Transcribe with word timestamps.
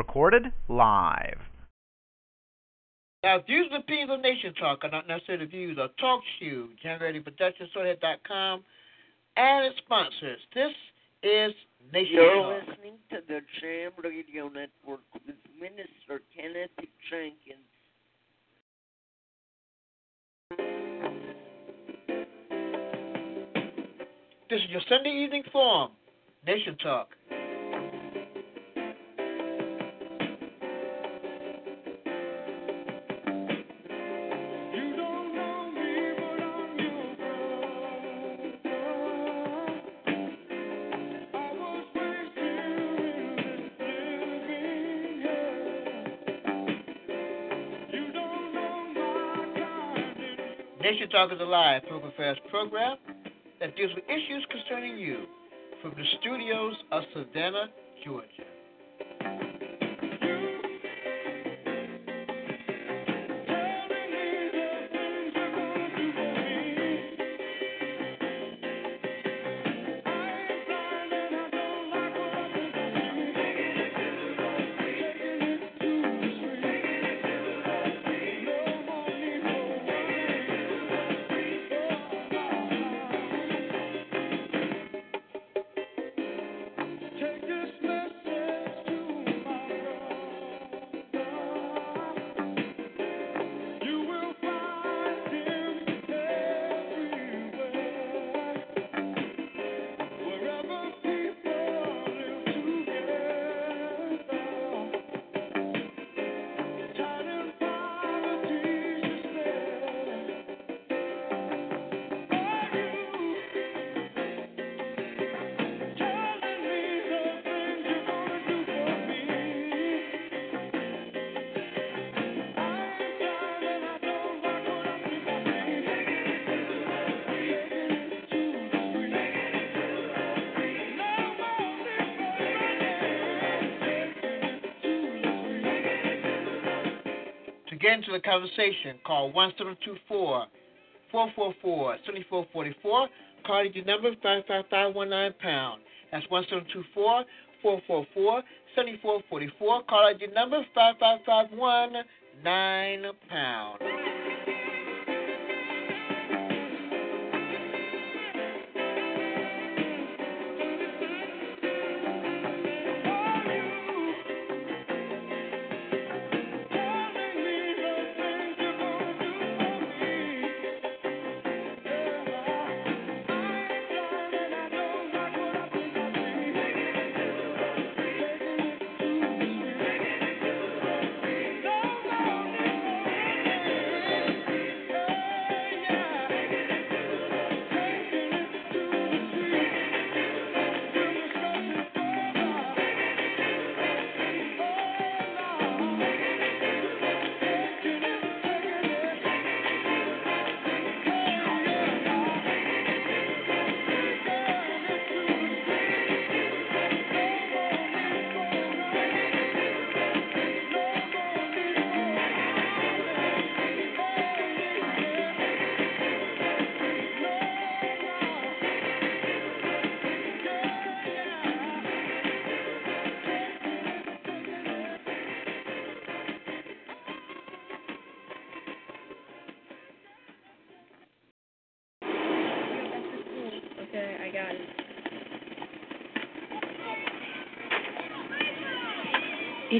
Recorded 0.00 0.46
live. 0.70 1.36
Now, 3.22 3.38
views 3.46 3.68
and 3.70 3.82
opinions 3.82 4.10
of 4.10 4.20
Nation 4.22 4.54
Talk 4.54 4.82
are 4.82 4.90
not 4.90 5.06
necessarily 5.06 5.44
the 5.44 5.50
views 5.50 5.78
of 5.78 5.90
Talk 5.98 6.22
Shoe, 6.38 6.70
Generating 6.82 7.22
Productions, 7.22 7.68
Soulhead.com, 7.76 8.64
and 9.36 9.66
its 9.66 9.76
sponsors. 9.84 10.38
This 10.54 10.72
is 11.22 11.52
Nation 11.92 12.14
You're 12.14 12.34
Talk. 12.34 12.62
listening 12.66 12.94
to 13.10 13.18
the 13.28 13.40
Jam 13.60 13.92
Radio 14.02 14.48
Network 14.48 15.02
with 15.12 15.36
Minister 15.60 16.22
Kenneth 16.34 16.70
Jenkins. 17.10 17.60
This 24.48 24.60
is 24.60 24.70
your 24.70 24.80
Sunday 24.88 25.10
evening 25.10 25.42
forum, 25.52 25.90
Nation 26.46 26.78
Talk. 26.82 27.08
Nation 50.90 51.08
Talk 51.10 51.30
is 51.32 51.38
a 51.40 51.44
live 51.44 51.82
public 51.88 52.12
affairs 52.12 52.36
program 52.50 52.96
that 53.60 53.76
deals 53.76 53.92
with 53.94 54.02
issues 54.06 54.44
concerning 54.50 54.98
you 54.98 55.22
from 55.80 55.92
the 55.92 56.02
studios 56.18 56.74
of 56.90 57.04
Savannah, 57.14 57.68
Georgia. 58.04 58.49
Get 137.90 137.98
into 137.98 138.12
the 138.12 138.20
conversation, 138.20 139.00
call 139.04 139.32
1724 139.32 140.46
444 141.10 141.96
7444. 142.06 143.08
Call 143.46 143.64
the 143.72 143.82
number 143.82 144.12
55519 144.22 145.34
pound. 145.40 145.82
That's 146.12 146.28
1724 146.30 147.24
444 147.62 148.42
7444. 148.76 149.82
Call 149.88 150.06
ID 150.06 150.26
number 150.34 150.64
55519 150.74 153.12
pound. 153.28 153.80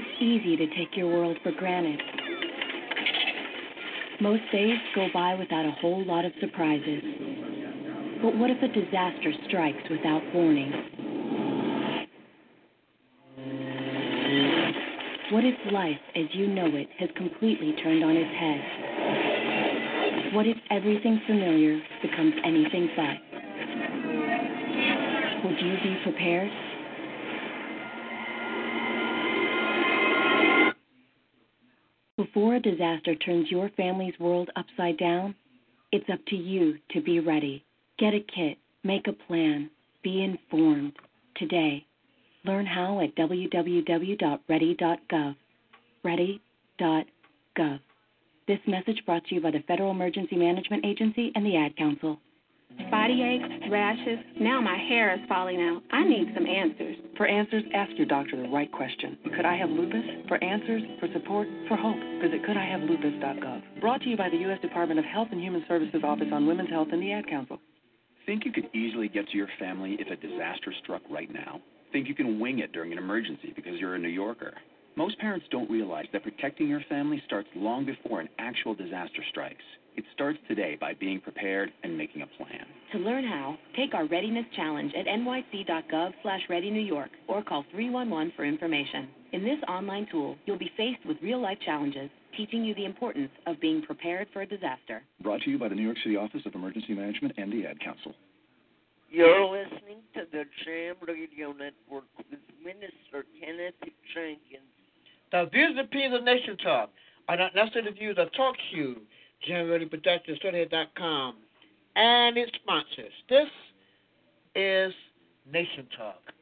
It's 0.03 0.23
easy 0.23 0.57
to 0.57 0.67
take 0.79 0.97
your 0.97 1.09
world 1.09 1.37
for 1.43 1.53
granted. 1.53 2.01
Most 4.19 4.41
days 4.51 4.79
go 4.95 5.09
by 5.13 5.35
without 5.35 5.67
a 5.67 5.73
whole 5.73 6.03
lot 6.07 6.25
of 6.25 6.33
surprises. 6.41 7.03
But 8.23 8.35
what 8.39 8.49
if 8.49 8.63
a 8.63 8.69
disaster 8.69 9.31
strikes 9.47 9.91
without 9.91 10.23
warning? 10.33 10.73
What 15.33 15.45
if 15.45 15.55
life 15.71 16.01
as 16.17 16.25
you 16.33 16.47
know 16.47 16.69
it 16.77 16.89
has 16.99 17.11
completely 17.15 17.75
turned 17.83 18.03
on 18.03 18.17
its 18.17 18.35
head? 18.41 18.61
What 20.35 20.47
if 20.47 20.57
everything 20.71 21.21
familiar 21.27 21.79
becomes 22.01 22.33
anything 22.43 22.89
but? 22.97 23.21
Would 25.45 25.61
you 25.61 25.77
be 25.83 25.97
prepared? 26.05 26.70
Before 32.41 32.55
a 32.55 32.61
disaster 32.61 33.15
turns 33.17 33.51
your 33.51 33.69
family's 33.77 34.19
world 34.19 34.49
upside 34.57 34.97
down, 34.97 35.35
it's 35.93 36.09
up 36.11 36.21
to 36.29 36.37
you 36.37 36.79
to 36.93 37.03
be 37.03 37.21
ready. 37.21 37.63
Get 37.99 38.15
a 38.15 38.21
kit, 38.35 38.57
make 38.83 39.07
a 39.09 39.13
plan, 39.13 39.69
be 40.03 40.25
informed 40.25 40.95
today. 41.37 41.85
Learn 42.47 42.65
how 42.65 43.01
at 43.01 43.15
www.ready.gov. 43.15 43.77
Ready.gov. 46.03 47.81
This 48.49 48.61
message 48.67 49.03
brought 49.05 49.27
to 49.27 49.35
you 49.35 49.43
by 49.43 49.51
the 49.51 49.63
Federal 49.69 49.91
Emergency 49.91 50.37
Management 50.37 50.87
Agency 50.87 51.33
and 51.35 51.45
the 51.45 51.59
Ad 51.59 51.77
Council. 51.77 52.19
Body 52.91 53.23
aches, 53.23 53.69
rashes. 53.71 54.19
Now 54.41 54.63
my 54.63 54.79
hair 54.79 55.13
is 55.13 55.21
falling 55.29 55.61
out. 55.61 55.83
I 55.93 56.05
need 56.05 56.33
some 56.35 56.47
answers. 56.47 56.97
For 57.17 57.27
answers, 57.27 57.65
ask 57.75 57.93
your 57.97 58.07
doctor 58.07 58.37
the 58.37 58.49
right 58.49 58.71
question. 58.73 59.19
Could 59.37 59.45
I 59.45 59.57
have 59.57 59.69
lupus? 59.69 60.05
For 60.29 60.43
answers, 60.43 60.83
for 60.99 61.09
support, 61.13 61.49
for 61.69 61.77
hope, 61.77 61.99
visit 62.23 62.43
couldIhavelupus.gov. 62.45 63.81
Brought 63.81 64.01
to 64.03 64.09
you 64.09 64.17
by 64.17 64.31
the 64.31 64.39
U.S. 64.39 64.61
Department 64.63 64.99
of 64.99 65.05
Health 65.05 65.29
and 65.31 65.41
Human 65.41 65.65
Services 65.69 66.03
Office 66.03 66.29
on 66.33 66.47
Women's 66.47 66.71
Health 66.71 66.89
and 66.93 67.03
the 67.03 67.13
Ad 67.13 67.29
Council. 67.29 67.59
Think 68.27 68.45
you 68.45 68.53
could 68.53 68.75
easily 68.75 69.09
get 69.09 69.29
to 69.29 69.37
your 69.37 69.49
family 69.59 69.97
if 69.99 70.09
a 70.09 70.17
disaster 70.17 70.73
struck 70.83 71.03
right 71.11 71.33
now? 71.33 71.61
Think 71.93 72.09
you 72.09 72.15
can 72.15 72.39
wing 72.39 72.61
it 72.61 72.73
during 72.73 72.93
an 72.93 72.99
emergency 72.99 73.53
because 73.55 73.75
you're 73.79 73.97
a 73.97 73.99
New 73.99 74.09
Yorker? 74.09 74.55
Most 74.97 75.19
parents 75.19 75.47
don't 75.51 75.71
realize 75.71 76.07
that 76.13 76.23
protecting 76.23 76.69
your 76.69 76.83
family 76.89 77.23
starts 77.27 77.49
long 77.55 77.85
before 77.85 78.21
an 78.21 78.29
actual 78.39 78.75
disaster 78.75 79.23
strikes. 79.31 79.63
It 79.97 80.05
starts 80.15 80.39
today 80.49 80.77
by 80.81 80.95
being 80.95 81.21
prepared 81.21 81.71
and 81.83 81.97
making 81.97 82.23
a 82.23 82.27
plan. 82.27 82.67
To 82.93 82.99
learn 82.99 83.25
how, 83.25 83.57
take 83.77 83.95
our 83.95 84.07
Readiness 84.07 84.47
Challenge 84.55 84.93
at 84.97 85.07
nyc.gov 85.07 86.13
slash 86.23 86.41
readynewyork 86.49 87.09
or 87.29 87.43
call 87.43 87.65
311 87.73 88.33
for 88.37 88.45
information. 88.45 89.09
In 89.33 89.45
this 89.45 89.59
online 89.69 90.07
tool, 90.11 90.37
you'll 90.45 90.59
be 90.59 90.71
faced 90.77 91.05
with 91.07 91.17
real-life 91.23 91.59
challenges, 91.65 92.11
teaching 92.37 92.65
you 92.65 92.75
the 92.75 92.85
importance 92.85 93.31
of 93.47 93.61
being 93.61 93.83
prepared 93.83 94.29
for 94.33 94.43
a 94.43 94.47
disaster. 94.47 95.03
Brought 95.23 95.43
to 95.43 95.51
you 95.51 95.59
by 95.59 95.69
the 95.69 95.75
New 95.75 95.83
York 95.83 95.99
City 96.03 96.17
Office 96.17 96.43
of 96.47 96.55
Emergency 96.55 96.95
Management 96.95 97.35
and 97.37 97.53
the 97.53 97.67
Ad 97.67 97.81
Council. 97.81 98.15
You're 99.11 99.45
listening 99.45 99.99
to 100.15 100.23
the 100.31 100.45
Jam 100.65 100.95
Radio 101.07 101.53
Network 101.53 102.05
with 102.17 102.39
Minister 102.65 103.27
Kenneth 103.41 103.75
Jenkins. 104.15 104.80
The 105.33 105.47
views 105.53 105.71
and 105.71 105.81
opinions 105.81 106.17
of 106.17 106.25
Nation 106.25 106.57
Talk 106.57 106.91
are 107.29 107.37
not 107.37 107.55
necessarily 107.55 107.93
the 107.93 107.97
views 107.97 108.17
of 108.19 108.33
Talk 108.33 108.57
Shoe, 108.73 108.97
Generally 109.47 109.87
Productions, 109.87 110.39
and 111.97 112.37
its 112.37 112.53
sponsors. 112.57 113.13
This 113.29 113.49
is 114.57 114.93
Nation 115.51 115.87
Talk. 115.97 116.33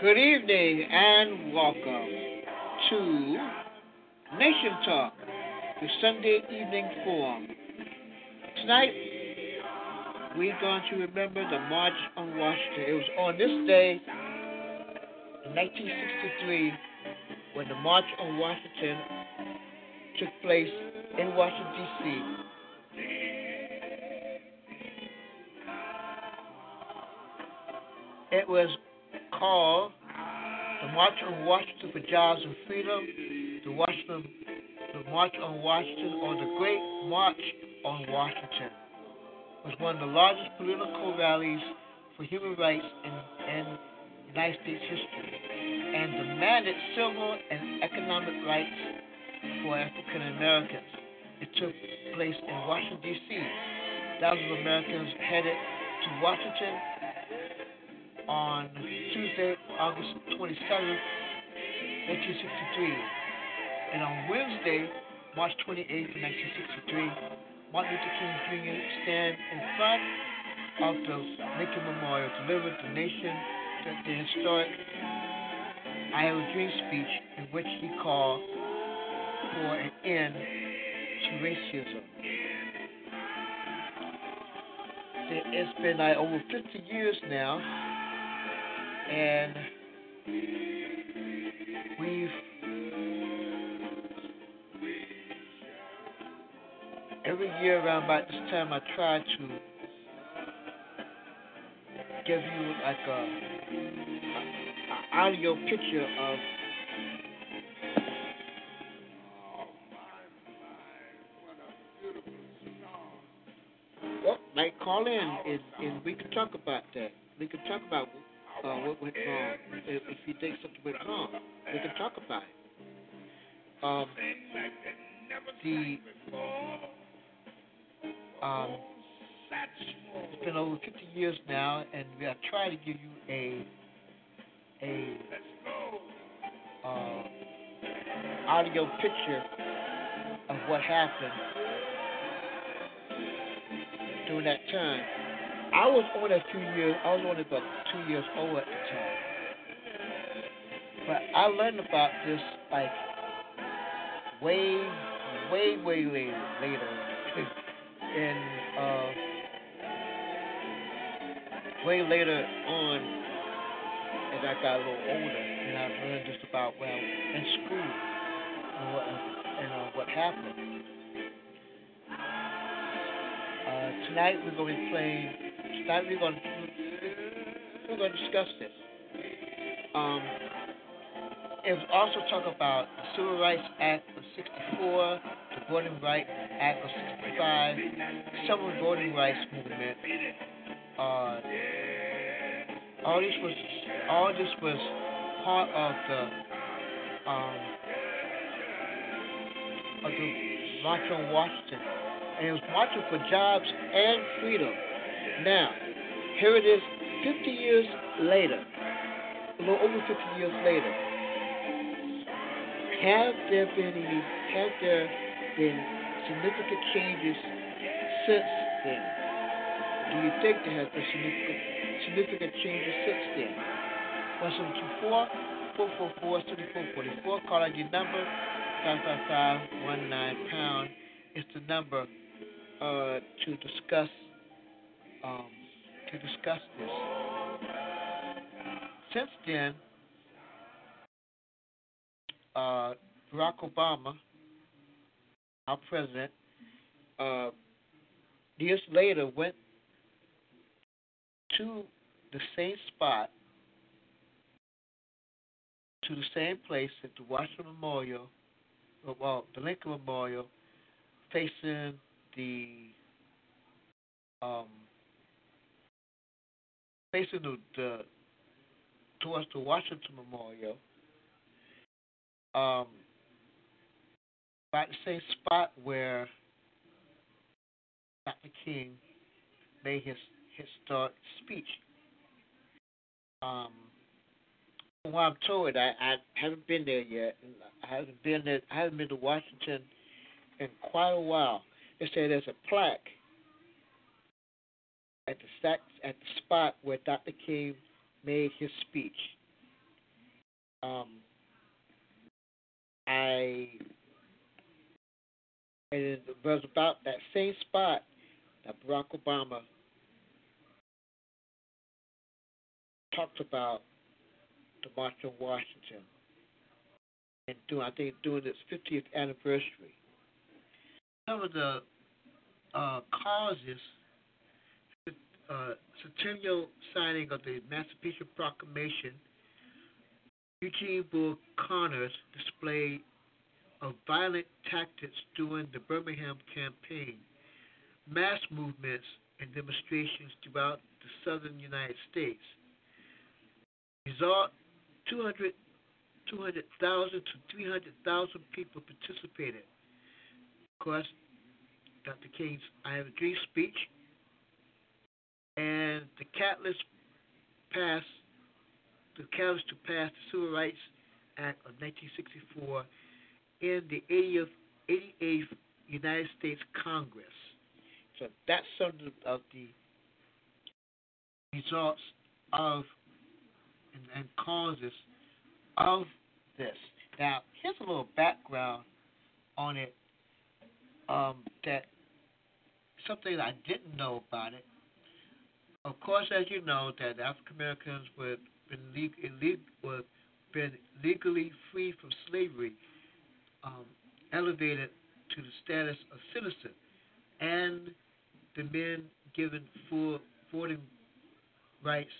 Good 0.00 0.16
evening 0.16 0.86
and 0.92 1.52
welcome 1.52 2.06
to 2.88 2.98
Nation 4.38 4.70
Talk, 4.86 5.12
the 5.80 5.88
Sunday 6.00 6.40
evening 6.52 6.88
forum. 7.04 7.48
Tonight, 8.60 8.92
we're 10.36 10.56
going 10.60 10.82
to 10.90 10.96
remember 10.98 11.42
the 11.50 11.58
March 11.68 11.94
on 12.16 12.38
Washington. 12.38 12.84
It 12.86 12.92
was 12.92 13.10
on 13.18 13.38
this 13.38 13.50
day 13.66 14.00
in 15.46 15.56
1963 15.56 16.72
when 17.54 17.66
the 17.66 17.74
March 17.74 18.04
on 18.20 18.38
Washington 18.38 18.98
took 20.20 20.28
place 20.42 20.70
in 21.18 21.34
Washington, 21.34 21.86
D.C. 22.04 22.22
It 28.30 28.48
was 28.48 28.68
called 29.38 29.92
the 30.82 30.92
March 30.92 31.14
on 31.26 31.44
Washington 31.44 31.90
for 31.92 32.00
Jobs 32.10 32.40
and 32.44 32.54
Freedom, 32.66 33.00
the 33.64 33.72
Washington, 33.72 34.24
the 34.94 35.10
March 35.10 35.34
on 35.42 35.62
Washington, 35.62 36.20
or 36.22 36.34
the 36.34 36.54
Great 36.58 36.82
March 37.08 37.40
on 37.84 38.06
Washington, 38.10 38.70
was 39.64 39.74
one 39.78 39.94
of 39.94 40.00
the 40.00 40.12
largest 40.12 40.50
political 40.58 41.16
rallies 41.18 41.60
for 42.16 42.24
human 42.24 42.54
rights 42.58 42.84
in, 43.04 43.12
in 43.54 43.78
United 44.28 44.58
States 44.62 44.82
history, 44.90 45.34
and 45.94 46.12
demanded 46.12 46.74
civil 46.94 47.38
and 47.50 47.82
economic 47.82 48.34
rights 48.46 48.78
for 49.62 49.78
African 49.78 50.22
Americans. 50.36 50.90
It 51.40 51.48
took 51.58 51.74
place 52.14 52.34
in 52.34 52.54
Washington 52.66 52.98
D.C. 53.02 53.38
Thousands 54.20 54.50
of 54.50 54.58
Americans 54.58 55.10
headed 55.30 55.54
to 55.54 56.08
Washington 56.22 56.74
on 58.28 58.68
Tuesday, 59.18 59.58
August 59.80 60.14
27th, 60.38 61.02
1963. 62.06 62.94
And 63.90 63.98
on 64.06 64.14
Wednesday, 64.30 64.86
March 65.34 65.50
28th, 65.66 66.14
1963, 66.86 67.10
Martin 67.74 67.98
Luther 67.98 68.14
King 68.14 68.34
Jr. 68.46 68.78
stand 69.02 69.34
in 69.34 69.58
front 69.74 70.02
of 70.86 70.94
the 71.02 71.18
Lincoln 71.58 71.82
Memorial 71.82 72.30
to 72.30 72.46
deliver 72.46 72.70
the 72.70 72.94
nation 72.94 73.34
the 74.06 74.14
historic 74.22 74.70
I 76.14 76.22
Have 76.22 76.36
a 76.38 76.46
Dream 76.54 76.70
speech 76.86 77.12
in 77.38 77.44
which 77.50 77.66
he 77.82 77.90
called 78.00 78.38
for 78.38 79.82
an 79.82 79.90
end 80.06 80.34
to 81.26 81.30
racism. 81.42 82.06
It's 85.30 85.74
been 85.82 85.98
like 85.98 86.16
over 86.16 86.40
50 86.52 86.84
years 86.86 87.16
now 87.28 87.87
and 89.10 89.54
we've 91.98 92.28
every 97.24 97.48
year 97.62 97.84
around 97.84 98.04
about 98.04 98.26
this 98.28 98.36
time 98.50 98.72
I 98.72 98.80
try 98.94 99.18
to 99.18 99.48
give 102.26 102.40
you 102.40 102.74
like 102.84 102.96
a, 103.08 103.28
a 104.92 105.16
audio 105.18 105.54
picture 105.54 106.06
of 106.20 106.38
oh, 109.54 109.64
well, 114.24 114.38
like 114.54 114.78
call 114.80 115.06
in 115.06 115.12
and, 115.12 115.60
and 115.82 116.04
we 116.04 116.14
can 116.14 116.30
talk 116.30 116.54
about 116.54 116.82
that. 116.94 117.12
We 117.40 117.46
can 117.46 117.60
talk 117.60 117.80
about 117.86 118.08
uh, 118.64 118.76
what 118.86 119.02
went 119.02 119.14
wrong. 119.26 119.54
If, 119.86 120.02
if 120.08 120.18
you 120.26 120.34
think 120.40 120.56
something 120.62 120.80
went 120.84 120.96
wrong, 121.06 121.28
we 121.72 121.78
can 121.78 121.94
talk 121.96 122.12
about 122.24 122.42
it. 122.42 122.58
Um, 123.82 124.06
the 125.62 125.98
um, 128.42 128.76
it's 130.32 130.44
been 130.44 130.56
over 130.56 130.76
50 130.76 130.90
years 131.14 131.36
now, 131.48 131.84
and 131.92 132.04
we 132.18 132.26
are 132.26 132.34
trying 132.50 132.70
to 132.70 132.84
give 132.84 132.96
you 132.96 133.10
a 133.28 133.66
a 134.82 135.18
uh, 136.84 137.22
audio 138.48 138.86
picture 139.00 139.42
of 140.48 140.56
what 140.68 140.80
happened 140.80 141.32
during 144.28 144.44
that 144.44 144.58
time. 144.72 145.27
I 145.72 145.86
was 145.86 146.04
only 146.16 146.34
a 146.36 146.44
few 146.50 146.60
years. 146.60 146.96
I 147.04 147.14
was 147.14 147.24
only 147.28 147.42
about 147.42 147.62
two 147.92 148.10
years 148.10 148.24
old 148.36 148.56
at 148.56 148.64
the 148.64 148.70
time, 148.90 149.18
but 151.06 151.20
I 151.36 151.46
learned 151.46 151.80
about 151.80 152.10
this 152.26 152.40
like 152.72 152.90
way, 154.42 154.80
way, 155.52 155.76
way 155.84 156.04
later. 156.04 156.42
Later, 156.60 156.88
and 158.18 158.38
uh, 158.78 159.08
way 161.86 162.02
later 162.02 162.46
on, 162.66 162.96
as 164.34 164.44
I 164.44 164.54
got 164.62 164.76
a 164.76 164.78
little 164.78 164.94
older, 164.94 165.36
and 165.36 165.78
I 165.78 165.88
learned 166.04 166.26
just 166.26 166.44
about 166.48 166.74
well 166.80 166.88
in 166.88 167.44
school 167.64 167.78
and 167.78 168.94
what 168.94 169.04
and 169.04 169.72
uh, 169.72 169.90
what 169.94 170.08
happened. 170.08 170.82
Uh, 173.68 174.08
tonight 174.08 174.36
we're 174.44 174.56
going 174.56 174.74
to 174.74 174.82
be 174.82 174.90
playing. 174.90 175.47
Tonight 175.88 176.04
we're 176.06 176.18
going 176.18 176.36
we're 177.88 177.96
going 177.96 178.12
to 178.12 178.18
discuss 178.18 178.46
this. 178.60 178.68
Um, 179.94 180.20
it 181.64 181.72
was 181.72 181.88
also 181.90 182.20
talk 182.28 182.44
about 182.44 182.84
the 182.92 183.04
Civil 183.16 183.40
Rights 183.40 183.62
Act 183.80 184.04
of 184.14 184.22
'64, 184.36 185.20
the 185.56 185.72
Voting 185.72 185.98
Rights 186.02 186.28
Act 186.60 186.84
of 186.84 186.90
'65, 186.92 187.76
Civil 188.46 188.72
Voting 188.84 189.14
Rights 189.14 189.38
Movement. 189.50 189.96
Uh, 190.98 191.40
all 193.08 193.22
this 193.24 193.32
was 193.40 193.54
all 194.10 194.28
this 194.36 194.52
was 194.60 194.76
part 195.42 195.70
of 195.72 195.92
the 196.04 196.20
um, 197.30 197.56
of 200.04 200.12
the 200.12 200.82
March 200.84 201.10
on 201.16 201.32
Washington, 201.32 201.80
and 202.36 202.46
it 202.46 202.52
was 202.52 202.60
marching 202.74 203.02
for 203.08 203.16
jobs 203.30 203.64
and 203.64 204.20
freedom. 204.42 204.74
Now, 205.44 205.70
here 206.40 206.56
it 206.56 206.66
is, 206.66 206.82
50 207.22 207.50
years 207.50 207.86
later, 208.22 208.58
a 208.58 209.62
little 209.62 209.78
over 209.78 209.98
50 210.02 210.18
years 210.34 210.50
later. 210.66 210.90
Have 213.06 213.34
there 213.46 213.66
been 213.78 213.94
any? 213.94 214.18
Have 214.58 214.74
there 214.82 215.06
been 215.54 215.78
significant 216.26 216.82
changes 216.90 217.38
since 218.26 218.50
then? 218.82 219.02
Do 220.10 220.14
you 220.26 220.32
think 220.42 220.58
there 220.66 220.74
has 220.82 220.90
been 220.90 221.06
significant 221.06 221.58
significant 222.02 222.52
changes 222.58 222.94
since 223.06 223.24
then? 223.38 223.54
1724 224.42 226.18
444 226.18 226.42
7444. 227.22 227.46
Call 227.46 227.62
ID 227.62 227.86
number 227.94 228.22
55519 228.82 230.50
pound. 230.50 230.90
It's 231.38 231.46
the 231.54 231.62
number 231.70 232.10
uh, 232.82 233.22
to 233.22 233.50
discuss 233.62 234.10
um, 235.28 235.46
to 236.10 236.18
discuss 236.18 236.60
this. 236.78 236.90
Since 239.14 239.30
then, 239.46 239.74
uh, 242.56 242.94
Barack 243.32 243.58
Obama, 243.62 244.14
our 245.66 245.78
president, 245.88 246.30
uh, 247.18 247.50
years 248.58 248.80
later 248.92 249.26
went 249.36 249.54
to 251.58 251.82
the 252.32 252.38
same 252.56 252.74
spot, 252.94 253.30
to 256.04 256.14
the 256.14 256.22
same 256.34 256.58
place 256.66 256.90
at 257.04 257.10
the 257.16 257.24
Washington 257.28 257.66
Memorial, 257.66 258.28
uh, 259.06 259.12
well, 259.20 259.44
the 259.54 259.60
Lincoln 259.60 259.90
Memorial, 259.90 260.46
facing 261.32 261.94
the 262.36 262.68
um, 264.40 264.66
facing 267.12 267.42
the, 267.42 267.56
the 267.76 267.98
towards 269.20 269.46
the 269.52 269.60
Washington 269.60 270.14
Memorial, 270.16 270.76
um, 272.54 272.86
about 274.72 274.88
the 274.88 274.94
same 275.04 275.20
spot 275.32 275.72
where 275.82 276.28
Dr. 278.26 278.48
King 278.64 278.90
made 279.84 280.02
his 280.02 280.16
historic 280.56 281.12
speech. 281.42 281.66
Um, 283.42 283.68
from 285.02 285.12
what 285.12 285.20
I'm 285.20 285.36
told, 285.46 285.76
I, 285.76 285.92
I 286.00 286.14
haven't 286.34 286.66
been 286.66 286.84
there 286.84 287.02
yet. 287.02 287.36
I 287.82 287.94
haven't 287.94 288.22
been 288.22 288.42
there. 288.44 288.60
I 288.70 288.80
haven't 288.80 288.98
been 288.98 289.08
to 289.08 289.16
Washington 289.16 289.80
in 290.60 290.68
quite 290.82 291.10
a 291.12 291.20
while. 291.20 291.62
They 292.00 292.06
say 292.06 292.28
there's 292.28 292.48
a 292.48 292.68
plaque 292.68 293.06
at 295.28 295.36
the 295.38 295.68
at 296.08 296.14
the 296.18 296.42
spot 296.44 296.76
where 296.82 296.98
Dr. 297.04 297.32
King 297.44 297.74
made 298.24 298.50
his 298.58 298.70
speech. 298.88 299.12
Um, 300.82 301.08
I 303.06 303.68
and 305.90 306.02
it 306.02 306.22
was 306.44 306.62
about 306.70 306.96
that 307.04 307.16
same 307.32 307.54
spot 307.62 308.02
that 308.66 308.76
Barack 308.86 309.06
Obama 309.16 309.60
talked 313.14 313.40
about 313.40 313.82
the 314.82 314.90
March 314.96 315.14
on 315.24 315.32
Washington 315.40 316.04
and 317.48 317.56
doing, 317.68 317.82
I 317.82 317.90
think, 317.90 318.14
doing 318.22 318.42
its 318.44 318.58
50th 318.70 319.04
anniversary. 319.16 319.94
Some 321.28 321.40
of 321.42 321.52
the 321.52 321.78
uh, 322.74 323.00
causes, 323.10 323.80
uh, 325.48 325.72
centennial 326.02 326.68
signing 326.94 327.30
of 327.32 327.40
the 327.44 327.60
Emancipation 327.66 328.26
Proclamation, 328.36 329.14
Eugene 330.60 331.04
Bull 331.10 331.36
Connor's 331.56 332.12
display 332.36 333.00
of 333.80 333.94
violent 334.06 334.46
tactics 334.70 335.14
during 335.36 335.66
the 335.72 335.80
Birmingham 335.80 336.36
campaign, 336.52 337.16
mass 338.10 338.40
movements 338.50 339.06
and 339.40 339.54
demonstrations 339.54 340.32
throughout 340.42 340.80
the 341.00 341.10
southern 341.24 341.60
United 341.60 341.96
States. 342.10 342.42
Result 344.06 344.50
200 345.10 345.52
200,000 346.30 347.10
to 347.10 347.56
300,000 347.56 348.40
people 348.52 348.82
participated. 348.84 349.64
Of 349.64 350.84
course, 350.84 351.06
Dr. 352.04 352.28
King's 352.36 352.60
I 352.84 352.96
Have 352.96 353.06
a 353.06 353.10
Dream 353.16 353.36
speech 353.50 353.76
and 355.58 356.04
the 356.18 356.24
catalyst 356.38 356.78
passed 357.72 358.06
the 359.16 359.24
catalyst 359.36 359.68
to 359.68 359.74
pass 359.74 360.10
the 360.10 360.30
Civil 360.30 360.52
Rights 360.52 360.78
Act 361.36 361.58
of 361.66 361.72
1964 361.80 362.84
in 363.60 363.82
the 363.90 364.02
80th, 364.08 364.48
88th 364.88 365.56
United 365.88 366.28
States 366.38 366.60
Congress. 366.84 367.26
So 368.18 368.26
that's 368.46 368.64
some 368.78 368.92
of 369.26 369.40
the 369.52 369.68
results 371.52 372.00
of 372.52 372.84
and, 373.94 374.02
and 374.14 374.24
causes 374.44 374.92
of 375.76 376.04
this. 376.56 376.76
Now, 377.18 377.40
here's 377.62 377.74
a 377.80 377.84
little 377.84 378.08
background 378.16 378.84
on 379.56 379.76
it 379.76 379.94
um, 381.08 381.42
that 381.64 381.86
something 383.08 383.40
I 383.40 383.54
didn't 383.66 383.96
know 383.96 384.22
about 384.28 384.54
it. 384.54 384.64
Of 385.84 385.98
course, 386.00 386.26
as 386.36 386.44
you 386.50 386.60
know, 386.64 386.92
that 386.98 387.20
African 387.20 387.56
Americans 387.56 388.06
were 388.18 388.36
been, 388.68 389.58
were 389.82 390.00
been 390.52 390.72
legally 391.02 391.52
free 391.72 391.94
from 392.00 392.10
slavery, 392.28 392.72
um, 393.64 393.84
elevated 394.32 394.90
to 395.34 395.42
the 395.42 395.48
status 395.64 395.96
of 396.12 396.18
citizen, 396.34 396.74
and 397.40 397.90
the 398.56 398.64
men 398.64 399.04
given 399.34 399.62
full 399.88 400.18
voting 400.52 400.78
rights 401.84 402.10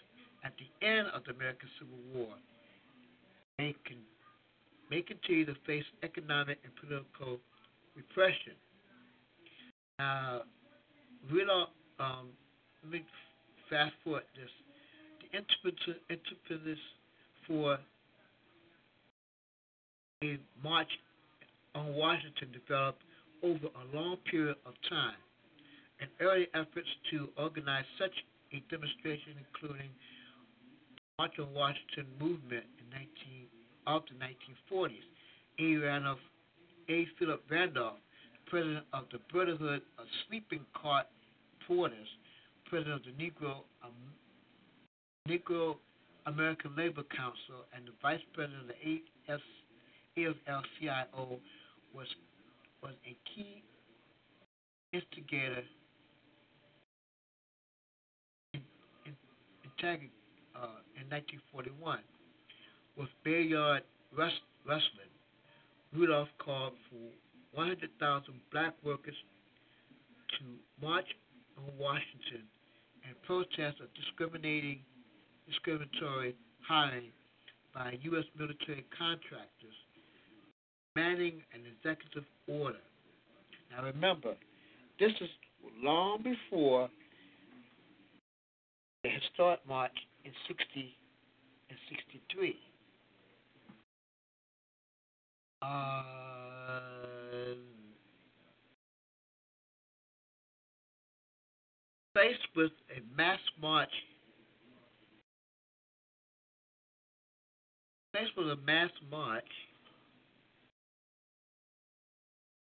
at 0.44 0.52
the 0.58 0.86
end 0.86 1.08
of 1.14 1.24
the 1.24 1.32
American 1.32 1.68
Civil 1.78 1.98
War. 2.14 2.34
They 3.58 3.74
may 4.90 5.02
continue 5.02 5.46
to 5.46 5.54
face 5.66 5.84
economic 6.02 6.58
and 6.62 6.72
political 6.76 7.38
repression. 7.96 8.54
Now, 9.98 10.42
we 11.32 11.44
don't. 11.44 11.70
Um, 11.98 12.28
fast 13.70 13.94
forward 14.04 14.24
this. 14.34 14.50
The 15.32 15.38
impetus 15.38 16.78
for 17.46 17.78
a 20.22 20.38
march 20.62 20.88
on 21.74 21.94
Washington 21.94 22.48
developed 22.52 23.02
over 23.42 23.66
a 23.66 23.96
long 23.96 24.16
period 24.30 24.56
of 24.66 24.74
time. 24.88 25.14
and 26.00 26.08
early 26.20 26.46
efforts 26.54 26.88
to 27.10 27.28
organize 27.36 27.84
such 27.98 28.14
a 28.52 28.62
demonstration, 28.70 29.34
including 29.36 29.90
the 30.94 31.02
March 31.18 31.34
on 31.38 31.52
Washington 31.52 32.06
movement 32.20 32.64
in 32.78 32.86
19 32.90 33.08
of 33.86 34.02
the 34.06 34.14
1940s. 34.22 35.06
A. 35.58 35.76
Randolph, 35.84 36.18
A. 36.88 37.06
Philip 37.18 37.42
Randolph, 37.50 37.98
president 38.46 38.86
of 38.92 39.04
the 39.12 39.18
Brotherhood 39.32 39.82
of 39.98 40.06
Sleeping 40.28 40.64
Car 40.80 41.04
Porters, 41.66 42.08
president 42.68 42.96
of 42.96 43.02
the 43.04 43.22
Negro 43.22 43.64
um, 43.82 43.92
Negro 45.28 45.76
American 46.26 46.76
Labor 46.76 47.02
Council, 47.14 47.64
and 47.74 47.86
the 47.86 47.92
vice 48.02 48.20
president 48.34 48.62
of 48.62 48.68
the 48.68 49.02
AFL-CIO, 50.16 51.38
was 51.94 52.06
was 52.82 52.92
a 53.06 53.16
key 53.34 53.62
instigator 54.92 55.62
in, 58.54 58.60
in, 59.04 59.12
in, 59.64 59.70
tagging, 59.80 60.10
uh, 60.54 60.80
in 61.00 61.08
1941 61.10 61.98
with 62.96 63.08
Bayard 63.24 63.82
Rustin. 64.16 65.10
Rudolph 65.94 66.28
called 66.38 66.74
for 66.90 67.08
100,000 67.58 68.34
black 68.52 68.74
workers 68.84 69.16
to 70.38 70.44
march 70.86 71.06
on 71.56 71.64
Washington 71.78 72.44
and 73.08 73.16
protest 73.22 73.80
of 73.80 73.88
discriminating, 73.94 74.80
discriminatory 75.48 76.36
hiring 76.60 77.10
by 77.74 77.98
U.S. 78.02 78.24
military 78.38 78.84
contractors, 78.96 79.76
demanding 80.94 81.40
an 81.54 81.62
executive 81.64 82.24
order. 82.46 82.84
Now 83.70 83.84
remember, 83.84 84.34
this 85.00 85.12
is 85.20 85.28
long 85.82 86.22
before 86.22 86.90
the 89.04 89.10
historic 89.10 89.60
march 89.66 89.96
in 90.24 90.32
60 90.46 90.94
and 91.70 91.78
63. 91.88 92.56
Uh, 95.62 96.27
faced 102.18 102.48
with 102.56 102.72
a 102.90 103.16
mass 103.16 103.38
march, 103.62 103.92
faced 108.12 108.32
with 108.36 108.48
a 108.48 108.56
mass 108.66 108.90
march 109.10 109.44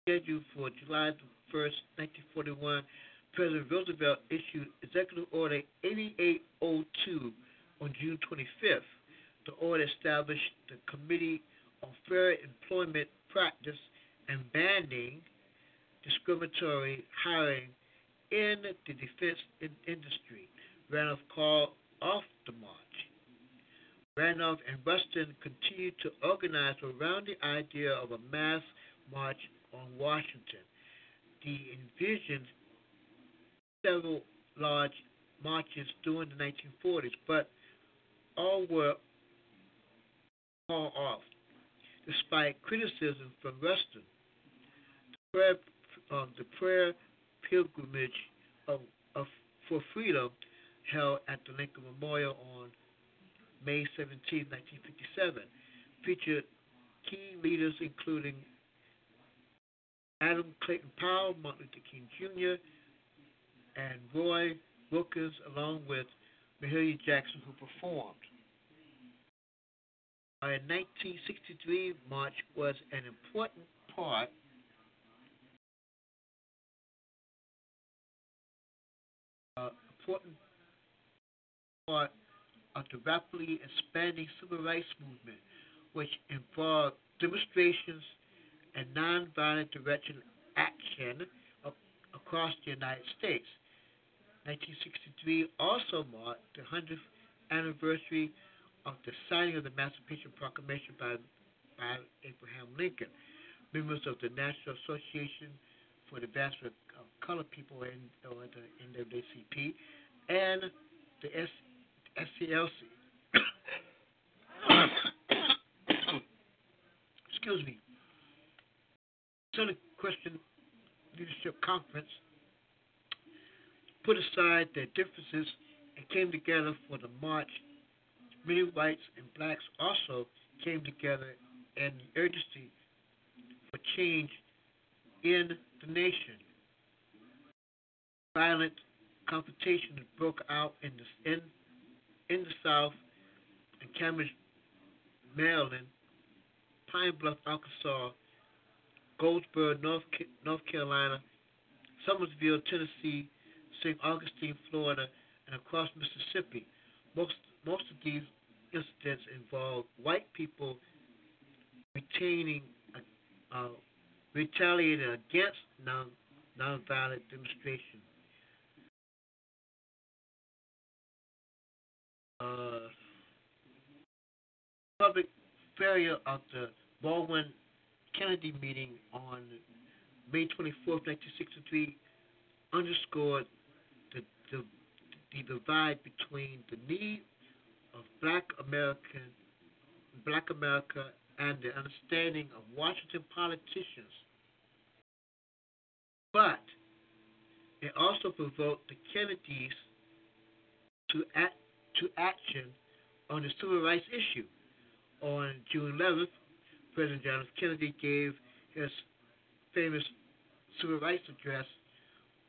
scheduled 0.03 0.43
for 0.55 0.69
July 0.83 1.12
1st, 1.53 1.77
1941, 2.33 2.83
President 3.33 3.72
Roosevelt 3.72 4.19
issued 4.29 4.67
Executive 4.81 5.25
Order 5.31 5.62
8802 5.83 7.31
on 7.81 7.93
June 8.01 8.17
25th. 8.29 8.89
The 9.45 9.53
order 9.62 9.83
established 9.83 10.41
the 10.69 10.77
Committee 10.89 11.41
on 11.83 11.89
Fair 12.10 12.33
Employment 12.33 13.07
Practice 13.29 13.79
and 14.29 14.41
banning 14.51 15.22
discriminatory 16.03 17.03
hiring 17.24 17.69
in 18.33 18.55
the 18.87 18.93
defense 18.93 19.37
industry. 19.61 20.49
Randolph 20.89 21.19
called 21.33 21.69
off 22.01 22.23
the 22.47 22.53
march. 22.53 22.73
Randolph 24.17 24.59
and 24.69 24.77
Rustin 24.85 25.35
continued 25.41 25.93
to 26.01 26.09
organize 26.27 26.75
around 26.83 27.27
the 27.27 27.37
idea 27.45 27.93
of 27.93 28.11
a 28.11 28.19
mass 28.31 28.61
march 29.13 29.37
on 29.73 29.85
Washington. 29.97 30.65
They 31.45 31.77
envisioned 31.77 32.45
several 33.85 34.21
large 34.57 34.93
marches 35.43 35.87
during 36.03 36.29
the 36.29 36.35
1940s, 36.35 37.11
but 37.27 37.49
all 38.37 38.65
were 38.69 38.93
called 40.67 40.93
off 40.97 41.21
despite 42.05 42.61
criticism 42.61 43.31
from 43.41 43.53
Rustin. 43.61 44.03
The 45.31 45.31
prayer, 45.31 45.55
uh, 46.11 46.25
the 46.37 46.43
prayer 46.59 46.93
pilgrimage 47.53 48.18
of, 48.68 48.79
of, 49.16 49.27
for 49.70 49.79
freedom 49.94 50.29
held 50.92 51.20
at 51.27 51.39
the 51.46 51.53
Lincoln 51.53 51.83
Memorial 51.94 52.35
on 52.57 52.70
May 53.63 53.85
17, 53.96 54.50
1957, 54.50 55.44
featured 56.03 56.44
key 57.09 57.37
leaders 57.44 57.74
including 57.79 58.33
Adam 60.20 60.55
Clayton 60.63 60.89
Powell, 61.00 61.35
Martin 61.44 61.70
Luther 61.70 61.85
King 61.85 62.07
Jr., 62.18 62.57
and 63.79 64.00
Roy 64.13 64.57
Wilkins, 64.92 65.33
along 65.53 65.81
with 65.87 66.07
Mahalia 66.61 66.98
Jackson, 67.05 67.42
who 67.46 67.53
performed. 67.53 68.18
Our 70.42 70.59
1963 70.68 71.94
march 72.09 72.33
was 72.55 72.75
an 72.92 73.03
important 73.05 73.66
part 73.96 74.29
important 79.57 80.33
part 81.87 82.11
of 82.75 82.83
the 82.92 82.98
rapidly 83.05 83.59
expanding 83.61 84.27
civil 84.42 84.63
rights 84.63 84.87
movement, 85.00 85.37
which 85.94 86.09
involved 86.29 86.96
demonstrations 87.20 88.01
and 88.75 88.87
nonviolent 88.96 89.70
direction 89.72 90.22
action 90.57 91.27
across 92.13 92.53
the 92.66 92.72
United 92.72 93.05
States. 93.20 93.46
1963 94.46 95.48
also 95.59 96.03
marked 96.11 96.44
the 96.57 96.66
100th 96.68 97.00
anniversary 97.51 98.31
of 98.85 98.96
the 99.05 99.13
signing 99.29 99.55
of 99.55 99.63
the 99.63 99.72
Emancipation 99.72 100.33
Proclamation 100.35 100.98
by, 101.00 101.16
by 101.77 101.96
Abraham 102.25 102.68
Lincoln. 102.77 103.07
Members 103.72 104.01
of 104.05 104.20
the 104.22 104.29
National 104.35 104.75
Association 104.83 105.50
for 106.09 106.20
the 106.20 106.27
Advancement 106.27 106.75
Colored 107.25 107.50
People, 107.51 107.83
in, 107.83 108.09
or 108.29 108.44
the 108.44 108.62
NAACP, 109.00 109.74
and 110.29 110.64
the 111.22 111.40
S, 111.40 111.48
SCLC. 112.18 112.70
Excuse 117.29 117.66
me. 117.66 117.77
Southern 119.55 119.77
Christian 119.98 120.40
Leadership 121.18 121.55
Conference 121.62 122.07
put 124.03 124.18
aside 124.18 124.68
their 124.75 124.88
differences 124.88 125.48
and 125.96 126.09
came 126.09 126.31
together 126.31 126.74
for 126.90 126.98
the 126.98 127.09
march 127.22 127.50
many 128.46 128.64
whites 128.64 129.01
and 129.18 129.25
blacks 129.36 129.64
also 129.79 130.27
came 130.64 130.83
together 130.83 131.36
in 131.77 131.92
the 131.98 132.22
urgency 132.22 132.72
for 133.70 133.79
change 133.96 134.29
in 135.24 135.50
the 135.81 135.92
nation. 135.92 136.38
Violent 138.33 138.74
confrontation 139.29 140.05
broke 140.17 140.41
out 140.50 140.74
in 140.81 140.91
the 140.98 141.31
in, 141.31 141.41
in 142.29 142.43
the 142.43 142.50
South, 142.63 142.93
in 143.81 143.87
Cambridge, 143.98 144.29
Maryland, 145.35 145.85
Pine 146.91 147.13
Bluff, 147.22 147.37
Arkansas, 147.46 148.09
Goldsboro, 149.19 149.77
North 149.77 150.03
North 150.46 150.61
Carolina, 150.72 151.19
Somerville, 152.07 152.59
Tennessee, 152.69 153.29
St. 153.83 153.98
Augustine, 154.03 154.57
Florida, 154.72 155.05
and 155.48 155.55
across 155.55 155.89
Mississippi. 155.96 156.65
Most 157.15 157.33
most 157.65 157.83
of 157.91 157.98
these 158.03 158.24
incidents 158.74 159.24
involved 159.35 159.87
white 160.01 160.31
people 160.33 160.77
retaining, 161.93 162.63
uh, 163.53 163.69
retaliating 164.33 165.11
against 165.11 165.61
non 165.85 166.07
nonviolent 166.59 167.22
demonstration. 167.29 168.01
Uh, 172.44 172.90
public 175.00 175.27
failure 175.77 176.18
of 176.25 176.42
the 176.51 176.70
Baldwin 177.01 177.46
Kennedy 178.18 178.53
meeting 178.62 178.90
on 179.14 179.44
May 180.32 180.48
24, 180.48 180.96
1963, 180.96 181.98
underscored 182.74 183.46
the, 184.14 184.22
the, 184.51 184.66
the 185.32 185.44
divide 185.44 186.00
between 186.03 186.60
the 186.70 186.77
need 186.92 187.22
of 187.94 188.03
Black 188.22 188.44
American, 188.68 189.32
Black 190.25 190.50
America, 190.50 191.12
and 191.40 191.58
the 191.64 191.72
understanding 191.77 192.48
of 192.58 192.64
Washington 192.75 193.24
politicians. 193.34 194.12
But 196.34 196.64
it 197.82 197.94
also 197.98 198.32
provoked 198.32 198.90
the 198.90 198.98
Kennedys 199.14 199.72
to 201.12 201.24
act 201.36 201.56
to 202.03 202.09
action 202.18 202.68
on 203.29 203.44
the 203.44 203.50
civil 203.61 203.81
rights 203.81 204.03
issue. 204.11 204.46
On 205.22 205.55
June 205.72 205.98
11th, 206.00 206.27
President 206.94 207.24
John 207.24 207.42
F. 207.42 207.48
Kennedy 207.57 207.96
gave 208.01 208.33
his 208.75 208.92
famous 209.74 210.03
civil 210.81 211.00
rights 211.00 211.24
address 211.31 211.66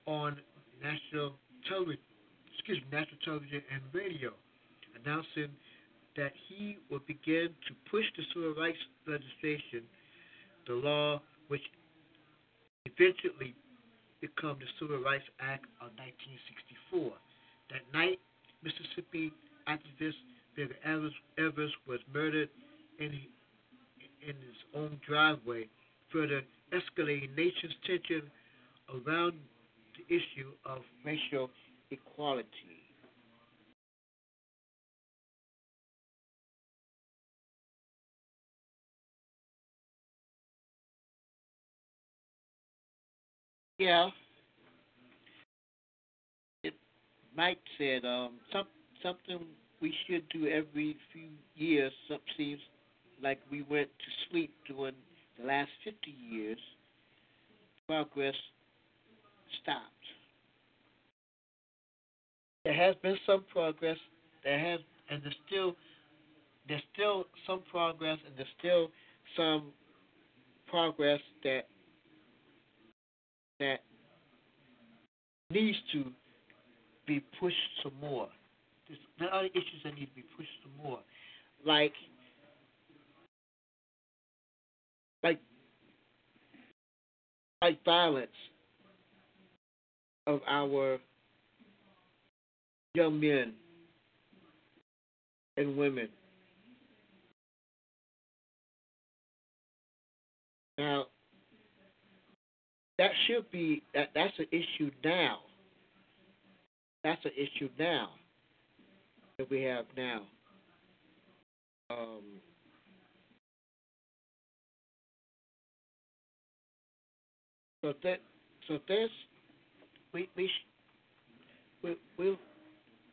on 0.06 0.36
national 0.82 1.34
television, 1.68 2.02
excuse 2.52 2.78
me, 2.78 2.86
national 2.90 3.18
television 3.24 3.62
and 3.72 3.80
radio, 3.94 4.30
announcing 4.98 5.54
that 6.16 6.32
he 6.48 6.78
would 6.90 7.06
begin 7.06 7.48
to 7.66 7.72
push 7.90 8.04
the 8.16 8.22
civil 8.34 8.54
rights 8.54 8.78
legislation, 9.06 9.86
the 10.66 10.74
law 10.74 11.20
which 11.48 11.62
eventually 12.86 13.54
become 14.20 14.56
the 14.58 14.66
Civil 14.80 15.02
Rights 15.02 15.24
Act 15.40 15.64
of 15.80 15.90
1964. 15.98 17.12
That 17.70 17.84
night, 17.92 18.18
Mississippi 18.62 19.32
activist 19.68 20.14
Medgar 20.56 20.70
Evers, 21.38 21.72
was 21.88 22.00
murdered 22.12 22.48
in, 22.98 23.06
in 23.06 24.34
his 24.34 24.56
own 24.74 25.00
driveway, 25.06 25.68
further 26.12 26.42
escalating 26.72 27.34
nation's 27.36 27.74
tension 27.86 28.22
around 28.90 29.34
the 29.96 30.14
issue 30.14 30.50
of 30.64 30.82
racial 31.04 31.50
equality. 31.90 32.48
Yeah. 43.78 44.08
It 46.62 46.74
Mike 47.36 47.58
said 47.76 48.04
um, 48.04 48.34
some, 48.52 48.66
something 49.04 49.46
we 49.80 49.94
should 50.06 50.28
do 50.30 50.48
every 50.48 50.96
few 51.12 51.28
years. 51.54 51.92
Some 52.08 52.18
seems 52.36 52.60
like 53.22 53.38
we 53.50 53.62
went 53.62 53.88
to 53.88 54.30
sleep 54.30 54.52
during 54.66 54.94
the 55.38 55.46
last 55.46 55.70
50 55.84 55.98
years. 56.10 56.58
Progress 57.86 58.34
stopped. 59.62 59.90
There 62.64 62.74
has 62.74 62.94
been 63.02 63.16
some 63.26 63.44
progress. 63.52 63.98
There 64.42 64.58
has, 64.58 64.80
and 65.10 65.22
there's 65.22 65.36
still 65.46 65.76
there's 66.66 66.82
still 66.94 67.26
some 67.46 67.62
progress, 67.70 68.18
and 68.26 68.34
there's 68.36 68.48
still 68.58 68.90
some 69.36 69.72
progress 70.66 71.20
that 71.42 71.66
that 73.60 73.80
needs 75.50 75.76
to 75.92 76.04
be 77.06 77.22
pushed 77.38 77.56
some 77.82 77.92
more. 78.00 78.28
There's, 78.88 79.00
there 79.18 79.30
are 79.30 79.44
issues 79.46 79.80
that 79.84 79.94
need 79.94 80.06
to 80.06 80.14
be 80.14 80.24
pushed 80.36 80.50
more, 80.82 80.98
like 81.64 81.92
like 85.22 85.38
like 87.62 87.82
violence 87.84 88.30
of 90.26 90.40
our 90.46 90.98
young 92.94 93.18
men 93.20 93.54
and 95.56 95.76
women. 95.76 96.08
Now, 100.76 101.06
that 102.98 103.10
should 103.26 103.50
be 103.50 103.82
that 103.94 104.10
that's 104.14 104.38
an 104.38 104.46
issue 104.50 104.90
now. 105.02 105.38
That's 107.02 107.24
an 107.24 107.32
issue 107.36 107.70
now 107.78 108.10
that 109.38 109.50
we 109.50 109.62
have 109.62 109.84
now. 109.96 110.22
Um, 111.90 112.22
so 117.82 117.92
that 118.02 118.20
so 118.68 118.78
this 118.88 119.10
we 120.12 120.28
we 120.36 120.50
we 121.82 121.96
we 122.16 122.38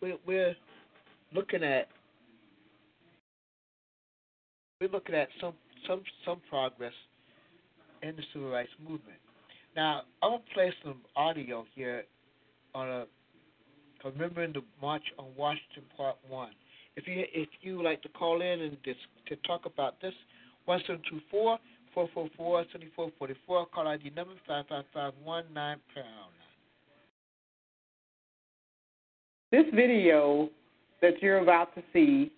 we 0.02 0.18
we're 0.26 0.56
looking 1.34 1.64
at 1.64 1.88
we're 4.80 4.90
looking 4.90 5.16
at 5.16 5.28
some 5.40 5.54
some 5.88 6.02
some 6.26 6.42
progress 6.50 6.94
in 8.04 8.16
the 8.16 8.24
civil 8.34 8.50
rights 8.50 8.70
movement. 8.80 9.18
Now, 9.76 10.02
I'm 10.22 10.32
gonna 10.32 10.44
play 10.54 10.74
some 10.84 11.02
audio 11.16 11.66
here 11.76 12.04
on 12.74 12.88
a 12.88 13.06
commemorating 14.02 14.54
the 14.54 14.64
March 14.82 15.04
on 15.18 15.28
Washington 15.38 15.84
Part 15.96 16.18
One. 16.28 16.52
If 16.96 17.08
you 17.08 17.24
if 17.34 17.50
you 17.62 17.84
like 17.84 18.02
to 18.04 18.10
call 18.10 18.42
in 18.42 18.62
and 18.62 18.78
to 18.84 19.36
talk 19.48 19.66
about 19.66 20.02
this, 20.02 20.14
one 20.66 20.82
seven 20.86 21.02
two 21.10 21.20
four 21.30 21.58
four 21.94 22.10
four 22.14 22.30
four 22.36 22.66
seventy 22.72 22.92
four 22.96 23.12
forty 23.18 23.36
four. 23.46 23.66
Call 23.68 23.88
ID 23.88 24.12
number 24.16 24.34
five 24.48 24.66
five 24.68 24.86
five 24.94 25.14
one 25.24 25.46
nine 25.54 25.78
pound. 25.94 26.34
This 29.52 29.66
video 29.74 30.50
that 31.02 31.22
you're 31.22 31.40
about 31.40 31.76
to 31.76 31.84
see 31.92 32.32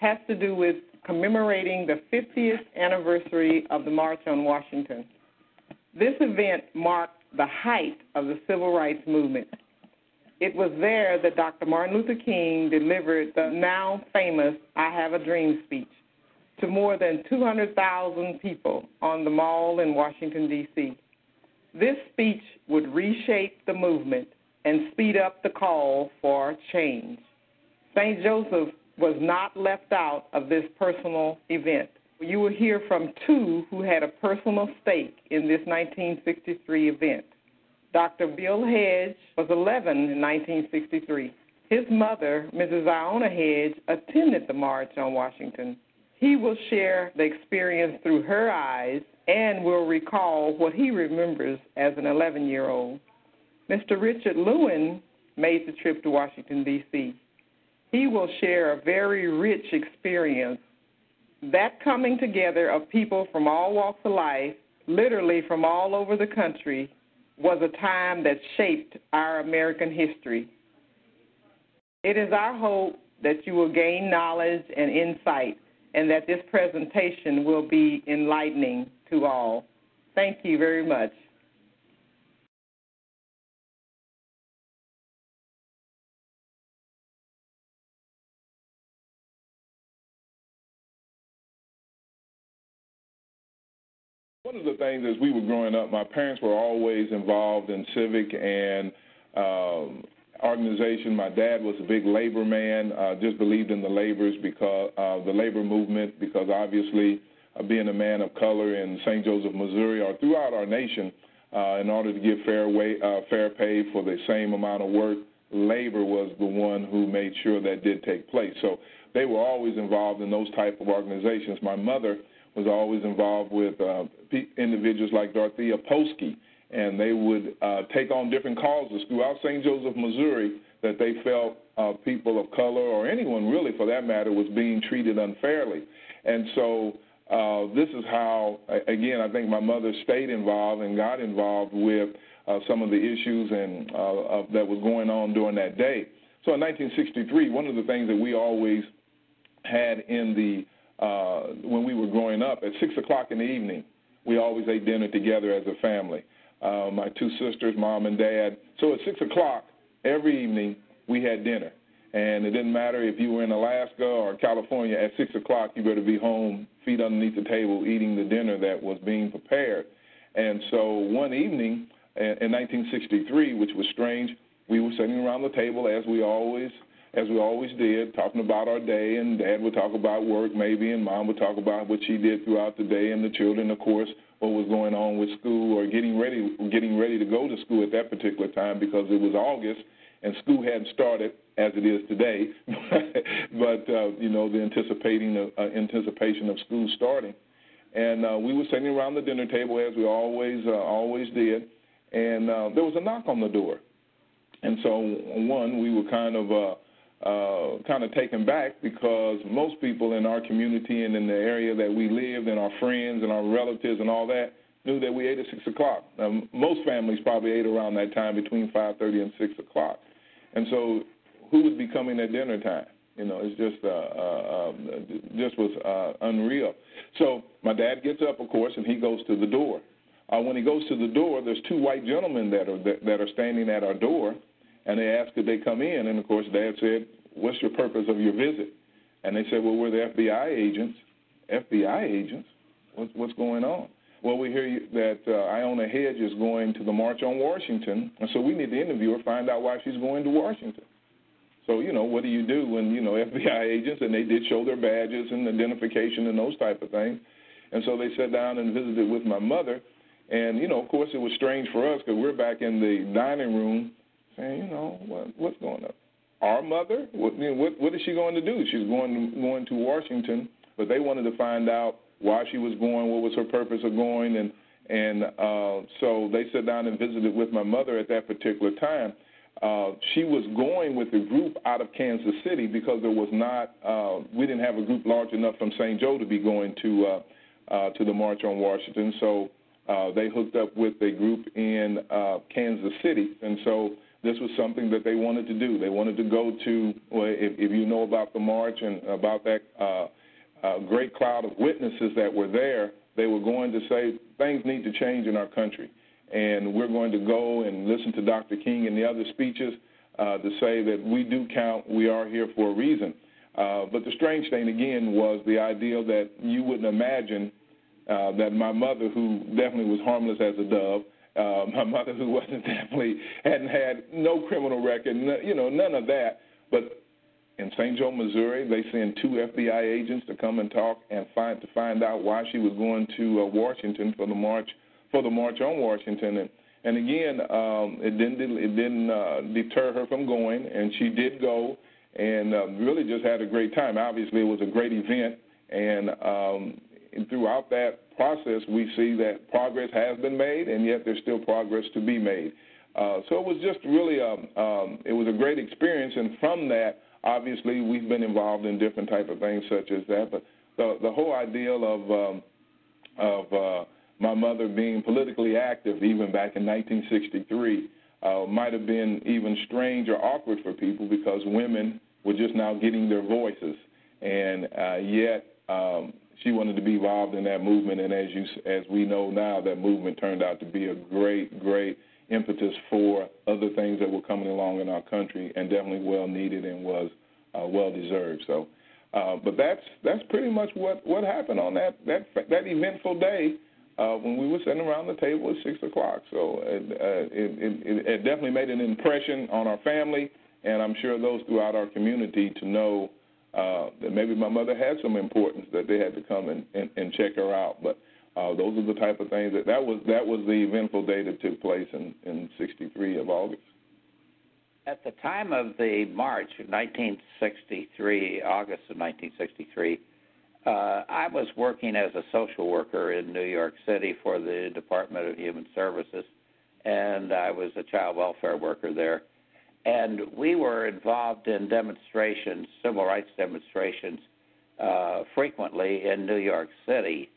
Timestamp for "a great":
343.40-343.74, 344.60-344.92, 355.28-355.58, 380.86-381.60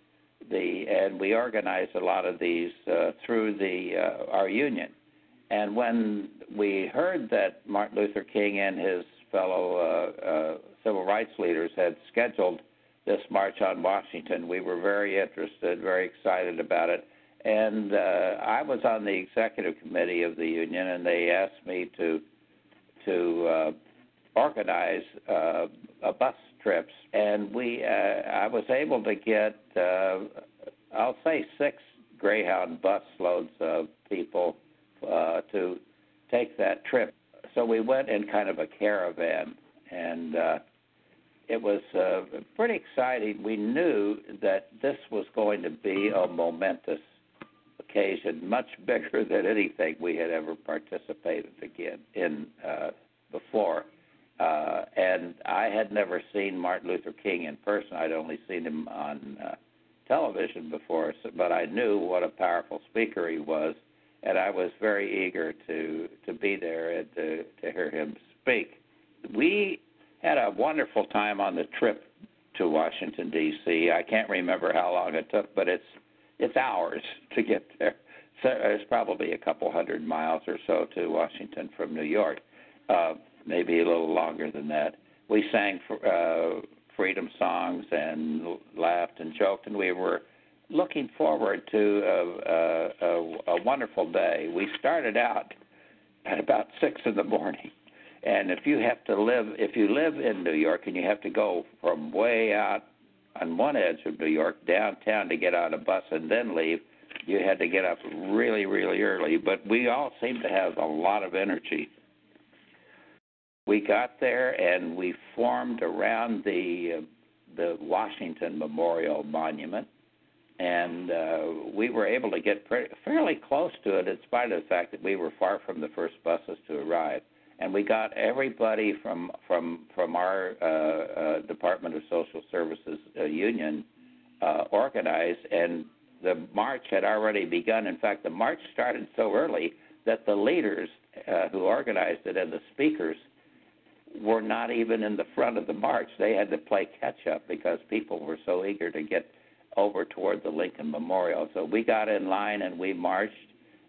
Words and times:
The 0.49 0.85
and 0.89 1.19
we 1.19 1.35
organized 1.35 1.95
a 1.95 2.03
lot 2.03 2.25
of 2.25 2.39
these 2.39 2.71
uh, 2.87 3.11
through 3.25 3.57
the 3.57 3.93
uh, 3.97 4.31
our 4.31 4.49
union. 4.49 4.89
And 5.51 5.75
when 5.75 6.29
we 6.55 6.89
heard 6.93 7.29
that 7.29 7.61
Martin 7.67 7.97
Luther 7.97 8.23
King 8.23 8.59
and 8.59 8.79
his 8.79 9.03
fellow 9.31 9.75
uh, 9.75 10.25
uh, 10.25 10.57
civil 10.83 11.05
rights 11.05 11.31
leaders 11.37 11.71
had 11.75 11.95
scheduled 12.11 12.61
this 13.05 13.21
march 13.29 13.61
on 13.61 13.83
Washington, 13.83 14.47
we 14.47 14.61
were 14.61 14.79
very 14.79 15.19
interested, 15.19 15.81
very 15.81 16.05
excited 16.05 16.59
about 16.59 16.89
it. 16.89 17.05
And 17.43 17.93
uh, 17.93 18.37
I 18.45 18.61
was 18.61 18.79
on 18.85 19.03
the 19.03 19.11
executive 19.11 19.75
committee 19.81 20.23
of 20.23 20.35
the 20.37 20.47
union, 20.47 20.87
and 20.87 21.05
they 21.05 21.31
asked 21.31 21.65
me 21.65 21.89
to 21.97 22.21
to 23.05 23.47
uh, 23.47 23.71
organize 24.35 25.03
uh, 25.29 25.67
bus 26.19 26.35
trips, 26.61 26.93
and 27.13 27.53
we 27.53 27.83
uh, 27.83 27.87
I 27.87 28.47
was 28.47 28.63
able 28.69 29.03
to 29.03 29.15
get 29.15 29.57
I'll 30.93 31.17
say 31.23 31.45
six 31.57 31.77
Greyhound 32.17 32.81
bus 32.81 33.03
loads 33.19 33.49
of 33.59 33.87
people 34.09 34.57
to 35.01 35.77
take 36.29 36.57
that 36.57 36.85
trip. 36.85 37.13
So 37.55 37.65
we 37.65 37.81
went 37.81 38.09
in 38.09 38.27
kind 38.27 38.47
of 38.47 38.59
a 38.59 38.67
caravan, 38.67 39.55
and 39.91 40.35
uh, 40.35 40.59
it 41.49 41.61
was 41.61 41.81
uh, 41.93 42.39
pretty 42.55 42.75
exciting. 42.75 43.43
We 43.43 43.57
knew 43.57 44.17
that 44.41 44.69
this 44.81 44.97
was 45.11 45.25
going 45.35 45.61
to 45.63 45.69
be 45.69 46.11
a 46.15 46.27
momentous 46.27 46.99
occasion, 47.91 48.47
much 48.47 48.67
bigger 48.85 49.23
than 49.23 49.45
anything 49.45 49.95
we 49.99 50.15
had 50.15 50.29
ever 50.29 50.55
participated 50.55 51.51
again 51.61 51.99
in 52.13 52.47
uh, 52.67 52.91
before. 53.31 53.85
Uh, 54.39 54.85
and 54.97 55.35
I 55.45 55.65
had 55.65 55.91
never 55.91 56.21
seen 56.33 56.57
Martin 56.57 56.89
Luther 56.89 57.13
King 57.13 57.43
in 57.43 57.57
person. 57.57 57.93
I'd 57.93 58.11
only 58.11 58.39
seen 58.47 58.65
him 58.65 58.87
on 58.87 59.37
uh, 59.43 59.55
television 60.07 60.69
before, 60.69 61.13
so, 61.21 61.29
but 61.37 61.51
I 61.51 61.65
knew 61.65 61.97
what 61.99 62.23
a 62.23 62.29
powerful 62.29 62.81
speaker 62.89 63.29
he 63.29 63.37
was, 63.37 63.75
and 64.23 64.37
I 64.37 64.49
was 64.49 64.71
very 64.79 65.27
eager 65.27 65.53
to 65.67 66.09
to 66.25 66.33
be 66.33 66.55
there 66.55 66.97
and 66.97 67.07
to 67.15 67.43
to 67.61 67.71
hear 67.71 67.91
him 67.91 68.15
speak. 68.41 68.81
We 69.35 69.79
had 70.23 70.37
a 70.37 70.49
wonderful 70.57 71.05
time 71.05 71.39
on 71.39 71.55
the 71.55 71.65
trip 71.79 72.03
to 72.57 72.67
Washington 72.67 73.29
D.C. 73.29 73.91
I 73.91 74.01
can't 74.01 74.29
remember 74.29 74.73
how 74.73 74.91
long 74.91 75.13
it 75.13 75.29
took, 75.29 75.53
but 75.53 75.67
it's 75.67 75.83
it's 76.41 76.57
hours 76.57 77.01
to 77.35 77.43
get 77.43 77.63
there. 77.79 77.95
So 78.43 78.49
it's 78.51 78.83
probably 78.89 79.33
a 79.33 79.37
couple 79.37 79.71
hundred 79.71 80.05
miles 80.05 80.41
or 80.47 80.57
so 80.67 80.87
to 80.95 81.07
Washington 81.07 81.69
from 81.77 81.93
New 81.93 82.03
York. 82.03 82.39
Uh, 82.89 83.13
maybe 83.45 83.79
a 83.79 83.85
little 83.85 84.13
longer 84.13 84.51
than 84.51 84.67
that. 84.67 84.95
We 85.29 85.45
sang 85.51 85.79
for, 85.87 85.97
uh, 86.05 86.61
freedom 86.97 87.29
songs 87.39 87.85
and 87.91 88.57
laughed 88.77 89.19
and 89.19 89.33
joked, 89.37 89.67
and 89.67 89.75
we 89.75 89.91
were 89.91 90.21
looking 90.69 91.09
forward 91.17 91.61
to 91.71 92.01
a, 92.05 92.51
a, 92.51 92.89
a, 93.01 93.37
a 93.47 93.63
wonderful 93.63 94.11
day. 94.11 94.51
We 94.53 94.67
started 94.79 95.17
out 95.17 95.53
at 96.25 96.39
about 96.39 96.67
six 96.79 97.01
in 97.05 97.15
the 97.15 97.23
morning, 97.23 97.71
and 98.23 98.51
if 98.51 98.65
you 98.65 98.79
have 98.79 99.03
to 99.05 99.21
live, 99.21 99.47
if 99.57 99.75
you 99.75 99.93
live 99.93 100.19
in 100.19 100.43
New 100.43 100.53
York 100.53 100.81
and 100.85 100.95
you 100.95 101.03
have 101.03 101.21
to 101.21 101.29
go 101.29 101.65
from 101.79 102.11
way 102.11 102.53
out 102.53 102.83
on 103.39 103.57
one 103.57 103.75
edge 103.75 103.99
of 104.05 104.19
New 104.19 104.27
York 104.27 104.65
downtown 104.65 105.29
to 105.29 105.37
get 105.37 105.53
on 105.53 105.73
a 105.73 105.77
bus 105.77 106.03
and 106.11 106.29
then 106.29 106.55
leave, 106.55 106.79
you 107.25 107.39
had 107.39 107.59
to 107.59 107.67
get 107.67 107.85
up 107.85 107.97
really, 108.29 108.65
really 108.65 109.01
early. 109.01 109.37
But 109.37 109.65
we 109.67 109.87
all 109.87 110.11
seemed 110.21 110.41
to 110.43 110.49
have 110.49 110.77
a 110.77 110.85
lot 110.85 111.23
of 111.23 111.35
energy 111.35 111.89
we 113.67 113.79
got 113.79 114.19
there 114.19 114.59
and 114.59 114.95
we 114.95 115.13
formed 115.35 115.81
around 115.81 116.43
the 116.43 116.97
uh, 116.97 117.01
the 117.57 117.77
Washington 117.81 118.57
Memorial 118.57 119.23
Monument, 119.23 119.85
and 120.59 121.11
uh, 121.11 121.39
we 121.73 121.89
were 121.89 122.07
able 122.07 122.31
to 122.31 122.39
get 122.39 122.65
pretty, 122.65 122.93
fairly 123.03 123.39
close 123.47 123.73
to 123.83 123.99
it, 123.99 124.07
in 124.07 124.17
spite 124.23 124.53
of 124.53 124.63
the 124.63 124.67
fact 124.69 124.91
that 124.91 125.03
we 125.03 125.17
were 125.17 125.33
far 125.37 125.59
from 125.65 125.81
the 125.81 125.89
first 125.89 126.13
buses 126.23 126.57
to 126.67 126.77
arrive. 126.77 127.21
And 127.61 127.73
we 127.73 127.83
got 127.83 128.11
everybody 128.13 128.95
from 129.03 129.31
from 129.47 129.85
from 129.93 130.15
our 130.15 130.53
uh, 130.61 130.65
uh, 130.65 131.41
Department 131.41 131.95
of 131.95 132.01
Social 132.09 132.41
Services 132.49 132.97
uh, 133.19 133.25
union 133.25 133.85
uh, 134.41 134.63
organized, 134.71 135.45
and 135.51 135.85
the 136.23 136.47
march 136.53 136.83
had 136.89 137.03
already 137.03 137.45
begun. 137.45 137.87
In 137.87 137.97
fact, 137.97 138.23
the 138.23 138.29
march 138.29 138.59
started 138.73 139.07
so 139.15 139.33
early 139.33 139.73
that 140.05 140.25
the 140.25 140.35
leaders 140.35 140.89
uh, 141.27 141.49
who 141.49 141.59
organized 141.59 142.25
it 142.25 142.35
and 142.37 142.51
the 142.51 142.61
speakers 142.73 143.17
were 144.19 144.41
not 144.41 144.71
even 144.71 145.03
in 145.03 145.15
the 145.15 145.25
front 145.35 145.57
of 145.57 145.67
the 145.67 145.73
march. 145.73 146.09
They 146.17 146.33
had 146.33 146.49
to 146.51 146.57
play 146.57 146.89
catch 146.99 147.27
up 147.31 147.47
because 147.47 147.79
people 147.89 148.19
were 148.19 148.37
so 148.45 148.65
eager 148.65 148.91
to 148.91 149.03
get 149.03 149.27
over 149.77 150.05
toward 150.05 150.43
the 150.43 150.49
Lincoln 150.49 150.91
Memorial. 150.91 151.47
So 151.53 151.63
we 151.63 151.83
got 151.83 152.09
in 152.09 152.27
line 152.27 152.61
and 152.61 152.77
we 152.77 152.93
marched, 152.93 153.33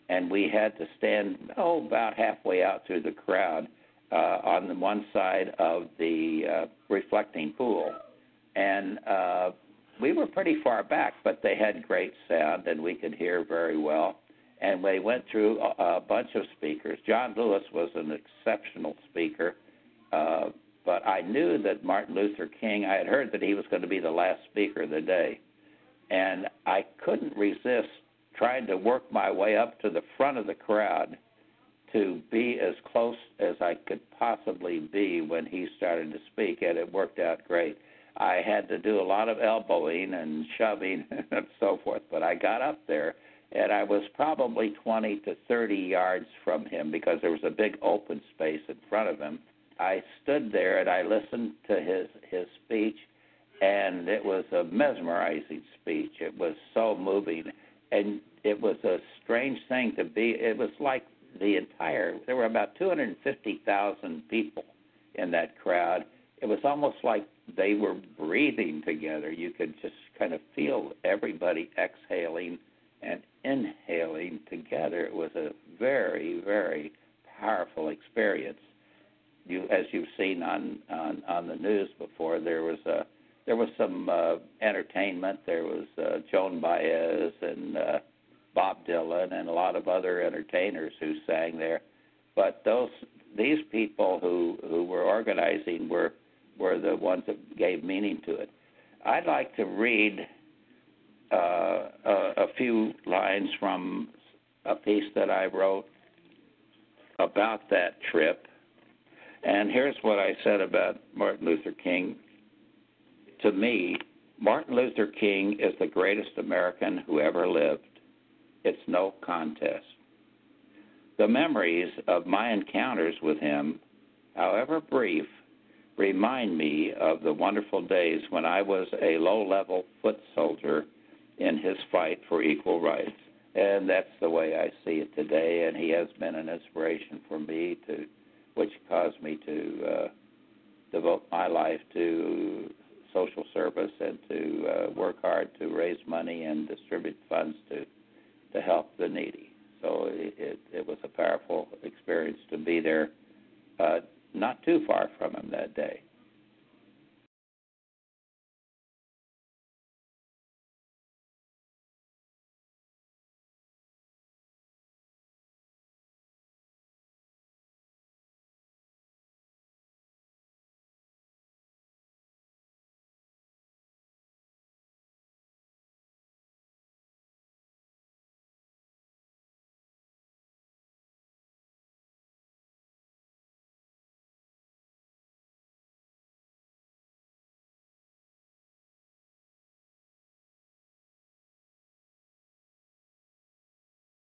and 0.09 0.31
we 0.31 0.49
had 0.53 0.77
to 0.79 0.87
stand 0.99 1.39
oh 1.57 1.87
about 1.87 2.15
halfway 2.15 2.63
out 2.63 2.87
through 2.87 3.03
the 3.03 3.13
crowd 3.13 3.69
uh, 4.11 4.39
on 4.45 4.69
the 4.69 4.75
one 4.75 5.07
side 5.13 5.55
of 5.59 5.85
the 5.99 6.43
uh, 6.51 6.67
reflecting 6.89 7.53
pool, 7.57 7.93
and 8.57 8.99
uh, 9.07 9.51
we 10.01 10.13
were 10.13 10.27
pretty 10.27 10.57
far 10.63 10.83
back, 10.83 11.15
but 11.25 11.41
they 11.43 11.57
had 11.57 11.87
great 11.87 12.13
sound 12.29 12.67
and 12.67 12.83
we 12.83 12.95
could 12.95 13.15
hear 13.15 13.45
very 13.45 13.79
well. 13.79 14.19
And 14.61 14.83
we 14.83 15.01
went 15.01 15.25
through 15.31 15.61
a, 15.61 15.97
a 15.97 16.01
bunch 16.01 16.29
of 16.35 16.43
speakers. 16.57 16.99
John 17.07 17.35
Lewis 17.37 17.63
was 17.73 17.91
an 17.95 18.13
exceptional 18.13 18.95
speaker 19.11 19.57
uh, 20.13 20.51
but 20.85 21.07
I 21.07 21.21
knew 21.23 21.59
that 21.63 21.85
Martin 21.85 22.15
Luther 22.15 22.49
King, 22.61 22.85
I 22.85 22.97
had 22.97 23.07
heard 23.07 23.33
that 23.33 23.43
he 23.43 23.55
was 23.55 23.65
going 23.71 23.83
to 23.83 23.89
be 23.89 24.01
the 24.01 24.11
last 24.11 24.41
speaker 24.51 24.83
of 24.83 24.91
the 24.91 25.01
day. 25.01 25.41
And 26.11 26.47
I 26.67 26.85
couldn't 27.05 27.37
resist 27.37 27.89
trying 28.37 28.67
to 28.67 28.77
work 28.77 29.11
my 29.13 29.31
way 29.31 29.57
up 29.57 29.81
to 29.81 29.91
the 29.91 30.03
front 30.17 30.39
of 30.39 30.47
the 30.47 30.55
crowd 30.55 31.17
to 31.93 32.21
be 32.31 32.59
as 32.61 32.75
close 32.91 33.17
as 33.39 33.57
I 33.61 33.75
could 33.87 34.01
possibly 34.19 34.81
be 34.81 35.21
when 35.21 35.45
he 35.45 35.69
started 35.77 36.13
to 36.13 36.19
speak, 36.33 36.63
and 36.63 36.79
it 36.79 36.91
worked 36.91 37.19
out 37.19 37.47
great. 37.47 37.77
I 38.17 38.43
had 38.45 38.69
to 38.69 38.79
do 38.79 39.01
a 39.01 39.03
lot 39.03 39.29
of 39.29 39.39
elbowing 39.41 40.15
and 40.15 40.45
shoving 40.59 41.05
and 41.31 41.47
so 41.61 41.79
forth, 41.85 42.03
but 42.11 42.23
I 42.23 42.35
got 42.35 42.63
up 42.63 42.79
there 42.87 43.15
and 43.55 43.71
I 43.71 43.83
was 43.83 44.03
probably 44.17 44.73
20 44.83 45.17
to 45.27 45.37
30 45.47 45.75
yards 45.75 46.25
from 46.43 46.65
him 46.65 46.91
because 46.91 47.19
there 47.21 47.31
was 47.31 47.45
a 47.45 47.51
big 47.51 47.77
open 47.83 48.23
space 48.35 48.63
in 48.69 48.77
front 48.89 49.11
of 49.11 49.19
him 49.19 49.41
I 49.83 50.03
stood 50.23 50.53
there 50.53 50.79
and 50.79 50.89
I 50.89 51.03
listened 51.03 51.53
to 51.69 51.81
his 51.81 52.09
his 52.31 52.47
speech, 52.65 52.97
and 53.61 54.09
it 54.09 54.25
was 54.25 54.45
a 54.53 54.65
mesmerizing 54.65 55.63
speech. 55.81 56.13
It 56.21 56.37
was 56.39 56.55
so 56.75 56.97
moving, 56.97 57.45
and 57.93 58.21
it 58.43 58.61
was 58.61 58.77
a 58.85 58.97
strange 59.23 59.59
thing 59.69 59.95
to 59.97 60.05
be. 60.05 60.31
It 60.31 60.57
was 60.57 60.71
like 60.81 61.05
the 61.39 61.57
entire. 61.57 62.19
There 62.27 62.37
were 62.37 62.47
about 62.47 62.75
250,000 62.77 64.23
people 64.29 64.65
in 65.15 65.31
that 65.31 65.59
crowd. 65.63 66.05
It 66.41 66.47
was 66.47 66.59
almost 66.65 66.97
like 67.05 67.27
they 67.57 67.75
were 67.75 67.97
breathing 68.19 68.83
together. 68.85 69.31
You 69.31 69.51
could 69.51 69.75
just 69.81 69.95
kind 70.19 70.33
of 70.33 70.41
feel 70.57 70.93
everybody 71.05 71.71
exhaling 71.79 72.59
and 73.03 73.23
inhaling 73.45 74.41
together. 74.51 75.05
It 75.05 75.15
was 75.15 75.31
a 75.37 75.51
very, 75.79 76.41
very 76.45 76.93
powerful 77.41 77.91
experience 77.91 78.59
you 79.47 79.65
as 79.71 79.87
you've 79.93 80.09
seen 80.17 80.43
on 80.43 80.79
on 80.91 81.23
on 81.29 81.49
the 81.49 81.57
news 81.57 81.89
before 81.99 82.41
there 82.41 82.63
was 82.63 82.79
a 82.87 83.05
there 83.47 83.57
was 83.57 83.69
some 83.77 84.09
uh, 84.09 84.37
entertainment. 84.61 85.41
There 85.47 85.65
was 85.65 85.87
uh, 85.99 86.19
Joan 86.31 86.61
Baez 86.61 87.33
and 87.43 87.77
uh, 87.77 87.99
Bob 88.55 88.87
Dylan 88.87 89.33
and 89.33 89.49
a 89.49 89.53
lot 89.53 89.77
of 89.77 89.89
other 89.89 90.23
entertainers 90.23 90.93
who 91.01 91.15
sang 91.27 91.59
there. 91.59 91.81
But 92.37 92.63
those 92.65 92.91
these 93.37 93.59
people 93.71 94.19
who 94.21 94.59
who 94.69 94.85
were 94.85 95.03
organizing 95.03 95.89
were 95.89 96.13
were 96.59 96.79
the 96.79 96.97
ones 96.97 97.25
that 97.27 97.57
gave 97.57 97.83
meaning 97.83 98.21
to 98.27 98.37
it. 98.37 98.51
I'd 99.05 99.27
like 99.27 99.57
to 99.57 99.65
read 99.65 100.21
uh, 101.33 101.89
a, 102.05 102.33
a 102.37 102.47
few 102.57 102.93
lines 103.07 103.49
from 103.59 104.09
a 104.65 104.77
piece 104.77 105.05
that 105.15 105.31
I 105.31 105.47
wrote 105.47 105.87
about 107.19 107.69
that 107.71 107.97
trip. 108.11 108.47
And 109.43 109.71
here's 109.71 109.97
what 110.03 110.19
I 110.19 110.37
said 110.45 110.61
about 110.61 111.01
Martin 111.17 111.47
Luther 111.47 111.73
King. 111.73 112.17
To 113.43 113.53
me, 113.53 113.97
Martin 114.41 114.77
Luther 114.77 115.07
King 115.07 115.59
is 115.61 115.75
the 115.79 115.87
greatest 115.87 116.31
American 116.39 116.99
who 116.99 117.21
ever 117.21 117.49
lived. 117.49 117.83
It's 118.65 118.79
no 118.87 119.15
contest. 119.21 119.85
The 121.19 121.27
memories 121.27 121.93
of 122.07 122.27
my 122.27 122.53
encounters 122.53 123.15
with 123.23 123.39
him, 123.39 123.81
however 124.37 124.81
brief, 124.81 125.27
remind 125.97 126.57
me 126.57 126.93
of 126.99 127.23
the 127.23 127.33
wonderful 127.33 127.83
days 127.83 128.21
when 128.31 128.45
I 128.45 128.63
was 128.63 128.87
a 129.01 129.19
low 129.19 129.47
level 129.47 129.85
foot 130.01 130.21
soldier 130.35 130.85
in 131.39 131.59
his 131.59 131.77
fight 131.91 132.21
for 132.29 132.43
equal 132.43 132.81
rights. 132.81 133.11
And 133.55 133.89
that's 133.89 134.09
the 134.21 134.31
way 134.31 134.57
I 134.57 134.71
see 134.85 134.99
it 134.99 135.15
today, 135.15 135.67
and 135.67 135.77
he 135.77 135.91
has 135.91 136.09
been 136.19 136.35
an 136.37 136.49
inspiration 136.49 137.21
for 137.29 137.39
me 137.39 137.77
to 137.87 138.07
which 138.55 138.71
caused 138.89 139.21
me 139.23 139.39
to 139.47 139.85
uh, 139.87 140.09
devote 140.93 141.25
my 141.31 141.47
life 141.47 141.81
to 141.95 142.71
social 143.13 143.45
service 143.53 143.91
and 144.01 144.19
to 144.29 144.67
uh, 144.67 144.91
work 144.91 145.21
hard 145.23 145.51
to 145.59 145.69
raise 145.69 145.99
money 146.07 146.45
and 146.45 146.69
distribute 146.69 147.19
funds 147.29 147.57
to 147.71 147.85
to 148.53 148.61
help 148.61 148.97
the 148.99 149.09
needy. 149.09 149.53
So 149.81 150.09
it, 150.09 150.35
it, 150.39 150.59
it 150.73 150.87
was 150.87 150.99
a 151.05 151.09
powerful 151.09 151.69
experience 151.83 152.39
to 152.51 152.59
be 152.59 152.81
there, 152.81 153.09
uh, 153.81 154.01
not 154.35 154.63
too 154.63 154.85
far 154.87 155.09
from 155.19 155.33
him 155.35 155.49
that 155.53 155.75
day. 155.75 156.03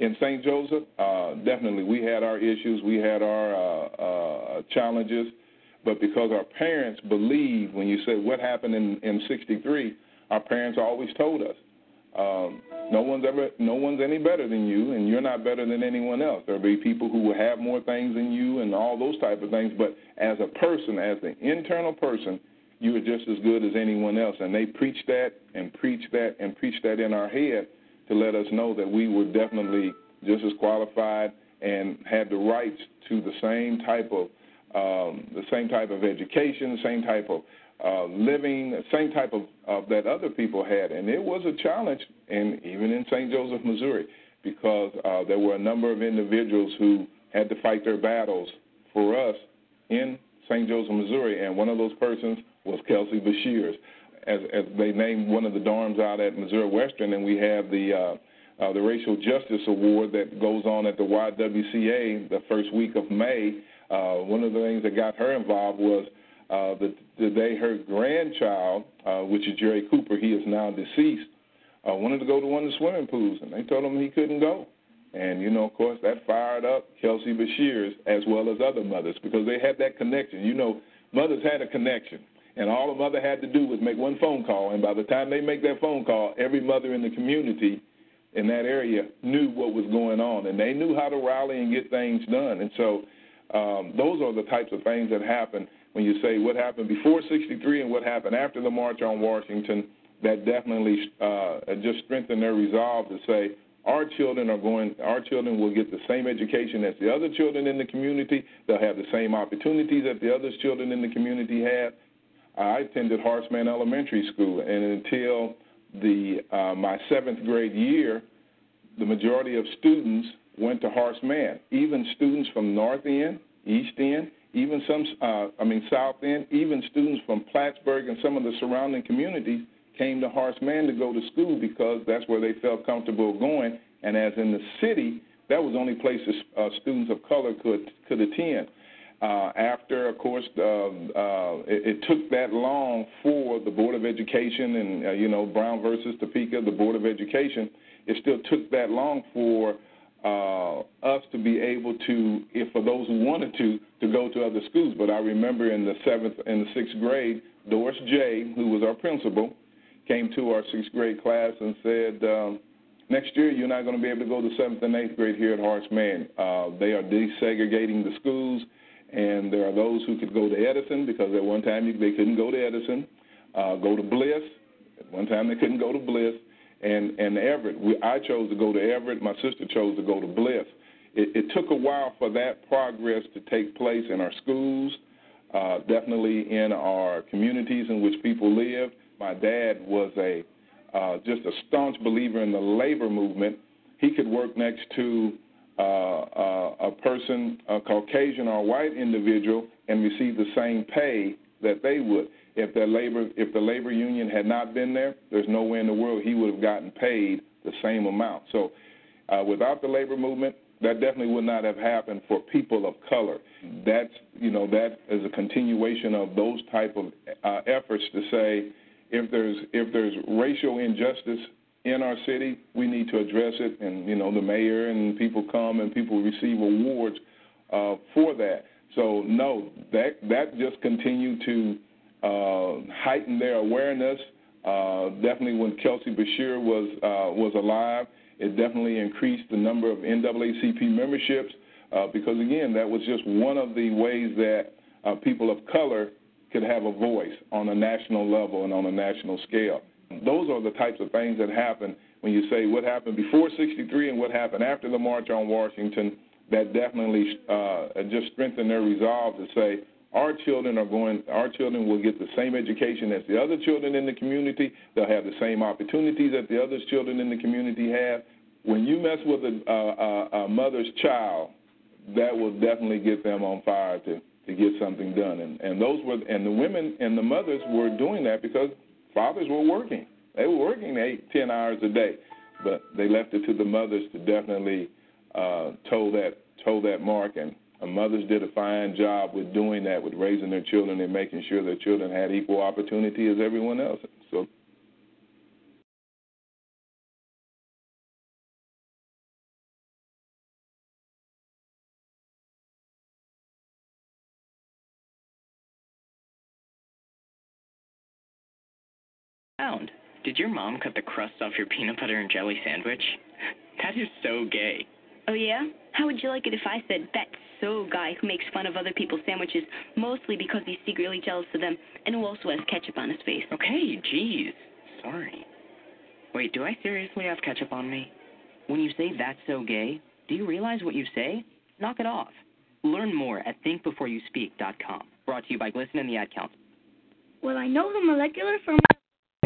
In 0.01 0.17
St. 0.21 0.45
Joseph, 0.45 0.85
uh, 0.99 1.35
definitely 1.45 1.83
we 1.83 2.03
had 2.03 2.23
our 2.23 2.39
issues, 2.39 2.83
we 2.85 2.97
had 2.97 3.23
our 3.23 3.55
uh, 3.55 3.87
uh, 4.59 4.63
challenges, 4.71 5.27
but 5.85 6.01
because 6.01 6.31
our 6.33 6.45
parents 6.45 7.01
believed, 7.09 7.75
when 7.75 7.89
you 7.89 7.99
said 8.05 8.23
what 8.23 8.41
happened 8.41 8.75
in 8.75 8.99
in 9.03 9.21
'63, 9.29 9.97
our 10.31 10.41
parents 10.41 10.79
always 10.81 11.09
told 11.17 11.43
us, 11.43 11.55
um, 12.17 12.63
no 12.93 13.03
one's 13.03 13.25
ever, 13.27 13.51
no 13.59 13.75
one's 13.75 14.01
any 14.01 14.19
better 14.19 14.49
than 14.49 14.67
you, 14.67 14.93
and 14.93 15.09
you're 15.09 15.21
not 15.21 15.45
better 15.45 15.67
than 15.67 15.83
anyone 15.83 16.23
else. 16.23 16.43
There'll 16.47 16.63
be 16.63 16.77
people 16.77 17.09
who 17.09 17.23
will 17.23 17.35
have 17.35 17.59
more 17.59 17.81
things 17.81 18.15
than 18.15 18.33
you, 18.33 18.61
and 18.61 18.75
all 18.75 18.99
those 18.99 19.19
type 19.21 19.43
of 19.43 19.51
things. 19.51 19.73
But 19.77 19.97
as 20.17 20.39
a 20.41 20.47
person, 20.59 20.99
as 20.99 21.19
an 21.23 21.37
internal 21.41 21.93
person, 21.93 22.41
you 22.81 22.95
are 22.97 23.01
just 23.01 23.29
as 23.29 23.39
good 23.43 23.65
as 23.65 23.73
anyone 23.75 24.17
else. 24.17 24.37
And 24.41 24.55
they 24.55 24.67
preached 24.67 25.07
that 25.09 25.33
and 25.55 25.73
preached 25.75 26.11
that 26.13 26.37
and 26.39 26.57
preached 26.57 26.83
that 26.85 27.01
in 27.01 27.13
our 27.13 27.29
head 27.29 27.67
to 28.09 28.15
let 28.15 28.35
us 28.35 28.47
know 28.53 28.75
that 28.75 28.91
we 28.91 29.09
were 29.09 29.25
definitely 29.25 29.93
just 30.25 30.45
as 30.45 30.53
qualified 30.59 31.33
and 31.61 31.99
had 32.09 32.31
the 32.31 32.37
rights 32.37 32.81
to 33.09 33.21
the 33.21 33.33
same 33.41 33.79
type 33.85 34.11
of 34.13 34.29
um, 34.75 35.27
the 35.35 35.43
same 35.51 35.67
type 35.69 35.91
of 35.91 36.05
education, 36.05 36.77
the 36.77 36.83
same 36.83 37.03
type 37.03 37.29
of 37.31 37.41
uh, 37.83 38.05
living, 38.05 38.71
the 38.71 38.85
same 38.93 39.11
type 39.13 39.33
of 39.33 39.89
that 39.89 40.07
other 40.07 40.29
people 40.29 40.63
had. 40.63 40.93
And 40.93 41.09
it 41.09 41.23
was 41.23 41.43
a 41.47 41.63
challenge, 41.63 42.03
and 42.29 42.63
even 42.65 42.93
in 42.93 43.05
St. 43.11 43.31
Joseph, 43.31 43.65
Missouri, 43.65 44.07
because 44.43 44.93
uh, 45.05 45.25
there 45.27 45.39
were 45.39 45.55
a 45.55 45.59
number 45.59 45.91
of 45.91 46.03
individuals 46.03 46.73
who 46.79 47.07
had 47.33 47.49
to 47.49 47.61
fight 47.63 47.85
their 47.85 47.97
battles 47.97 48.49
for 48.93 49.19
us 49.19 49.37
in 49.89 50.19
St. 50.49 50.69
Joseph, 50.69 50.93
Missouri, 50.93 51.45
and 51.45 51.57
one 51.57 51.69
of 51.69 51.79
those 51.79 51.93
persons 51.95 52.39
was 52.65 52.81
Kelsey 52.87 53.21
Beshears 53.21 53.75
as, 54.29 54.41
as 54.53 54.65
they 54.77 54.93
named 54.93 55.29
one 55.29 55.45
of 55.45 55.55
the 55.55 55.61
dorms 55.61 55.99
out 56.01 56.21
at 56.21 56.39
Missouri 56.39 56.69
Western, 56.69 57.15
and 57.15 57.25
we 57.25 57.37
have 57.37 57.71
the 57.71 57.93
uh, 57.95 58.17
uh, 58.63 58.73
the 58.73 58.81
Racial 58.81 59.17
Justice 59.17 59.63
Award 59.69 60.13
that 60.13 60.41
goes 60.41 60.65
on 60.65 60.87
at 60.87 60.97
the 60.97 61.05
YWCA 61.05 62.29
the 62.29 62.43
first 62.49 62.73
week 62.75 62.97
of 62.97 63.11
May. 63.11 63.61
Uh, 63.89 64.25
one 64.25 64.43
of 64.43 64.53
the 64.53 64.59
things 64.59 64.83
that 64.83 64.97
got 64.97 65.15
her 65.17 65.33
involved 65.35 65.79
was 65.79 66.07
uh, 66.51 66.75
the, 66.81 66.95
the 67.21 67.31
day 67.31 67.57
her 67.57 67.79
grandchild, 67.87 68.85
uh, 69.07 69.21
which 69.21 69.47
is 69.47 69.57
Jerry 69.59 69.87
Cooper, 69.91 70.17
he 70.17 70.33
is 70.33 70.43
now 70.47 70.71
deceased, 70.71 71.29
uh, 71.89 71.95
wanted 71.95 72.19
to 72.19 72.27
go 72.27 72.41
to 72.41 72.47
one 72.47 72.65
of 72.65 72.71
the 72.71 72.77
swimming 72.79 73.07
pools, 73.07 73.39
and 73.43 73.53
they 73.53 73.63
told 73.63 73.85
him 73.85 74.01
he 74.01 74.09
couldn't 74.09 74.41
go. 74.41 74.67
And, 75.15 75.41
you 75.41 75.51
know, 75.51 75.65
of 75.65 75.75
course, 75.75 75.99
that 76.03 76.27
fired 76.27 76.65
up 76.65 76.89
Kelsey 77.01 77.33
Beshears 77.33 77.93
as 78.07 78.23
well 78.27 78.51
as 78.51 78.59
other 78.65 78.85
mothers 78.85 79.17
because 79.23 79.47
they 79.47 79.59
had 79.59 79.79
that 79.79 79.97
connection. 79.97 80.41
You 80.41 80.55
know, 80.55 80.81
mothers 81.13 81.43
had 81.45 81.63
a 81.63 81.67
connection 81.67 82.21
and 82.59 82.69
all 82.69 82.91
a 82.91 82.95
mother 82.95 83.21
had 83.21 83.41
to 83.41 83.47
do 83.47 83.67
was 83.67 83.79
make 83.81 83.97
one 83.97 84.19
phone 84.19 84.45
call. 84.45 84.73
And 84.73 84.83
by 84.83 84.93
the 84.93 85.05
time 85.05 85.31
they 85.31 85.41
make 85.41 85.63
that 85.63 85.81
phone 85.81 86.05
call, 86.05 86.35
every 86.39 86.61
mother 86.61 86.93
in 86.93 87.03
the 87.03 87.11
community 87.11 87.81
in 88.35 88.49
that 88.49 88.67
area 88.67 89.03
knew 89.23 89.49
what 89.51 89.73
was 89.73 89.87
going 89.87 90.21
on, 90.21 90.47
and 90.47 90.59
they 90.59 90.75
knew 90.75 90.95
how 90.95 91.09
to 91.09 91.17
rally 91.17 91.63
and 91.63 91.73
get 91.73 91.89
things 91.89 92.21
done. 92.27 92.61
And 92.61 92.71
so 92.77 93.03
um, 93.57 93.95
those 93.97 94.21
are 94.21 94.35
the 94.35 94.43
types 94.51 94.73
of 94.73 94.83
things 94.83 95.09
that 95.11 95.23
happen 95.23 95.69
when 95.93 96.05
you 96.05 96.21
say 96.21 96.39
what 96.39 96.57
happened 96.57 96.89
before 96.89 97.23
63 97.29 97.83
and 97.83 97.91
what 97.91 98.03
happened 98.03 98.35
after 98.35 98.61
the 98.61 98.71
March 98.71 99.03
on 99.03 99.21
Washington. 99.21 99.87
That 100.21 100.45
definitely 100.45 101.13
uh, 101.21 101.61
just 101.81 102.05
strengthened 102.05 102.43
their 102.43 102.55
resolve 102.55 103.09
to 103.09 103.19
say 103.25 103.53
our 103.85 104.05
children 104.17 104.51
are 104.51 104.59
going 104.59 104.97
our 105.01 105.21
children 105.21 105.61
will 105.61 105.73
get 105.73 105.93
the 105.93 105.99
same 106.09 106.27
education 106.27 106.83
as 106.83 106.95
the 107.01 107.09
other 107.09 107.33
children 107.37 107.69
in 107.69 107.79
the 107.79 107.85
community 107.85 108.45
they'll 108.67 108.81
have 108.81 108.97
the 108.97 109.07
same 109.13 109.33
opportunities 109.33 110.03
that 110.03 110.21
the 110.21 110.35
other 110.35 110.51
children 110.61 110.91
in 110.91 111.01
the 111.01 111.09
community 111.11 111.63
have 111.63 111.93
I 112.59 112.81
attended 112.81 113.21
Harshman 113.21 113.69
Elementary 113.69 114.29
School, 114.33 114.61
and 114.61 115.05
until 115.05 115.55
the 116.03 116.39
uh, 116.53 116.75
my 116.75 116.99
seventh 117.09 117.45
grade 117.45 117.73
year, 117.73 118.23
the 118.99 119.07
majority 119.07 119.57
of 119.57 119.65
students 119.79 120.29
went 120.59 120.81
to 120.81 120.91
Harshman. 120.91 121.61
Even 121.71 122.07
students 122.17 122.51
from 122.53 122.75
North 122.75 123.07
End, 123.07 123.39
East 123.65 123.93
End, 123.99 124.31
even 124.55 124.83
some, 124.89 125.05
uh, 125.23 125.47
I 125.61 125.65
mean 125.65 125.87
South 125.91 126.17
End, 126.23 126.47
even 126.51 126.83
students 126.91 127.23
from 127.27 127.45
Plattsburgh 127.53 128.09
and 128.09 128.19
some 128.23 128.37
of 128.37 128.43
the 128.43 128.53
surrounding 128.61 129.03
communities 129.03 129.65
came 129.97 130.21
to 130.21 130.29
Harshman 130.29 130.87
to 130.87 130.93
go 130.93 131.13
to 131.13 131.21
school 131.33 131.61
because 131.61 132.03
that's 132.07 132.25
where 132.29 132.41
they 132.41 132.59
felt 132.61 132.87
comfortable 132.87 133.39
going. 133.39 133.79
And 134.03 134.17
as 134.17 134.33
in 134.37 134.53
the 134.53 134.61
city, 134.81 135.23
that 135.49 135.63
was 135.63 135.73
the 135.73 135.79
only 135.79 135.95
place 135.95 136.21
uh, 136.57 136.69
students 136.83 137.11
of 137.11 137.23
color 137.29 137.55
could 137.63 137.91
could 138.09 138.21
attend. 138.21 138.69
Uh, 139.21 139.51
after, 139.57 140.09
of 140.09 140.17
course, 140.19 140.45
um, 140.59 141.11
uh, 141.17 141.59
it, 141.67 141.97
it, 141.97 142.05
took 142.07 142.31
that 142.31 142.53
long 142.53 143.05
for 143.21 143.59
the 143.59 143.71
Board 143.71 143.97
of 143.97 144.05
Education 144.05 144.77
and, 144.77 145.07
uh, 145.07 145.11
you 145.11 145.27
know, 145.27 145.45
Brown 145.45 145.83
versus 145.83 146.15
Topeka, 146.21 146.61
the 146.65 146.71
Board 146.71 146.95
of 146.95 147.05
Education, 147.05 147.69
it 148.07 148.17
still 148.21 148.39
took 148.49 148.71
that 148.71 148.91
long 148.91 149.25
for 149.35 149.75
uh, 150.25 150.81
us 151.05 151.23
to 151.33 151.39
be 151.39 151.59
able 151.59 151.95
to, 152.07 152.43
if 152.55 152.73
for 152.73 152.81
those 152.81 153.09
who 153.09 153.25
wanted 153.25 153.57
to, 153.59 153.81
to 154.01 154.13
go 154.13 154.29
to 154.29 154.45
other 154.45 154.61
schools. 154.71 154.95
But 154.97 155.11
I 155.11 155.19
remember 155.19 155.73
in 155.73 155.85
the 155.85 155.95
seventh 156.05 156.35
and 156.47 156.65
the 156.65 156.71
sixth 156.75 157.01
grade, 157.01 157.43
Doris 157.69 157.97
J., 158.07 158.53
who 158.55 158.69
was 158.69 158.85
our 158.85 158.95
principal, 158.95 159.53
came 160.07 160.31
to 160.37 160.51
our 160.53 160.63
sixth 160.73 160.93
grade 160.93 161.21
class 161.23 161.53
and 161.61 161.75
said, 161.83 162.23
um, 162.23 162.61
next 163.09 163.37
year 163.37 163.51
you're 163.51 163.67
not 163.67 163.83
going 163.83 163.97
to 163.97 164.03
be 164.03 164.09
able 164.09 164.21
to 164.21 164.29
go 164.29 164.41
to 164.41 164.57
seventh 164.57 164.83
and 164.83 164.95
eighth 164.95 165.17
grade 165.17 165.35
here 165.35 165.55
at 165.55 165.61
Harshman. 165.61 166.29
Uh, 166.39 166.79
they 166.79 166.93
are 166.93 167.03
desegregating 167.03 168.05
the 168.05 168.15
schools 168.21 168.63
and 169.13 169.53
there 169.53 169.67
are 169.67 169.75
those 169.75 170.03
who 170.07 170.19
could 170.19 170.35
go 170.35 170.49
to 170.49 170.55
Edison 170.55 171.07
because 171.07 171.35
at 171.35 171.43
one 171.43 171.63
time 171.63 171.87
they 171.87 172.13
couldn't 172.13 172.37
go 172.37 172.51
to 172.51 172.67
Edison, 172.67 173.07
uh, 173.55 173.77
go 173.77 173.97
to 173.97 174.03
Bliss. 174.03 174.43
At 175.01 175.11
one 175.13 175.27
time 175.27 175.49
they 175.49 175.55
couldn't 175.55 175.79
go 175.79 175.93
to 175.93 175.99
Bliss, 175.99 176.35
and 176.83 177.19
and 177.19 177.39
Everett. 177.39 177.81
We, 177.81 177.97
I 178.03 178.19
chose 178.19 178.51
to 178.51 178.57
go 178.57 178.73
to 178.73 178.81
Everett. 178.81 179.23
My 179.23 179.35
sister 179.35 179.65
chose 179.73 179.97
to 179.97 180.03
go 180.03 180.21
to 180.21 180.27
Bliss. 180.27 180.67
It, 181.15 181.35
it 181.35 181.53
took 181.55 181.71
a 181.71 181.75
while 181.75 182.15
for 182.19 182.31
that 182.31 182.69
progress 182.69 183.23
to 183.35 183.41
take 183.51 183.77
place 183.77 184.05
in 184.11 184.21
our 184.21 184.33
schools, 184.43 184.93
uh, 185.55 185.79
definitely 185.89 186.51
in 186.55 186.73
our 186.73 187.23
communities 187.23 187.87
in 187.89 188.03
which 188.03 188.23
people 188.23 188.55
live. 188.55 188.91
My 189.19 189.35
dad 189.35 189.81
was 189.87 190.13
a 190.17 190.45
uh, 190.95 191.19
just 191.19 191.43
a 191.47 191.51
staunch 191.67 191.97
believer 192.03 192.43
in 192.43 192.53
the 192.53 192.59
labor 192.59 193.11
movement. 193.11 193.59
He 193.99 194.15
could 194.15 194.27
work 194.27 194.57
next 194.57 194.83
to 194.97 195.33
a 195.83 196.91
person, 197.03 197.61
a 197.69 197.81
Caucasian 197.81 198.49
or 198.49 198.65
white 198.65 198.97
individual, 198.97 199.67
and 199.89 200.03
receive 200.03 200.37
the 200.37 200.47
same 200.55 200.85
pay 200.85 201.35
that 201.63 201.83
they 201.83 202.01
would. 202.01 202.29
If 202.57 202.75
the 202.75 202.87
labor 202.87 203.29
if 203.37 203.53
the 203.53 203.61
labor 203.61 203.93
union 203.93 204.29
had 204.29 204.47
not 204.47 204.75
been 204.75 204.93
there, 204.93 205.15
there's 205.31 205.47
no 205.49 205.63
way 205.63 205.81
in 205.81 205.87
the 205.87 205.95
world 205.95 206.23
he 206.23 206.35
would 206.35 206.55
have 206.55 206.63
gotten 206.63 206.91
paid 206.91 207.41
the 207.65 207.73
same 207.83 208.07
amount. 208.07 208.45
So, 208.53 208.73
uh, 209.29 209.45
without 209.45 209.81
the 209.81 209.89
labor 209.89 210.17
movement, 210.17 210.57
that 210.81 211.01
definitely 211.01 211.33
would 211.35 211.45
not 211.45 211.65
have 211.65 211.77
happened 211.77 212.23
for 212.29 212.41
people 212.41 212.87
of 212.87 212.95
color. 213.09 213.39
That's 213.85 214.13
you 214.35 214.51
know 214.51 214.67
that 214.69 214.99
is 215.09 215.25
a 215.25 215.29
continuation 215.31 216.15
of 216.15 216.35
those 216.35 216.61
type 216.71 216.97
of 216.97 217.07
uh, 217.45 217.61
efforts 217.67 218.05
to 218.13 218.23
say 218.31 218.69
if 219.11 219.31
there's 219.31 219.57
if 219.73 219.93
there's 219.93 220.15
racial 220.29 220.79
injustice 220.79 221.41
in 221.85 222.03
our 222.03 222.17
city, 222.27 222.59
we 222.75 222.87
need 222.87 223.09
to 223.09 223.19
address 223.19 223.55
it. 223.59 223.81
And 223.81 224.09
you 224.09 224.17
know, 224.17 224.33
the 224.33 224.43
mayor 224.43 224.91
and 224.91 225.17
people 225.19 225.45
come 225.51 225.81
and 225.81 225.93
people 225.93 226.23
receive 226.23 226.61
awards 226.61 227.17
uh, 227.73 227.97
for 228.15 228.35
that. 228.35 228.65
So 228.95 229.23
no, 229.27 229.71
that 229.93 230.19
that 230.29 230.59
just 230.59 230.81
continued 230.83 231.43
to 231.47 231.79
uh, 232.23 232.93
heighten 233.03 233.39
their 233.39 233.57
awareness. 233.57 234.19
Uh, 234.65 235.11
definitely, 235.23 235.57
when 235.57 235.77
Kelsey 235.77 236.15
Bashir 236.15 236.61
was 236.61 236.89
uh, 237.03 237.33
was 237.33 237.53
alive, 237.55 238.07
it 238.39 238.57
definitely 238.57 238.99
increased 238.99 239.51
the 239.51 239.57
number 239.57 239.91
of 239.91 239.99
NAACP 239.99 240.81
memberships 240.83 241.53
uh, 241.93 242.07
because 242.13 242.39
again, 242.39 242.73
that 242.75 242.89
was 242.89 243.01
just 243.07 243.27
one 243.27 243.57
of 243.57 243.75
the 243.75 243.91
ways 243.91 244.35
that 244.37 244.73
uh, 245.05 245.15
people 245.17 245.51
of 245.51 245.59
color 245.73 246.11
could 246.53 246.63
have 246.63 246.85
a 246.85 246.93
voice 246.93 247.33
on 247.53 247.69
a 247.69 247.75
national 247.75 248.31
level 248.31 248.65
and 248.65 248.73
on 248.73 248.87
a 248.87 248.93
national 248.93 249.39
scale. 249.47 249.83
Those 250.25 250.51
are 250.51 250.63
the 250.63 250.71
types 250.73 251.01
of 251.01 251.11
things 251.11 251.39
that 251.39 251.51
happen 251.51 251.95
when 252.21 252.33
you 252.33 252.49
say 252.51 252.67
what 252.67 252.85
happened 252.85 253.17
before 253.17 253.51
63 253.57 254.11
and 254.11 254.19
what 254.19 254.31
happened 254.31 254.65
after 254.65 254.91
the 254.91 254.99
March 254.99 255.31
on 255.31 255.49
Washington. 255.49 256.17
That 256.51 256.73
definitely 256.73 257.41
uh, 257.47 257.89
just 258.11 258.33
strengthened 258.33 258.71
their 258.71 258.81
resolve 258.81 259.37
to 259.37 259.47
say 259.55 259.81
our 260.15 260.33
children 260.47 260.79
are 260.79 260.87
going. 260.87 261.23
Our 261.31 261.51
children 261.51 261.87
will 261.87 262.03
get 262.03 262.19
the 262.19 262.29
same 262.37 262.55
education 262.55 263.13
as 263.13 263.23
the 263.29 263.41
other 263.41 263.59
children 263.65 263.95
in 263.95 264.07
the 264.07 264.15
community. 264.15 264.73
They'll 264.95 265.09
have 265.09 265.25
the 265.25 265.37
same 265.39 265.63
opportunities 265.63 266.33
that 266.33 266.49
the 266.49 266.63
other 266.63 266.79
children 266.89 267.21
in 267.21 267.29
the 267.29 267.37
community 267.37 267.91
have. 267.91 268.23
When 268.65 268.85
you 268.85 268.99
mess 268.99 269.19
with 269.27 269.41
a, 269.45 269.61
a, 269.71 270.45
a 270.45 270.49
mother's 270.49 270.89
child, 271.03 271.51
that 272.17 272.35
will 272.35 272.53
definitely 272.53 273.01
get 273.01 273.23
them 273.23 273.43
on 273.43 273.63
fire 273.63 273.99
to 274.01 274.21
to 274.47 274.55
get 274.55 274.73
something 274.81 275.15
done. 275.15 275.41
And 275.41 275.61
and 275.61 275.81
those 275.81 276.01
were 276.05 276.15
and 276.15 276.47
the 276.47 276.51
women 276.51 276.97
and 277.01 277.17
the 277.17 277.23
mothers 277.23 277.61
were 277.69 277.95
doing 277.99 278.25
that 278.25 278.41
because 278.41 278.71
fathers 279.19 279.49
were 279.51 279.63
working. 279.63 280.07
They 280.37 280.47
were 280.47 280.57
working 280.57 280.97
eight, 280.97 281.29
ten 281.33 281.51
hours 281.51 281.79
a 281.83 281.89
day, 281.89 282.15
but 282.63 282.83
they 282.97 283.09
left 283.09 283.35
it 283.35 283.45
to 283.47 283.53
the 283.53 283.65
mothers 283.65 284.05
to 284.13 284.19
definitely 284.21 284.89
uh, 285.35 285.73
toe 285.91 286.13
that 286.13 286.35
toe 286.65 286.81
that 286.83 287.01
mark. 287.01 287.37
And 287.37 287.57
uh, 287.83 287.87
mothers 287.87 288.29
did 288.29 288.45
a 288.45 288.53
fine 288.53 288.95
job 288.95 289.31
with 289.35 289.53
doing 289.53 289.83
that, 289.85 290.01
with 290.01 290.15
raising 290.15 290.51
their 290.51 290.63
children 290.63 291.01
and 291.01 291.13
making 291.13 291.43
sure 291.49 291.65
their 291.65 291.77
children 291.77 292.13
had 292.13 292.31
equal 292.31 292.63
opportunity 292.63 293.29
as 293.29 293.39
everyone 293.45 293.81
else. 293.81 293.99
So 294.31 294.47
Did 310.39 310.45
your 310.45 310.55
mom 310.55 310.79
cut 310.79 310.95
the 310.95 311.03
crust 311.03 311.35
off 311.41 311.51
your 311.59 311.67
peanut 311.67 311.99
butter 311.99 312.21
and 312.21 312.31
jelly 312.31 312.61
sandwich? 312.65 313.03
That 313.83 314.01
is 314.01 314.07
so 314.23 314.47
gay. 314.49 314.87
Oh, 315.27 315.33
yeah? 315.33 315.67
How 315.91 316.07
would 316.07 316.23
you 316.23 316.29
like 316.29 316.47
it 316.47 316.55
if 316.55 316.61
I 316.65 316.79
said, 316.87 317.09
that's 317.13 317.29
so 317.61 317.89
guy 317.91 318.13
who 318.21 318.29
makes 318.29 318.45
fun 318.55 318.65
of 318.65 318.77
other 318.77 318.93
people's 318.95 319.21
sandwiches, 319.27 319.65
mostly 319.97 320.37
because 320.37 320.61
he's 320.65 320.79
secretly 320.87 321.21
jealous 321.25 321.47
of 321.55 321.61
them, 321.61 321.77
and 322.07 322.15
who 322.15 322.25
also 322.25 322.51
has 322.51 322.61
ketchup 322.71 322.99
on 322.99 323.11
his 323.11 323.19
face? 323.27 323.43
Okay, 323.53 324.01
jeez. 324.15 324.53
Sorry. 325.03 325.45
Wait, 326.37 326.53
do 326.53 326.63
I 326.63 326.79
seriously 326.85 327.25
have 327.25 327.39
ketchup 327.45 327.73
on 327.73 327.91
me? 327.91 328.13
When 328.69 328.79
you 328.79 328.93
say 328.97 329.11
that's 329.19 329.41
so 329.49 329.65
gay, 329.65 330.01
do 330.29 330.37
you 330.37 330.47
realize 330.47 330.85
what 330.85 330.95
you 330.95 331.05
say? 331.17 331.45
Knock 331.81 331.99
it 331.99 332.07
off. 332.07 332.31
Learn 332.85 333.13
more 333.13 333.41
at 333.41 333.57
thinkbeforeyouspeak.com. 333.65 335.03
Brought 335.27 335.47
to 335.47 335.53
you 335.53 335.59
by 335.59 335.73
GLSEN 335.73 335.99
and 335.99 336.09
the 336.09 336.17
Ad 336.17 336.33
Council. 336.33 336.59
Well, 337.43 337.57
I 337.57 337.67
know 337.67 337.93
the 337.93 338.07
molecular 338.07 338.59
formula 338.65 338.98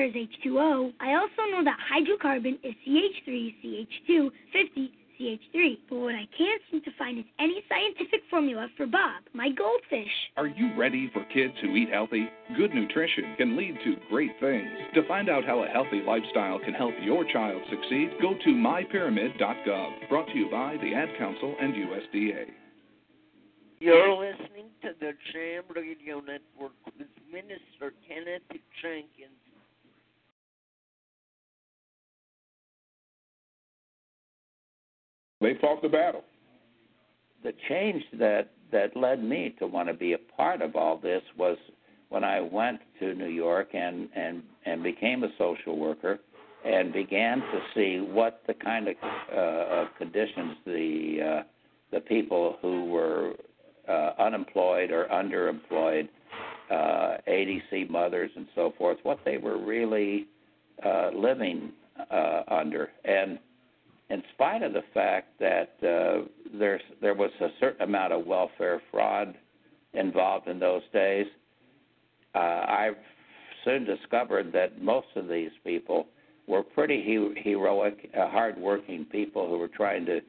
is 0.02 0.14
H2O. 0.14 0.92
I 1.00 1.14
also 1.14 1.50
know 1.50 1.64
that 1.64 1.78
hydrocarbon 1.90 2.58
is 2.62 2.74
CH3, 2.86 3.54
CH2, 3.62 4.30
50, 4.52 4.92
CH3. 5.18 5.78
But 5.88 5.96
what 5.96 6.14
I 6.14 6.26
can't 6.36 6.62
seem 6.70 6.82
to 6.82 6.90
find 6.98 7.18
is 7.18 7.24
any 7.38 7.62
scientific 7.68 8.22
formula 8.30 8.68
for 8.76 8.86
Bob, 8.86 9.22
my 9.32 9.50
goldfish. 9.50 10.10
Are 10.36 10.48
you 10.48 10.76
ready 10.76 11.10
for 11.12 11.24
kids 11.32 11.54
who 11.60 11.76
eat 11.76 11.90
healthy? 11.90 12.28
Good 12.56 12.74
nutrition 12.74 13.34
can 13.36 13.56
lead 13.56 13.78
to 13.84 13.96
great 14.08 14.32
things. 14.40 14.70
To 14.94 15.06
find 15.06 15.28
out 15.28 15.44
how 15.44 15.62
a 15.62 15.68
healthy 15.68 16.02
lifestyle 16.06 16.58
can 16.58 16.74
help 16.74 16.94
your 17.00 17.24
child 17.32 17.62
succeed, 17.70 18.10
go 18.20 18.34
to 18.34 18.50
mypyramid.gov. 18.50 20.08
Brought 20.08 20.26
to 20.28 20.36
you 20.36 20.50
by 20.50 20.76
the 20.82 20.94
Ad 20.94 21.10
Council 21.18 21.54
and 21.60 21.74
USDA. 21.74 22.46
You're 23.80 24.14
listening 24.14 24.66
to 24.82 24.90
the 25.00 25.12
Jam 25.32 25.64
Radio 25.74 26.20
Network 26.20 26.72
with 26.98 27.08
Minister 27.32 27.92
Kenneth 28.06 28.42
Jenkins. 28.80 29.41
They 35.42 35.54
fought 35.60 35.82
the 35.82 35.88
battle. 35.88 36.22
The 37.42 37.52
change 37.68 38.04
that 38.18 38.50
that 38.70 38.96
led 38.96 39.22
me 39.22 39.54
to 39.58 39.66
want 39.66 39.88
to 39.88 39.94
be 39.94 40.14
a 40.14 40.18
part 40.18 40.62
of 40.62 40.76
all 40.76 40.96
this 40.96 41.22
was 41.36 41.58
when 42.08 42.24
I 42.24 42.40
went 42.40 42.80
to 43.00 43.14
New 43.14 43.28
York 43.28 43.74
and 43.74 44.08
and 44.14 44.42
and 44.64 44.82
became 44.82 45.24
a 45.24 45.28
social 45.38 45.78
worker 45.78 46.20
and 46.64 46.92
began 46.92 47.40
to 47.40 47.60
see 47.74 47.98
what 48.00 48.42
the 48.46 48.54
kind 48.54 48.86
of, 48.86 48.94
uh, 49.36 49.86
conditions 49.98 50.56
the 50.64 51.18
uh, 51.20 51.42
the 51.90 52.00
people 52.00 52.56
who 52.62 52.84
were 52.84 53.32
uh, 53.88 54.12
unemployed 54.18 54.92
or 54.92 55.06
underemployed, 55.06 56.08
uh, 56.70 57.16
ADC 57.28 57.90
mothers 57.90 58.30
and 58.36 58.46
so 58.54 58.72
forth, 58.78 58.98
what 59.02 59.18
they 59.24 59.38
were 59.38 59.58
really 59.58 60.26
uh, 60.84 61.10
living 61.14 61.72
uh, 62.10 62.42
under. 62.48 62.90
And 63.04 63.38
in 64.12 64.22
spite 64.34 64.62
of 64.62 64.74
the 64.74 64.84
fact 64.92 65.38
that 65.40 65.70
uh, 65.82 66.26
there's, 66.58 66.82
there 67.00 67.14
was 67.14 67.30
a 67.40 67.48
certain 67.58 67.82
amount 67.82 68.12
of 68.12 68.26
welfare 68.26 68.82
fraud 68.90 69.34
involved 69.94 70.48
in 70.48 70.58
those 70.58 70.82
days, 70.92 71.26
uh, 72.34 72.38
I 72.38 72.90
soon 73.64 73.86
discovered 73.86 74.52
that 74.52 74.82
most 74.82 75.06
of 75.16 75.28
these 75.28 75.50
people 75.64 76.06
were 76.46 76.62
pretty 76.62 77.02
he- 77.02 77.40
heroic, 77.42 78.10
uh, 78.14 78.28
hardworking 78.28 79.06
people 79.06 79.48
who 79.48 79.56
were 79.56 79.68
trying 79.68 80.04
to 80.06 80.20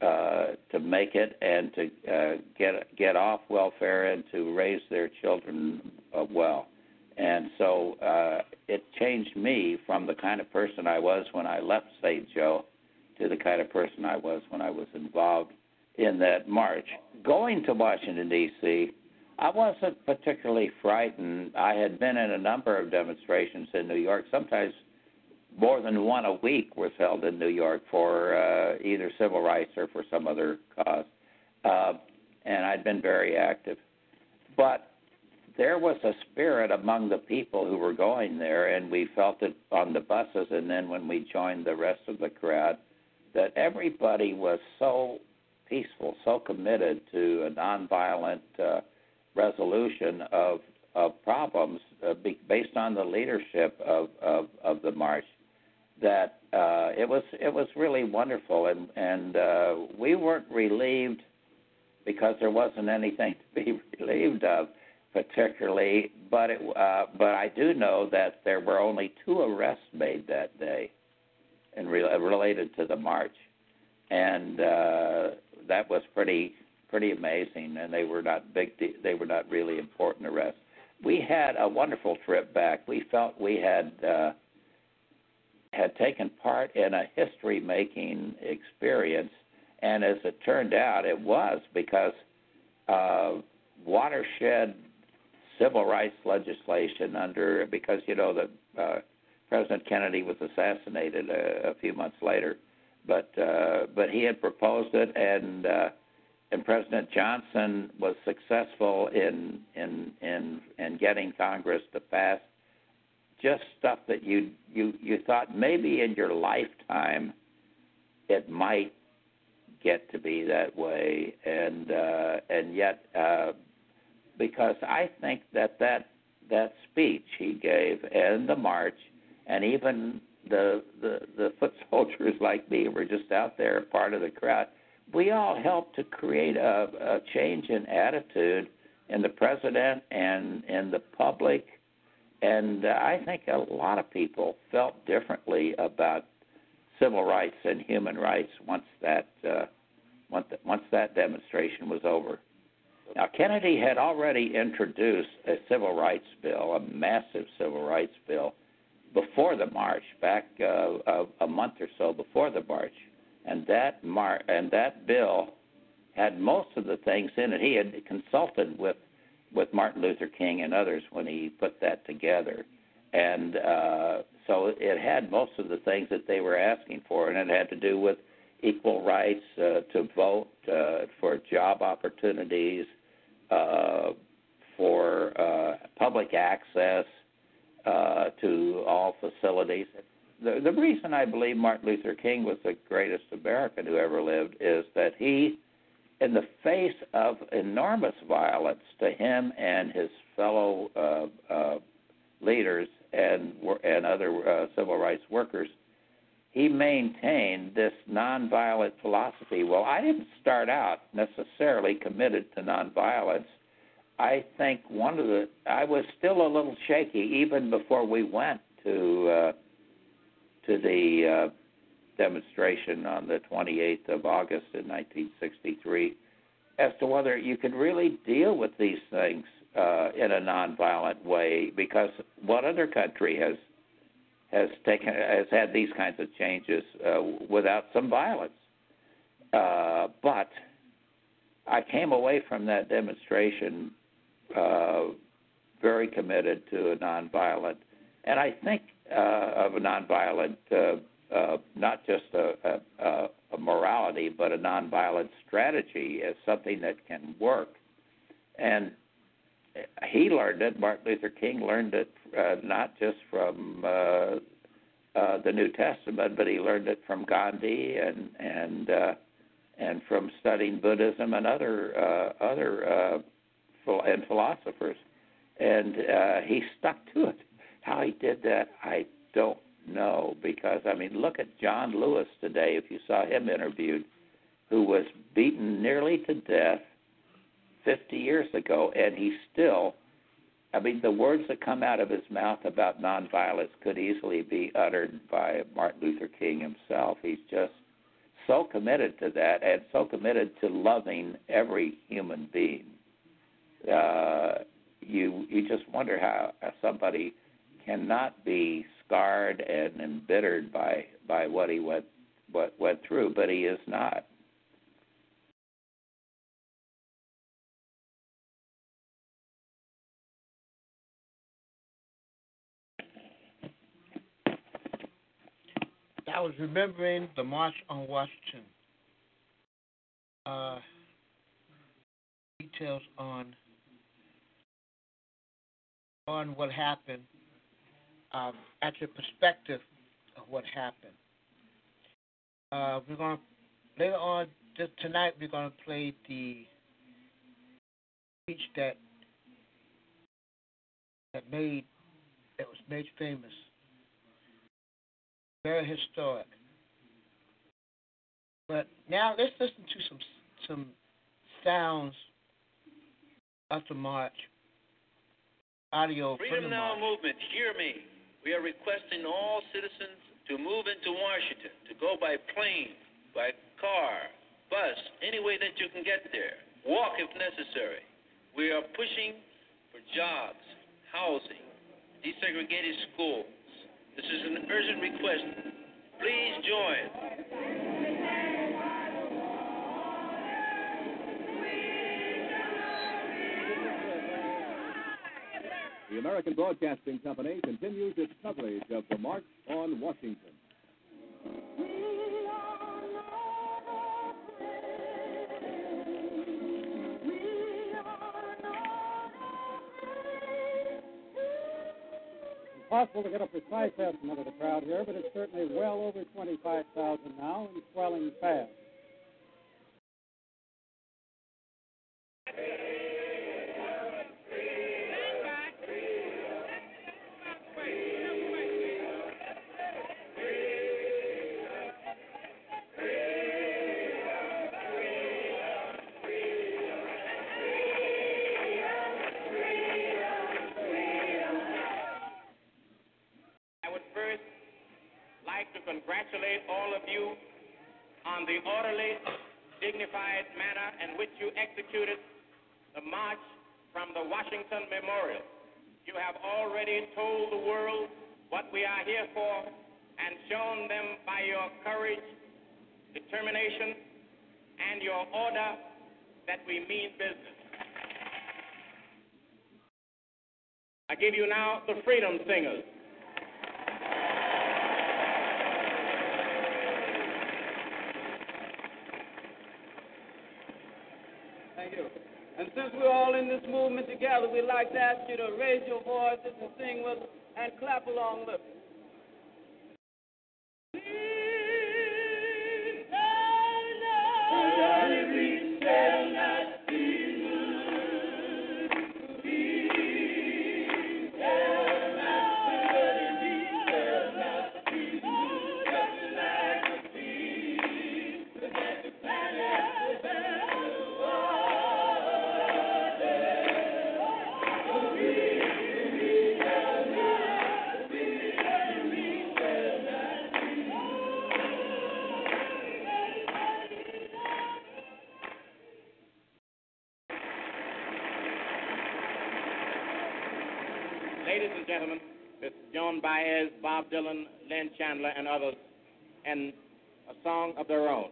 uh, 0.00 0.54
to 0.70 0.78
make 0.78 1.16
it 1.16 1.36
and 1.42 1.74
to 1.74 1.90
uh, 2.08 2.36
get 2.56 2.96
get 2.96 3.16
off 3.16 3.40
welfare 3.48 4.12
and 4.12 4.22
to 4.30 4.54
raise 4.54 4.80
their 4.90 5.10
children 5.20 5.80
uh, 6.16 6.24
well. 6.30 6.68
And 7.16 7.50
so 7.58 7.94
uh, 7.94 8.42
it 8.68 8.84
changed 9.00 9.36
me 9.36 9.76
from 9.86 10.06
the 10.06 10.14
kind 10.14 10.40
of 10.40 10.52
person 10.52 10.86
I 10.86 11.00
was 11.00 11.26
when 11.32 11.48
I 11.48 11.58
left 11.58 11.86
St. 12.00 12.28
Joe 12.32 12.64
to 13.18 13.28
the 13.28 13.36
kind 13.36 13.60
of 13.60 13.70
person 13.70 14.04
I 14.04 14.16
was 14.16 14.42
when 14.50 14.60
I 14.60 14.70
was 14.70 14.86
involved 14.94 15.52
in 15.96 16.18
that 16.20 16.48
march. 16.48 16.86
Going 17.24 17.64
to 17.64 17.74
Washington 17.74 18.28
D.C., 18.28 18.92
I 19.38 19.50
wasn't 19.50 20.04
particularly 20.04 20.70
frightened. 20.82 21.52
I 21.56 21.74
had 21.74 22.00
been 22.00 22.16
in 22.16 22.32
a 22.32 22.38
number 22.38 22.76
of 22.76 22.90
demonstrations 22.90 23.68
in 23.72 23.86
New 23.86 23.96
York, 23.96 24.24
sometimes 24.30 24.74
more 25.56 25.80
than 25.80 26.04
one 26.04 26.24
a 26.24 26.34
week 26.34 26.76
was 26.76 26.90
held 26.98 27.24
in 27.24 27.38
New 27.38 27.48
York 27.48 27.82
for 27.90 28.36
uh, 28.36 28.76
either 28.82 29.10
civil 29.18 29.40
rights 29.40 29.70
or 29.76 29.88
for 29.88 30.04
some 30.10 30.26
other 30.26 30.58
cause. 30.76 31.04
Uh, 31.64 31.94
and 32.44 32.64
I'd 32.64 32.84
been 32.84 33.02
very 33.02 33.36
active. 33.36 33.76
But 34.56 34.90
there 35.56 35.78
was 35.78 35.96
a 36.04 36.12
spirit 36.30 36.70
among 36.70 37.08
the 37.08 37.18
people 37.18 37.66
who 37.66 37.76
were 37.76 37.92
going 37.92 38.38
there, 38.38 38.74
and 38.74 38.90
we 38.90 39.08
felt 39.14 39.42
it 39.42 39.56
on 39.72 39.92
the 39.92 40.00
buses, 40.00 40.46
and 40.50 40.70
then 40.70 40.88
when 40.88 41.08
we 41.08 41.28
joined 41.32 41.64
the 41.64 41.74
rest 41.74 42.00
of 42.06 42.18
the 42.18 42.30
crowd, 42.30 42.78
that 43.34 43.52
everybody 43.56 44.34
was 44.34 44.58
so 44.78 45.18
peaceful, 45.68 46.16
so 46.24 46.38
committed 46.38 47.00
to 47.12 47.44
a 47.46 47.50
nonviolent 47.50 48.40
uh, 48.58 48.80
resolution 49.34 50.22
of 50.32 50.60
of 50.94 51.22
problems 51.22 51.80
uh, 52.06 52.14
be, 52.14 52.38
based 52.48 52.76
on 52.76 52.94
the 52.94 53.04
leadership 53.04 53.78
of, 53.86 54.08
of, 54.20 54.46
of 54.64 54.82
the 54.82 54.90
march 54.90 55.24
that 56.02 56.38
uh, 56.52 56.90
it 56.96 57.08
was 57.08 57.22
it 57.32 57.52
was 57.52 57.66
really 57.76 58.04
wonderful, 58.04 58.66
and 58.66 58.88
and 58.96 59.36
uh, 59.36 59.74
we 59.98 60.14
weren't 60.14 60.46
relieved 60.50 61.20
because 62.06 62.34
there 62.40 62.50
wasn't 62.50 62.88
anything 62.88 63.34
to 63.34 63.64
be 63.64 63.80
relieved 64.00 64.44
of 64.44 64.68
particularly. 65.12 66.12
But 66.30 66.50
it, 66.50 66.60
uh, 66.76 67.06
but 67.18 67.34
I 67.34 67.50
do 67.54 67.74
know 67.74 68.08
that 68.12 68.40
there 68.44 68.60
were 68.60 68.78
only 68.78 69.12
two 69.24 69.40
arrests 69.40 69.84
made 69.92 70.26
that 70.28 70.58
day, 70.58 70.90
and 71.78 71.90
re- 71.90 72.02
related 72.02 72.74
to 72.76 72.86
the 72.86 72.96
march, 72.96 73.34
and 74.10 74.60
uh, 74.60 75.28
that 75.68 75.88
was 75.88 76.02
pretty 76.14 76.54
pretty 76.90 77.12
amazing. 77.12 77.76
And 77.78 77.92
they 77.92 78.04
were 78.04 78.22
not 78.22 78.52
big. 78.52 78.76
De- 78.78 78.96
they 79.02 79.14
were 79.14 79.26
not 79.26 79.48
really 79.50 79.78
important 79.78 80.26
arrests. 80.26 80.60
We 81.04 81.24
had 81.26 81.54
a 81.58 81.68
wonderful 81.68 82.16
trip 82.26 82.52
back. 82.52 82.86
We 82.88 83.04
felt 83.10 83.40
we 83.40 83.56
had. 83.56 83.92
Uh, 84.04 84.32
had 85.72 85.94
taken 85.96 86.30
part 86.42 86.74
in 86.74 86.94
a 86.94 87.04
history 87.14 87.60
making 87.60 88.34
experience, 88.40 89.30
and 89.82 90.02
as 90.02 90.16
it 90.24 90.38
turned 90.44 90.72
out, 90.72 91.04
it 91.04 91.20
was 91.20 91.60
because 91.74 92.14
uh, 92.88 93.34
watershed 93.84 94.74
civil 95.58 95.84
rights 95.84 96.16
legislation 96.24 97.16
under 97.16 97.66
because 97.66 98.00
you 98.06 98.14
know 98.14 98.32
that 98.32 98.50
uh, 98.80 98.98
President 99.48 99.86
Kennedy 99.88 100.22
was 100.22 100.36
assassinated 100.40 101.30
a, 101.30 101.70
a 101.70 101.74
few 101.74 101.92
months 101.92 102.16
later, 102.22 102.56
but 103.06 103.30
uh, 103.38 103.86
but 103.94 104.10
he 104.10 104.22
had 104.24 104.40
proposed 104.40 104.94
it 104.94 105.16
and. 105.16 105.66
Uh, 105.66 105.88
and 106.50 106.64
President 106.64 107.10
Johnson 107.10 107.90
was 108.00 108.14
successful 108.24 109.08
in 109.08 109.60
in 109.74 110.12
in 110.22 110.60
in 110.78 110.96
getting 110.96 111.32
Congress 111.36 111.82
to 111.92 112.00
pass 112.00 112.40
just 113.40 113.62
stuff 113.78 113.98
that 114.08 114.24
you 114.24 114.50
you 114.72 114.94
you 115.00 115.18
thought 115.26 115.54
maybe 115.54 116.00
in 116.00 116.14
your 116.14 116.32
lifetime 116.32 117.32
it 118.28 118.48
might 118.50 118.92
get 119.82 120.10
to 120.10 120.18
be 120.18 120.42
that 120.44 120.76
way 120.76 121.34
and 121.44 121.90
uh 121.90 122.36
and 122.50 122.74
yet 122.74 123.04
uh 123.14 123.52
because 124.38 124.76
I 124.82 125.10
think 125.20 125.42
that 125.52 125.78
that 125.78 126.08
that 126.50 126.74
speech 126.90 127.26
he 127.38 127.54
gave 127.54 128.02
and 128.12 128.48
the 128.48 128.56
march 128.56 128.98
and 129.48 129.64
even 129.64 130.20
the 130.48 130.82
the 131.00 131.20
the 131.36 131.52
foot 131.58 131.72
soldiers 131.90 132.34
like 132.40 132.70
me 132.70 132.88
were 132.88 133.04
just 133.04 133.32
out 133.32 133.58
there, 133.58 133.80
part 133.90 134.14
of 134.14 134.20
the 134.20 134.30
crowd. 134.30 134.66
We 135.12 135.30
all 135.30 135.60
helped 135.60 135.96
to 135.96 136.04
create 136.04 136.56
a, 136.56 136.88
a 137.00 137.20
change 137.32 137.70
in 137.70 137.86
attitude 137.86 138.68
in 139.08 139.22
the 139.22 139.30
president 139.30 140.02
and 140.10 140.62
in 140.64 140.90
the 140.90 140.98
public, 140.98 141.66
and 142.42 142.84
uh, 142.84 142.88
I 142.88 143.20
think 143.24 143.42
a 143.48 143.72
lot 143.72 143.98
of 143.98 144.10
people 144.10 144.56
felt 144.70 145.04
differently 145.06 145.74
about 145.78 146.26
civil 147.00 147.24
rights 147.24 147.56
and 147.64 147.80
human 147.82 148.16
rights 148.16 148.50
once 148.66 148.84
that 149.00 149.28
uh, 149.48 149.64
once 150.30 150.46
once 150.64 150.82
that 150.92 151.14
demonstration 151.14 151.88
was 151.88 152.00
over. 152.04 152.38
Now 153.16 153.28
Kennedy 153.34 153.80
had 153.80 153.96
already 153.96 154.52
introduced 154.54 155.28
a 155.46 155.54
civil 155.70 155.96
rights 155.96 156.26
bill, 156.42 156.74
a 156.74 156.80
massive 156.80 157.46
civil 157.58 157.82
rights 157.86 158.14
bill, 158.26 158.52
before 159.14 159.56
the 159.56 159.66
march, 159.66 160.02
back 160.20 160.46
uh, 160.60 161.24
a, 161.40 161.46
month 161.46 161.74
or 161.80 161.88
so 161.96 162.12
before 162.12 162.50
the 162.50 162.64
march, 162.68 162.92
and 163.46 163.66
that 163.66 164.02
mar- 164.04 164.42
and 164.48 164.70
that 164.70 165.06
bill 165.06 165.48
had 166.14 166.40
most 166.40 166.68
of 166.76 166.84
the 166.84 166.98
things 166.98 167.30
in 167.36 167.52
it. 167.52 167.60
He 167.60 167.74
had 167.74 167.94
consulted 168.06 168.78
with 168.78 168.96
with 169.54 169.72
Martin 169.72 170.02
Luther 170.02 170.26
King 170.26 170.62
and 170.62 170.74
others 170.74 171.02
when 171.10 171.26
he 171.26 171.48
put 171.48 171.80
that 171.80 172.04
together, 172.06 172.66
and 173.12 173.56
uh, 173.56 174.18
so 174.46 174.72
it 174.78 175.00
had 175.00 175.30
most 175.30 175.52
of 175.58 175.68
the 175.68 175.78
things 175.78 176.08
that 176.10 176.26
they 176.26 176.40
were 176.40 176.58
asking 176.58 177.02
for, 177.08 177.30
and 177.30 177.50
it 177.50 177.54
had 177.54 177.70
to 177.70 177.76
do 177.76 177.98
with 177.98 178.18
equal 178.62 179.04
rights 179.04 179.44
uh, 179.56 179.80
to 179.92 180.08
vote, 180.14 180.48
uh, 180.70 181.06
for 181.20 181.38
job 181.50 181.80
opportunities, 181.80 182.84
uh, 183.50 184.10
for 184.76 185.38
uh, 185.40 185.76
public 185.98 186.34
access 186.34 187.04
uh, 187.84 188.26
to 188.40 188.84
all 188.86 189.16
facilities. 189.20 189.86
The, 190.42 190.60
the 190.62 190.72
reason 190.72 191.14
I 191.14 191.24
believe 191.24 191.56
Martin 191.56 191.88
Luther 191.88 192.14
King 192.14 192.44
was 192.44 192.58
the 192.64 192.76
greatest 192.88 193.24
American 193.32 193.86
who 193.86 193.96
ever 193.96 194.22
lived 194.22 194.56
is 194.60 194.84
that 194.94 195.12
he, 195.18 195.58
in 196.20 196.34
the 196.34 196.46
face 196.62 196.94
of 197.14 197.36
enormous 197.52 198.14
violence 198.28 198.82
to 199.00 199.10
him 199.10 199.52
and 199.58 199.92
his 199.92 200.10
fellow 200.36 200.90
uh, 200.96 201.52
uh, 201.52 201.78
leaders 202.40 202.88
and 203.12 203.52
and 203.82 204.04
other 204.04 204.48
uh, 204.48 204.66
civil 204.76 204.98
rights 204.98 205.22
workers, 205.30 205.68
he 206.50 206.68
maintained 206.68 207.74
this 207.74 207.92
nonviolent 208.10 208.92
philosophy. 209.00 209.64
Well, 209.64 209.84
I 209.84 210.00
didn't 210.00 210.26
start 210.40 210.68
out 210.68 211.00
necessarily 211.12 211.94
committed 211.94 212.54
to 212.54 212.62
nonviolence. 212.62 213.46
I 214.18 214.44
think 214.56 214.80
one 214.88 215.18
of 215.18 215.26
the 215.26 215.48
I 215.66 215.84
was 215.84 216.04
still 216.18 216.42
a 216.42 216.48
little 216.48 216.76
shaky 216.86 217.20
even 217.20 217.70
before 217.70 218.06
we 218.06 218.22
went 218.22 218.60
to 218.84 219.28
uh, 219.28 219.52
to 220.66 220.78
the 220.78 221.48
uh, 221.48 221.52
demonstration 222.16 223.06
on 223.06 223.28
the 223.28 223.40
28th 223.50 224.08
of 224.08 224.26
August 224.26 224.66
in 224.74 224.88
1963 224.88 226.16
as 226.78 226.92
to 227.00 227.06
whether 227.06 227.36
you 227.36 227.56
could 227.56 227.74
really 227.74 228.18
deal 228.26 228.56
with 228.56 228.72
these 228.78 228.98
things 229.10 229.44
uh, 229.76 230.10
in 230.16 230.32
a 230.32 230.40
nonviolent 230.40 231.24
way 231.24 231.72
because 231.76 232.10
what 232.44 232.64
other 232.64 232.86
country 232.86 233.38
has 233.38 233.56
has 234.50 234.68
taken 234.84 235.08
has 235.08 235.46
had 235.50 235.72
these 235.72 235.90
kinds 235.96 236.18
of 236.18 236.26
changes 236.36 236.82
uh, 237.06 237.20
without 237.48 237.84
some 237.92 238.08
violence. 238.08 238.52
Uh, 239.52 240.08
but 240.22 240.48
I 241.66 241.82
came 241.82 242.12
away 242.12 242.42
from 242.48 242.64
that 242.66 242.88
demonstration 242.88 243.90
uh, 244.56 245.04
very 245.80 246.08
committed 246.08 246.62
to 246.70 246.92
a 246.92 246.96
nonviolent, 246.96 247.76
and 248.24 248.38
I 248.38 248.50
think 248.64 248.82
uh, 249.10 249.52
of 249.56 249.74
a 249.74 249.80
nonviolent, 249.80 250.56
uh, 250.72 251.34
uh, 251.34 251.56
not 251.76 252.06
just 252.06 252.24
a, 252.34 252.80
a, 252.98 253.28
a 253.52 253.58
morality, 253.58 254.28
but 254.28 254.52
a 254.52 254.58
nonviolent 254.58 255.28
strategy 255.46 256.20
as 256.26 256.34
something 256.44 256.80
that 256.80 257.06
can 257.06 257.34
work. 257.38 257.68
And 258.58 258.92
he 260.10 260.30
learned 260.30 260.62
it. 260.62 260.80
Martin 260.80 261.12
Luther 261.12 261.28
King 261.28 261.60
learned 261.60 261.94
it 261.94 262.10
uh, 262.36 262.56
not 262.62 262.98
just 262.98 263.18
from 263.30 263.82
uh, 263.84 264.36
uh, 265.18 265.38
the 265.44 265.52
New 265.52 265.68
Testament, 265.72 266.36
but 266.36 266.46
he 266.46 266.58
learned 266.58 266.88
it 266.88 267.02
from 267.06 267.24
Gandhi 267.24 267.96
and 267.96 268.30
and 268.38 268.90
uh, 268.90 269.14
and 269.78 270.02
from 270.08 270.30
studying 270.40 270.80
Buddhism 270.80 271.34
and 271.34 271.46
other 271.46 271.96
uh, 271.96 272.44
other 272.44 272.88
uh, 272.88 273.18
and 273.88 274.26
philosophers. 274.26 274.96
And 275.58 275.96
uh, 275.96 276.40
he 276.46 276.62
stuck 276.78 276.96
to 277.14 277.28
it. 277.28 277.38
How 277.82 278.02
he 278.02 278.12
did 278.12 278.42
that, 278.42 278.68
I 278.82 279.06
don't 279.34 279.58
know 279.86 280.36
because 280.42 280.80
I 280.84 280.94
mean, 280.94 281.20
look 281.20 281.38
at 281.38 281.58
John 281.60 281.98
Lewis 281.98 282.26
today. 282.40 282.76
If 282.76 282.90
you 282.90 282.98
saw 283.06 283.24
him 283.26 283.48
interviewed, 283.48 284.04
who 284.70 284.82
was 284.82 285.04
beaten 285.34 285.82
nearly 285.82 286.18
to 286.26 286.34
death 286.34 286.80
50 287.84 288.16
years 288.16 288.48
ago, 288.54 288.92
and 288.94 289.16
he 289.16 289.36
still, 289.52 289.94
I 290.74 290.80
mean, 290.80 291.00
the 291.02 291.10
words 291.10 291.44
that 291.48 291.64
come 291.64 291.82
out 291.82 292.00
of 292.00 292.10
his 292.10 292.22
mouth 292.30 292.58
about 292.64 293.00
nonviolence 293.00 293.70
could 293.82 293.98
easily 293.98 294.42
be 294.42 294.70
uttered 294.74 295.18
by 295.30 295.62
Martin 295.74 296.00
Luther 296.02 296.28
King 296.38 296.60
himself. 296.60 297.18
He's 297.22 297.38
just 297.50 297.72
so 298.46 298.64
committed 298.70 299.18
to 299.20 299.30
that 299.34 299.62
and 299.62 299.82
so 299.92 300.04
committed 300.04 300.50
to 300.60 300.68
loving 300.68 301.36
every 301.48 301.98
human 302.08 302.48
being. 302.52 302.84
Uh, 303.86 304.64
you 305.00 305.46
you 305.48 305.66
just 305.68 305.88
wonder 305.90 306.18
how 306.18 306.52
somebody 306.82 307.34
cannot 307.84 308.44
be 308.44 308.84
scarred 309.04 309.60
and 309.60 310.00
embittered 310.00 310.72
by 310.72 311.06
by 311.26 311.46
what 311.46 311.70
he 311.70 311.80
went 311.80 312.04
what 312.50 312.74
went 312.78 313.00
through, 313.06 313.32
but 313.34 313.48
he 313.48 313.64
is 313.64 313.78
not. 313.86 314.24
I 326.34 326.40
was 326.40 326.52
remembering 326.58 327.28
the 327.36 327.42
March 327.42 327.74
on 327.88 328.06
Washington. 328.06 328.62
Uh, 330.46 330.78
details 332.60 333.02
on 333.18 333.54
on 336.28 336.54
what 336.54 336.70
happened, 336.70 337.22
um, 338.32 338.52
at 338.82 338.92
your 339.00 339.08
perspective 339.08 339.80
of 340.36 340.44
what 340.48 340.64
happened. 340.74 341.14
Uh, 342.70 343.00
we're 343.08 343.16
going 343.16 343.38
to 343.38 344.02
later 344.02 344.16
on 344.16 344.46
tonight. 345.00 345.32
We're 345.40 345.48
going 345.48 345.70
to 345.70 345.84
play 345.84 346.14
the 346.28 346.66
speech 348.44 348.60
that 348.76 348.98
that 351.32 351.50
made 351.50 351.84
that 352.58 352.66
was 352.66 352.76
made 352.88 353.06
famous 353.18 353.52
very 355.64 355.86
historic. 355.86 356.46
But 358.68 358.86
now 359.08 359.34
let's 359.36 359.52
listen 359.58 359.82
to 359.82 360.08
some 360.08 360.18
some 360.66 360.86
sounds 361.64 362.14
of 363.70 363.82
the 363.88 363.94
march. 363.94 364.32
Audio 365.88 366.36
Freedom 366.36 366.68
Now 366.68 367.00
movement, 367.00 367.32
hear 367.48 367.72
me. 367.72 368.04
We 368.44 368.52
are 368.52 368.60
requesting 368.60 369.24
all 369.24 369.64
citizens 369.72 370.20
to 370.52 370.60
move 370.60 370.84
into 370.84 371.16
Washington, 371.16 371.72
to 371.88 371.96
go 371.96 372.12
by 372.20 372.36
plane, 372.52 372.92
by 373.32 373.56
car, 373.80 374.28
bus, 374.68 374.98
any 375.24 375.40
way 375.40 375.56
that 375.56 375.80
you 375.80 375.88
can 375.88 376.04
get 376.04 376.28
there. 376.28 376.60
Walk 376.84 377.16
if 377.16 377.32
necessary. 377.32 378.04
We 378.52 378.68
are 378.68 378.84
pushing 378.92 379.40
for 379.88 380.04
jobs, 380.12 380.60
housing, 381.08 381.64
desegregated 382.20 382.96
schools. 383.16 383.48
This 384.12 384.28
is 384.28 384.42
an 384.44 384.68
urgent 384.68 385.00
request. 385.00 385.72
Please 386.20 386.68
join. 386.68 387.77
The 396.10 396.18
American 396.18 396.54
Broadcasting 396.54 397.18
Company 397.18 397.60
continues 397.62 398.14
its 398.16 398.32
coverage 398.42 398.82
of 398.90 399.04
the 399.10 399.18
March 399.18 399.44
on 399.68 400.00
Washington. 400.00 400.36
Impossible 412.84 413.22
to 413.22 413.28
get 413.28 413.42
a 413.42 413.46
precise 413.46 413.92
estimate 413.98 414.38
of 414.38 414.46
the 414.46 414.50
crowd 414.52 414.84
here, 414.84 415.04
but 415.04 415.14
it's 415.14 415.28
certainly 415.34 415.68
well 415.70 416.00
over 416.00 416.24
25,000 416.34 417.20
now 417.38 417.68
and 417.74 417.82
swelling 417.92 418.32
fast. 418.40 418.70
On 448.38 448.46
the 448.46 448.62
orderly, 448.62 449.18
dignified 449.82 450.46
manner 450.54 450.94
in 451.02 451.18
which 451.18 451.34
you 451.42 451.50
executed 451.58 452.22
the 452.94 453.02
march 453.02 453.42
from 453.90 454.14
the 454.14 454.22
Washington 454.30 454.86
Memorial. 454.86 455.42
You 456.06 456.14
have 456.14 456.38
already 456.38 457.10
told 457.18 457.50
the 457.50 457.58
world 457.66 458.06
what 458.54 458.70
we 458.70 458.86
are 458.86 459.02
here 459.02 459.26
for 459.34 459.66
and 460.22 460.38
shown 460.46 460.86
them 460.86 461.18
by 461.26 461.42
your 461.50 461.66
courage, 461.82 462.22
determination, 463.10 463.98
and 464.86 465.02
your 465.02 465.26
order 465.34 465.74
that 466.46 466.62
we 466.62 466.86
mean 466.86 467.18
business. 467.18 467.58
I 471.10 471.16
give 471.18 471.34
you 471.34 471.48
now 471.48 471.82
the 471.88 471.98
Freedom 472.04 472.38
Singers. 472.46 472.86
Thank 481.78 481.92
you. 481.92 482.06
And 482.58 482.66
since 482.74 482.90
we're 482.98 483.10
all 483.10 483.38
in 483.38 483.46
this 483.46 483.62
movement 483.70 484.08
together, 484.08 484.50
we'd 484.50 484.66
like 484.66 484.90
to 484.90 484.98
ask 484.98 485.30
you 485.30 485.36
to 485.36 485.54
raise 485.60 485.82
your 485.86 486.02
voices 486.02 486.58
and 486.60 486.70
sing 486.76 487.04
with 487.04 487.22
us 487.22 487.30
and 487.56 487.70
clap 487.78 488.06
along 488.08 488.46
with 488.46 488.58
us. 488.58 488.77
Bob 533.82 534.10
Dylan, 534.10 534.44
Len 534.70 534.90
Chandler, 534.98 535.32
and 535.36 535.46
others, 535.48 535.74
and 536.44 536.72
a 537.30 537.34
song 537.42 537.74
of 537.78 537.88
their 537.88 538.08
own. 538.08 538.30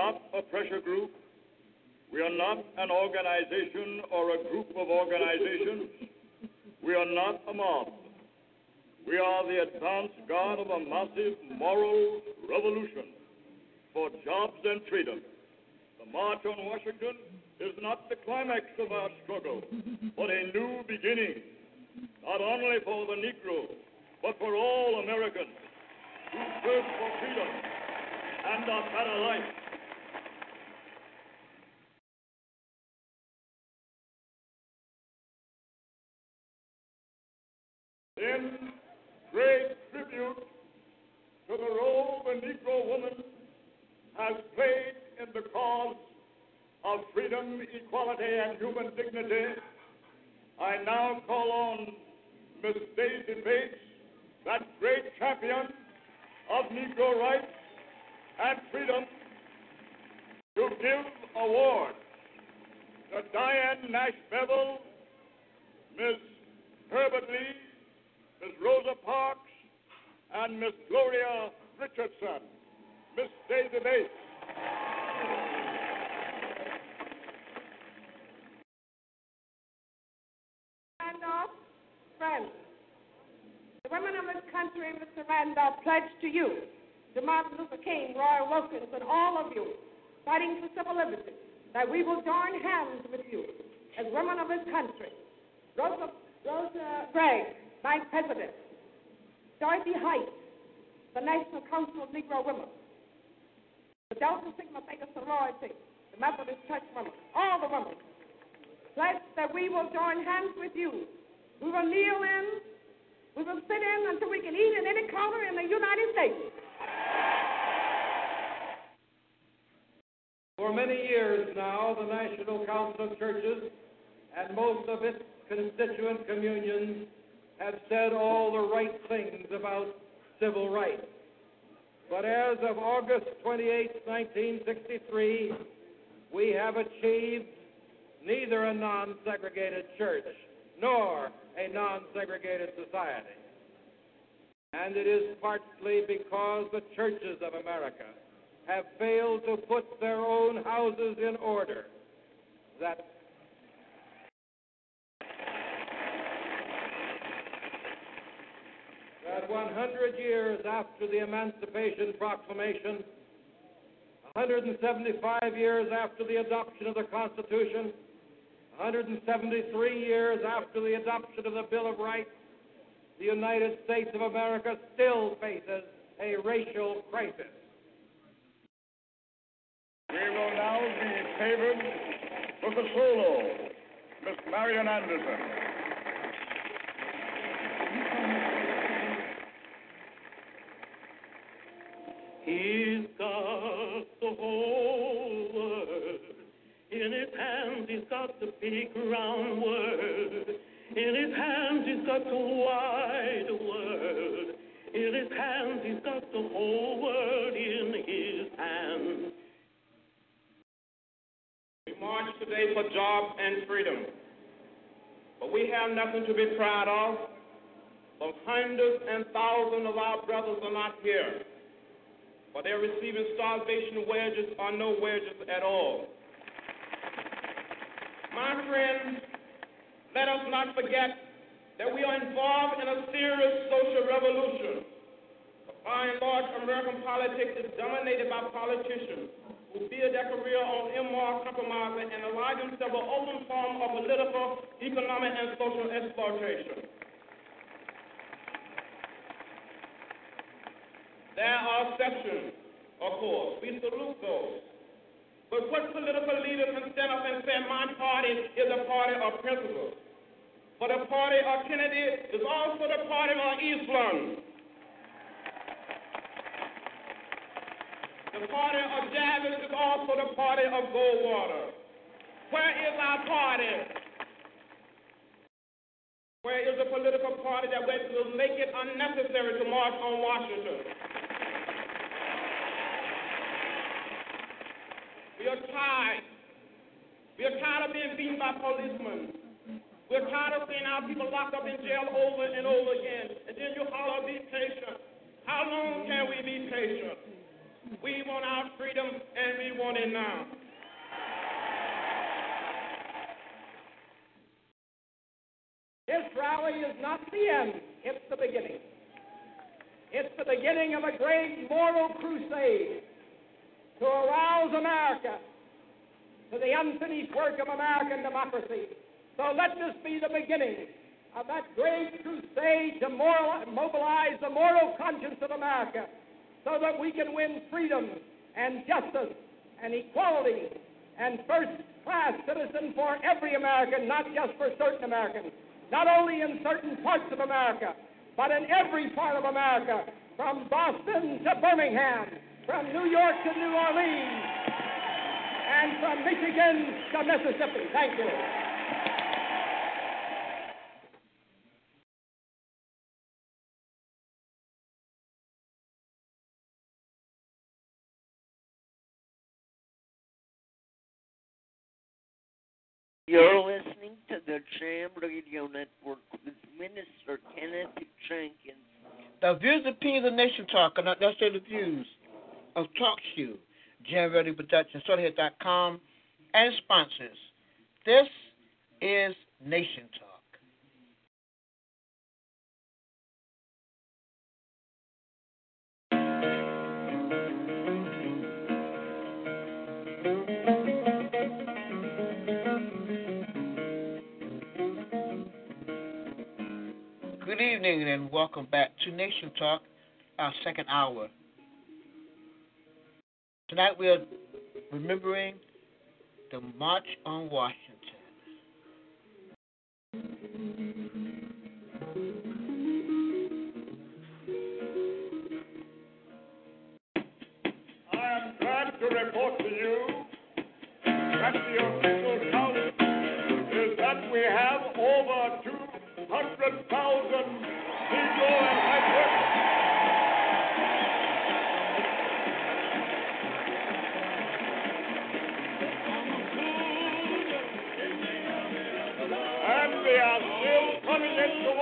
Not 0.00 0.22
a 0.32 0.42
pressure 0.48 0.80
group. 0.80 1.10
We 2.12 2.22
are 2.22 2.36
not 2.44 2.58
an 2.78 2.90
organization 2.90 4.00
or 4.10 4.34
a 4.34 4.38
group 4.48 4.70
of 4.74 4.88
organizations. 4.88 6.08
We 6.82 6.94
are 6.94 7.10
not 7.20 7.42
a 7.48 7.52
mob. 7.52 7.92
We 9.06 9.18
are 9.18 9.42
the 9.44 9.58
advance 9.68 10.12
guard 10.26 10.58
of 10.58 10.68
a 10.70 10.80
massive 10.80 11.36
moral 11.58 12.22
revolution 12.48 13.12
for 13.92 14.08
jobs 14.24 14.60
and 14.64 14.80
freedom. 14.88 15.20
The 16.00 16.10
March 16.10 16.44
on 16.46 16.64
Washington 16.64 17.16
is 17.60 17.74
not 17.82 18.08
the 18.08 18.16
climax 18.24 18.64
of 18.78 18.90
our 18.92 19.10
struggle, 19.24 19.60
but 20.16 20.30
a 20.30 20.42
new 20.56 20.80
beginning, 20.88 21.44
not 22.24 22.40
only 22.40 22.78
for 22.84 23.04
the 23.04 23.20
Negro, 23.20 23.68
but 24.22 24.38
for 24.38 24.54
all 24.56 25.02
Americans 25.04 25.52
who 26.32 26.40
search 26.64 26.88
for 26.98 27.10
freedom 27.20 27.50
and 28.48 28.64
a 28.64 28.80
better 28.96 29.18
great 39.32 39.76
tribute 39.92 40.36
to 41.48 41.56
the 41.56 41.70
role 41.80 42.22
the 42.24 42.46
Negro 42.46 42.86
woman 42.86 43.24
has 44.16 44.36
played 44.54 44.94
in 45.20 45.26
the 45.34 45.48
cause 45.50 45.96
of 46.84 47.00
freedom, 47.14 47.60
equality, 47.74 48.24
and 48.24 48.58
human 48.58 48.90
dignity, 48.96 49.54
I 50.60 50.82
now 50.84 51.20
call 51.26 51.52
on 51.52 51.86
Miss 52.62 52.76
Daisy 52.96 53.40
Bates, 53.44 53.74
that 54.44 54.66
great 54.80 55.04
champion 55.18 55.68
of 56.50 56.64
Negro 56.72 57.20
rights 57.20 57.46
and 58.44 58.58
freedom, 58.72 59.04
to 60.56 60.68
give 60.80 61.06
awards 61.36 61.94
to 63.12 63.22
Diane 63.32 63.90
Nash 63.90 64.12
Bevel, 64.30 64.78
Miss 65.96 66.16
Herbert 66.90 67.28
Lee, 67.30 67.69
Miss 68.40 68.56
Rosa 68.64 68.96
Parks, 69.04 69.40
and 70.32 70.58
Miss 70.58 70.72
Gloria 70.88 71.52
Richardson. 71.78 72.40
Miss 73.16 73.28
Daisy 73.48 73.84
Bates. 73.84 74.08
Randolph, 81.04 81.52
friends, 82.16 82.48
the 83.84 83.90
women 83.92 84.16
of 84.16 84.24
this 84.32 84.44
country, 84.48 84.88
Mr. 84.96 85.28
Randolph, 85.28 85.82
pledge 85.84 86.08
to 86.22 86.26
you, 86.26 86.64
to 87.14 87.20
Martin 87.20 87.58
Luther 87.58 87.76
King, 87.84 88.14
Roy 88.16 88.48
Wilkins, 88.48 88.88
and 88.94 89.02
all 89.02 89.36
of 89.36 89.52
you 89.54 89.74
fighting 90.24 90.62
for 90.64 90.68
civil 90.78 90.96
liberty, 90.96 91.36
that 91.74 91.84
we 91.84 92.02
will 92.02 92.22
join 92.22 92.56
hands 92.62 93.04
with 93.12 93.20
you 93.30 93.44
as 93.98 94.06
women 94.12 94.38
of 94.38 94.48
this 94.48 94.64
country. 94.72 95.12
Rosa, 95.76 96.08
Rosa 96.46 97.08
Gregg, 97.12 97.44
Vice 97.82 98.04
President, 98.10 98.52
Dorothy 99.58 99.96
Height, 99.96 100.28
the 101.14 101.20
National 101.20 101.64
Council 101.72 102.04
of 102.04 102.10
Negro 102.12 102.44
Women, 102.44 102.68
the 104.10 104.20
Delta 104.20 104.52
Sigma 104.56 104.84
Theta 104.84 105.08
Sorority, 105.16 105.72
the 106.12 106.20
Methodist 106.20 106.60
Church 106.68 106.84
women, 106.94 107.12
all 107.34 107.60
the 107.60 107.68
women, 107.72 107.96
pledge 108.94 109.22
that 109.36 109.48
we 109.54 109.68
will 109.68 109.88
join 109.96 110.20
hands 110.24 110.52
with 110.60 110.72
you. 110.74 111.08
We 111.62 111.72
will 111.72 111.88
kneel 111.88 112.20
in, 112.20 112.46
we 113.36 113.44
will 113.44 113.60
sit 113.64 113.80
in 113.80 114.00
until 114.12 114.28
we 114.28 114.44
can 114.44 114.52
eat 114.52 114.74
in 114.76 114.84
any 114.84 115.08
corner 115.08 115.48
in 115.48 115.56
the 115.56 115.64
United 115.64 116.08
States. 116.12 116.40
For 120.56 120.74
many 120.74 121.08
years 121.08 121.48
now, 121.56 121.96
the 121.98 122.04
National 122.04 122.66
Council 122.66 123.08
of 123.08 123.18
Churches 123.18 123.72
and 124.36 124.54
most 124.54 124.86
of 124.88 125.02
its 125.02 125.24
constituent 125.48 126.26
communions 126.26 127.08
have 127.60 127.74
said 127.88 128.12
all 128.12 128.52
the 128.52 128.74
right 128.74 129.00
things 129.08 129.46
about 129.54 129.86
civil 130.40 130.70
rights. 130.70 131.06
But 132.08 132.24
as 132.24 132.56
of 132.68 132.78
August 132.78 133.26
28, 133.44 134.02
1963, 134.06 135.52
we 136.34 136.52
have 136.52 136.76
achieved 136.76 137.46
neither 138.24 138.64
a 138.64 138.74
non 138.74 139.14
segregated 139.24 139.84
church 139.96 140.24
nor 140.80 141.28
a 141.56 141.72
non 141.72 142.00
segregated 142.14 142.70
society. 142.84 143.36
And 144.72 144.96
it 144.96 145.06
is 145.06 145.36
partly 145.40 146.02
because 146.06 146.66
the 146.72 146.82
churches 146.96 147.38
of 147.44 147.54
America 147.60 148.06
have 148.66 148.84
failed 148.98 149.42
to 149.46 149.56
put 149.56 150.00
their 150.00 150.20
own 150.20 150.62
houses 150.64 151.16
in 151.18 151.36
order 151.36 151.86
that 152.80 153.04
that 159.30 159.48
100 159.48 160.18
years 160.18 160.60
after 160.68 161.06
the 161.06 161.22
Emancipation 161.22 162.12
Proclamation, 162.18 163.04
175 164.34 165.56
years 165.56 165.88
after 165.92 166.24
the 166.24 166.36
adoption 166.36 166.86
of 166.88 166.94
the 166.94 167.04
Constitution, 167.04 167.92
173 168.76 170.00
years 170.00 170.40
after 170.46 170.80
the 170.80 170.94
adoption 170.94 171.46
of 171.46 171.52
the 171.52 171.62
Bill 171.70 171.90
of 171.90 171.98
Rights, 171.98 172.30
the 173.18 173.26
United 173.26 173.78
States 173.84 174.10
of 174.14 174.22
America 174.22 174.74
still 174.94 175.36
faces 175.40 175.84
a 176.20 176.36
racial 176.44 177.02
crisis. 177.10 177.54
We 180.10 180.30
will 180.30 180.54
now 180.56 180.80
be 180.80 181.12
favored 181.38 181.78
with 182.64 182.78
a 182.78 182.88
solo, 182.94 183.42
Miss 184.24 184.36
Marian 184.50 184.88
Anderson. 184.88 185.69
He's 192.44 193.06
got 193.18 194.04
the 194.20 194.34
whole 194.38 195.48
world 195.54 196.20
in 196.90 197.12
his 197.12 197.28
hands. 197.38 197.86
He's 197.88 198.08
got 198.08 198.40
the 198.40 198.52
big 198.60 198.88
round 198.96 199.62
world 199.62 200.48
in 200.96 201.14
his 201.14 201.36
hands. 201.36 201.84
He's 201.86 202.06
got 202.06 202.24
the 202.24 202.36
wide 202.36 203.50
world 203.50 204.54
in 204.94 205.14
his 205.14 205.30
hands. 205.36 205.80
He's 205.84 206.02
got 206.02 206.22
the 206.32 206.48
whole 206.52 207.02
world 207.02 207.54
in 207.54 207.94
his 208.06 208.58
hands. 208.58 209.32
We 211.86 211.94
march 212.00 212.30
today 212.40 212.72
for 212.74 212.84
job 212.94 213.36
and 213.38 213.66
freedom. 213.66 214.06
But 215.40 215.52
we 215.52 215.70
have 215.72 215.90
nothing 215.94 216.24
to 216.26 216.34
be 216.34 216.54
proud 216.56 216.88
of. 216.88 217.18
Hundreds 218.46 219.02
and 219.08 219.24
thousands 219.32 219.86
of 219.88 219.96
our 219.96 220.26
brothers 220.26 220.58
are 220.62 220.72
not 220.72 220.94
here. 221.02 221.42
For 222.52 222.62
they're 222.62 222.82
receiving 222.82 223.24
starvation 223.34 224.06
wages 224.10 224.54
or 224.58 224.72
no 224.72 224.96
wages 225.00 225.38
at 225.46 225.62
all. 225.62 226.08
My 228.34 228.58
friends, 228.66 229.22
let 230.14 230.28
us 230.28 230.42
not 230.50 230.74
forget 230.74 231.14
that 231.78 231.88
we 231.94 232.02
are 232.02 232.16
involved 232.18 232.82
in 232.82 232.88
a 232.88 233.06
serious 233.14 233.54
social 233.70 234.04
revolution. 234.10 234.84
By 235.84 236.12
and 236.12 236.20
large, 236.20 236.48
American 236.62 237.02
politics 237.02 237.54
is 237.56 237.70
dominated 237.78 238.28
by 238.28 238.50
politicians 238.52 239.30
who 239.72 239.86
build 239.86 240.10
their 240.12 240.28
career 240.28 240.60
on 240.60 240.92
immoral 240.92 241.46
compromise 241.46 242.04
and 242.04 242.20
allow 242.34 242.52
themselves 242.58 242.94
an 242.94 243.06
open 243.06 243.38
form 243.46 243.80
of 243.80 243.88
political, 243.96 244.66
economic, 244.82 245.32
and 245.38 245.56
social 245.56 245.88
exploitation. 245.88 246.99
There 251.36 251.46
are 251.46 251.92
exceptions, 251.92 252.52
of 253.00 253.12
course. 253.20 253.62
We 253.62 253.78
salute 253.80 254.18
those. 254.20 254.60
But 255.50 255.66
what 255.70 255.90
political 255.90 256.36
leader 256.46 256.70
can 256.70 256.92
stand 256.94 257.10
up 257.10 257.26
and 257.26 257.42
say, 257.42 257.58
my 257.66 257.90
party 257.98 258.32
is 258.54 258.68
a 258.70 258.86
party 258.86 259.14
of 259.18 259.42
principles? 259.42 259.94
But 260.78 260.94
the 260.94 261.04
party 261.10 261.42
of 261.42 261.66
Kennedy 261.66 262.30
is 262.32 262.42
also 262.46 262.86
the 262.86 263.04
party 263.10 263.34
of 263.34 263.54
Eastland. 263.58 264.40
The 268.40 268.48
party 268.48 268.80
of 268.80 269.02
Javits 269.12 269.68
is 269.68 269.74
also 269.76 270.12
the 270.16 270.32
party 270.32 270.64
of 270.64 270.82
Goldwater. 270.94 271.76
Where 272.50 272.72
is 272.72 272.94
our 272.96 273.20
party? 273.26 273.74
Where 276.42 276.62
is 276.64 276.78
the 276.78 276.88
political 276.88 277.36
party 277.44 277.68
that 277.68 277.84
will 277.84 278.32
make 278.38 278.56
it 278.56 278.72
unnecessary 278.72 279.60
to 279.60 279.64
march 279.68 279.92
on 280.00 280.24
Washington? 280.24 281.09
We 285.40 285.48
are 285.48 285.56
tired. 285.56 286.20
We 287.38 287.48
are 287.48 287.56
tired 287.64 287.88
of 287.88 287.96
being 287.96 288.12
beaten 288.12 288.36
by 288.36 288.52
policemen. 288.60 289.32
We're 290.12 290.28
tired 290.28 290.60
of 290.60 290.68
seeing 290.68 290.84
our 290.84 291.08
people 291.08 291.32
locked 291.32 291.56
up 291.56 291.64
in 291.64 291.80
jail 291.80 292.12
over 292.12 292.44
and 292.44 292.66
over 292.68 292.92
again. 292.92 293.40
And 293.48 293.56
then 293.56 293.72
you 293.72 293.88
holler, 293.88 294.20
be 294.28 294.36
patient. 294.52 295.00
How 295.48 295.64
long 295.64 296.04
can 296.04 296.28
we 296.28 296.44
be 296.44 296.68
patient? 296.68 297.16
We 298.04 298.20
want 298.28 298.44
our 298.44 298.68
freedom 298.76 299.08
and 299.08 299.50
we 299.56 299.80
want 299.80 299.96
it 299.96 300.12
now. 300.12 300.44
This 306.04 306.36
rally 306.36 306.84
is 306.84 306.96
not 307.00 307.20
the 307.32 307.48
end, 307.48 307.80
it's 308.04 308.20
the 308.28 308.36
beginning. 308.36 308.84
It's 310.12 310.34
the 310.36 310.44
beginning 310.44 310.96
of 310.96 311.04
a 311.04 311.16
great 311.16 311.64
moral 311.70 312.10
crusade 312.20 313.08
to 314.00 314.06
arouse 314.06 314.72
America 314.72 315.38
to 316.50 316.58
the 316.58 316.72
unfinished 316.72 317.36
work 317.36 317.60
of 317.60 317.68
American 317.68 318.24
democracy. 318.24 318.88
So 319.36 319.52
let 319.54 319.76
this 319.76 319.94
be 320.02 320.18
the 320.18 320.32
beginning 320.32 320.88
of 321.36 321.46
that 321.46 321.68
great 321.76 322.24
crusade 322.24 322.98
to 323.00 323.08
moral, 323.08 323.62
mobilize 323.70 324.40
the 324.40 324.50
moral 324.50 324.96
conscience 324.98 325.38
of 325.42 325.52
America 325.52 326.06
so 326.64 326.78
that 326.80 326.98
we 326.98 327.12
can 327.12 327.32
win 327.34 327.62
freedom 327.70 328.08
and 328.56 328.82
justice 328.88 329.36
and 329.82 329.94
equality 329.94 330.68
and 331.20 331.38
first 331.46 331.70
class 332.04 332.34
citizen 332.48 332.92
for 332.96 333.16
every 333.22 333.54
American, 333.54 334.08
not 334.08 334.24
just 334.34 334.56
for 334.56 334.70
certain 334.78 335.04
Americans, 335.04 335.52
not 335.92 336.08
only 336.08 336.40
in 336.40 336.60
certain 336.64 336.96
parts 337.04 337.28
of 337.30 337.40
America, 337.40 337.94
but 338.36 338.50
in 338.50 338.64
every 338.72 339.10
part 339.10 339.36
of 339.36 339.44
America, 339.44 340.04
from 340.36 340.66
Boston 340.68 341.44
to 341.44 341.52
Birmingham, 341.60 342.26
from 342.66 342.86
New 342.92 343.10
York 343.10 343.34
to 343.44 343.52
New 343.58 343.74
Orleans, 343.74 344.44
and 345.70 345.98
from 346.00 346.24
Michigan 346.24 346.94
to 347.12 347.24
Mississippi. 347.24 347.88
Thank 347.92 348.18
you. 348.18 348.30
You're 363.26 363.60
listening 363.60 364.16
to 364.28 364.38
the 364.44 364.58
Jam 364.80 365.10
Radio 365.22 365.68
Network 365.68 366.18
with 366.44 366.54
Minister 366.76 367.38
Kenneth 367.54 367.94
Jenkins. 368.28 368.82
The 369.40 369.54
views 369.54 369.82
and 369.86 369.94
opinions 369.94 370.26
of 370.26 370.32
Nation 370.32 370.66
Talk 370.66 370.98
are 370.98 371.04
not 371.04 371.20
necessarily 371.20 371.60
the 371.60 371.64
views 371.64 372.06
of 372.76 372.86
Talk 372.98 373.18
Shoe, 373.34 373.56
Jam 374.10 374.32
Radio 374.32 374.54
Production, 374.54 375.02
SodaHit.com, 375.08 376.00
and 376.54 376.74
sponsors. 376.78 377.36
This 378.06 378.26
is 379.00 379.34
Nation 379.64 380.04
Talk. 380.18 380.26
Good 397.44 397.60
evening 397.60 398.08
and 398.08 398.30
welcome 398.30 398.66
back 398.70 398.92
to 399.04 399.10
Nation 399.10 399.50
Talk, 399.58 399.82
our 400.38 400.52
second 400.64 400.86
hour. 400.88 401.28
Tonight 403.70 403.96
we 404.00 404.08
are 404.08 404.18
remembering 404.90 405.54
the 406.50 406.60
March 406.76 407.06
on 407.24 407.48
Washington. 407.48 407.78
I 418.12 418.16
am 418.16 418.54
glad 418.58 418.98
to 418.98 419.06
report 419.06 419.58
to 419.60 419.70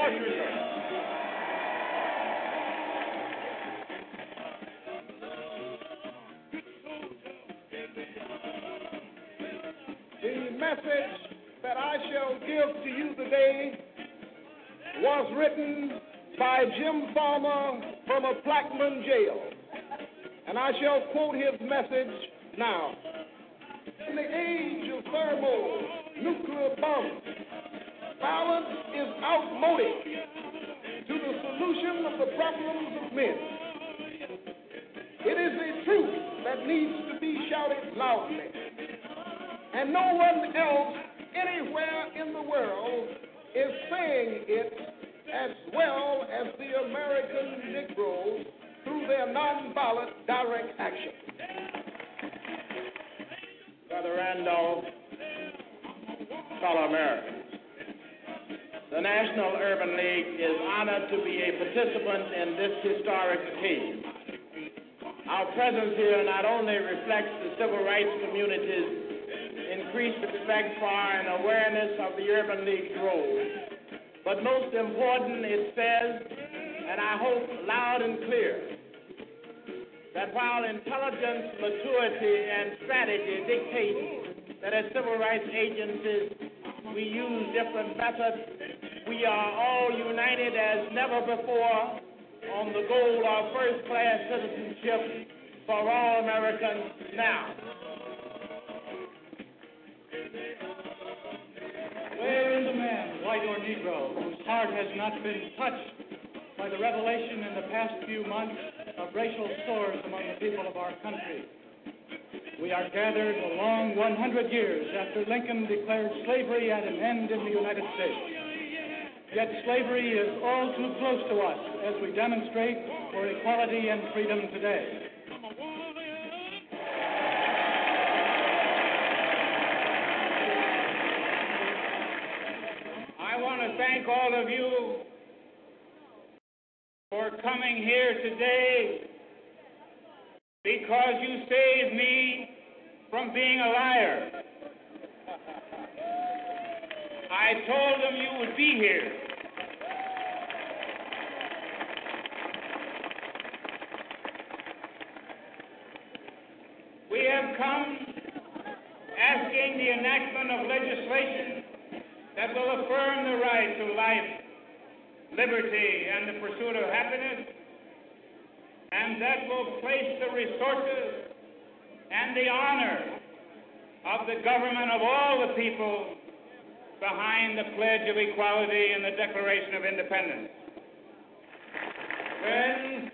The 0.08 0.14
message 10.58 11.36
that 11.62 11.76
I 11.76 11.96
shall 12.10 12.40
give 12.40 12.82
to 12.84 12.88
you 12.88 13.14
today 13.16 13.78
was 15.00 15.34
written 15.36 16.00
by 16.38 16.64
Jim 16.78 17.12
Farmer 17.12 17.80
from 18.06 18.24
a 18.24 18.32
Plaquemine 18.46 19.04
jail. 19.04 19.42
And 20.48 20.58
I 20.58 20.70
shall 20.80 21.02
quote 21.12 21.34
his 21.34 21.60
message 21.68 22.14
now. 22.56 22.94
In 24.08 24.16
the 24.16 24.22
age 24.22 24.90
of 24.90 25.04
thermonuclear 25.04 26.76
bombs, 26.80 27.22
violence 28.20 28.87
is 28.98 29.14
outmoded 29.22 29.94
to 31.06 31.14
the 31.14 31.32
solution 31.38 31.94
of 32.10 32.14
the 32.18 32.28
problems 32.34 32.90
of 32.98 33.12
men. 33.14 33.36
It 35.22 35.38
is 35.38 35.54
a 35.54 35.70
truth 35.84 36.14
that 36.44 36.66
needs 36.66 36.98
to 37.12 37.20
be 37.20 37.48
shouted 37.48 37.96
loudly. 37.96 38.50
And 39.74 39.92
no 39.92 40.14
one 40.18 40.56
else 40.56 40.96
anywhere 41.34 42.10
in 42.18 42.32
the 42.32 42.42
world 42.42 43.08
is 43.54 43.70
saying 43.90 44.44
it 44.48 44.72
as 45.32 45.50
well 45.72 46.26
as 46.26 46.46
the 46.58 46.88
American 46.88 47.72
Negroes 47.72 48.46
through 48.84 49.06
their 49.06 49.26
nonviolent 49.28 50.10
direct 50.26 50.80
action. 50.80 51.12
Brother 53.88 54.14
Randolph, 54.16 54.84
fellow 56.60 56.88
Americans, 56.88 57.37
the 58.98 59.06
National 59.06 59.54
Urban 59.62 59.94
League 59.94 60.42
is 60.42 60.58
honored 60.74 61.06
to 61.06 61.22
be 61.22 61.38
a 61.38 61.54
participant 61.54 62.34
in 62.34 62.48
this 62.58 62.74
historic 62.82 63.38
occasion. 63.46 64.02
Our 65.30 65.46
presence 65.54 65.94
here 65.94 66.26
not 66.26 66.42
only 66.42 66.74
reflects 66.74 67.30
the 67.46 67.62
civil 67.62 67.78
rights 67.86 68.10
community's 68.26 68.90
increased 69.70 70.18
respect 70.18 70.82
for 70.82 70.90
and 70.90 71.30
awareness 71.30 71.94
of 72.10 72.18
the 72.18 72.26
Urban 72.26 72.66
League's 72.66 72.98
role, 72.98 73.38
but 74.26 74.42
most 74.42 74.74
important, 74.74 75.46
it 75.46 75.78
says, 75.78 76.10
and 76.90 76.98
I 76.98 77.14
hope 77.22 77.46
loud 77.70 78.02
and 78.02 78.18
clear, 78.26 78.82
that 80.18 80.34
while 80.34 80.66
intelligence, 80.66 81.54
maturity, 81.62 82.34
and 82.50 82.66
strategy 82.82 83.46
dictate 83.46 84.58
that 84.58 84.74
as 84.74 84.90
civil 84.90 85.14
rights 85.22 85.46
agencies 85.54 86.50
we 86.98 87.04
use 87.04 87.46
different 87.54 87.96
methods, 87.96 88.57
we 89.08 89.24
are 89.24 89.52
all 89.56 89.90
united 89.90 90.52
as 90.54 90.92
never 90.92 91.20
before 91.20 91.80
on 92.60 92.66
the 92.76 92.84
goal 92.88 93.24
of 93.24 93.52
first 93.56 93.86
class 93.88 94.20
citizenship 94.28 95.28
for 95.66 95.80
all 95.80 96.20
Americans 96.20 96.92
now. 97.16 97.48
Where 102.20 102.60
is 102.60 102.66
a 102.68 102.76
man, 102.76 103.24
white 103.24 103.44
or 103.48 103.56
Negro, 103.64 104.12
whose 104.22 104.46
heart 104.46 104.68
has 104.70 104.88
not 104.96 105.22
been 105.22 105.56
touched 105.56 106.58
by 106.58 106.68
the 106.68 106.78
revelation 106.78 107.44
in 107.48 107.54
the 107.54 107.66
past 107.72 107.94
few 108.04 108.26
months 108.26 108.60
of 108.98 109.14
racial 109.14 109.48
sores 109.66 109.98
among 110.04 110.22
the 110.28 110.36
people 110.38 110.68
of 110.68 110.76
our 110.76 110.92
country? 111.02 111.48
We 112.60 112.72
are 112.72 112.90
gathered 112.90 113.36
a 113.36 113.56
long 113.56 113.96
100 113.96 114.52
years 114.52 114.86
after 115.00 115.24
Lincoln 115.30 115.66
declared 115.66 116.10
slavery 116.26 116.72
at 116.72 116.84
an 116.84 116.98
end 117.00 117.30
in 117.30 117.44
the 117.44 117.50
United 117.50 117.84
States. 117.94 118.37
Yet 119.34 119.48
slavery 119.66 120.12
is 120.12 120.42
all 120.42 120.74
too 120.74 120.94
close 120.98 121.22
to 121.28 121.38
us 121.40 121.58
as 121.84 121.94
we 122.00 122.12
demonstrate 122.16 122.78
for 123.12 123.26
equality 123.26 123.88
and 123.90 124.00
freedom 124.14 124.40
today. 124.54 125.08
I 133.20 133.36
want 133.42 133.60
to 133.60 133.76
thank 133.76 134.08
all 134.08 134.42
of 134.42 134.48
you 134.48 134.96
for 137.10 137.30
coming 137.42 137.76
here 137.84 138.14
today 138.22 139.00
because 140.64 141.14
you 141.20 141.42
saved 141.50 141.94
me 141.94 142.48
from 143.10 143.34
being 143.34 143.60
a 143.60 143.68
liar. 143.68 144.42
I 147.30 147.52
told 147.66 148.00
them 148.02 148.16
you 148.16 148.38
would 148.40 148.56
be 148.56 148.76
here. 148.78 149.12
We 157.10 157.24
have 157.24 157.56
come 157.58 157.98
asking 159.18 159.78
the 159.78 159.90
enactment 159.92 160.50
of 160.52 160.66
legislation 160.68 161.64
that 162.36 162.54
will 162.54 162.84
affirm 162.84 163.24
the 163.24 163.36
right 163.44 163.76
to 163.76 163.92
life, 163.92 164.30
liberty, 165.36 166.06
and 166.08 166.28
the 166.28 166.40
pursuit 166.40 166.76
of 166.76 166.88
happiness, 166.88 167.48
and 168.92 169.20
that 169.20 169.48
will 169.48 169.80
place 169.80 170.16
the 170.20 170.34
resources 170.34 171.34
and 172.10 172.36
the 172.36 172.48
honor 172.48 173.20
of 174.16 174.26
the 174.26 174.40
government 174.42 174.90
of 174.92 175.02
all 175.02 175.48
the 175.48 175.54
people 175.54 176.17
behind 177.00 177.58
the 177.58 177.64
Pledge 177.76 178.08
of 178.08 178.16
Equality 178.16 178.92
and 178.94 179.04
the 179.04 179.16
Declaration 179.16 179.74
of 179.74 179.84
Independence. 179.84 180.50
When 182.42 183.10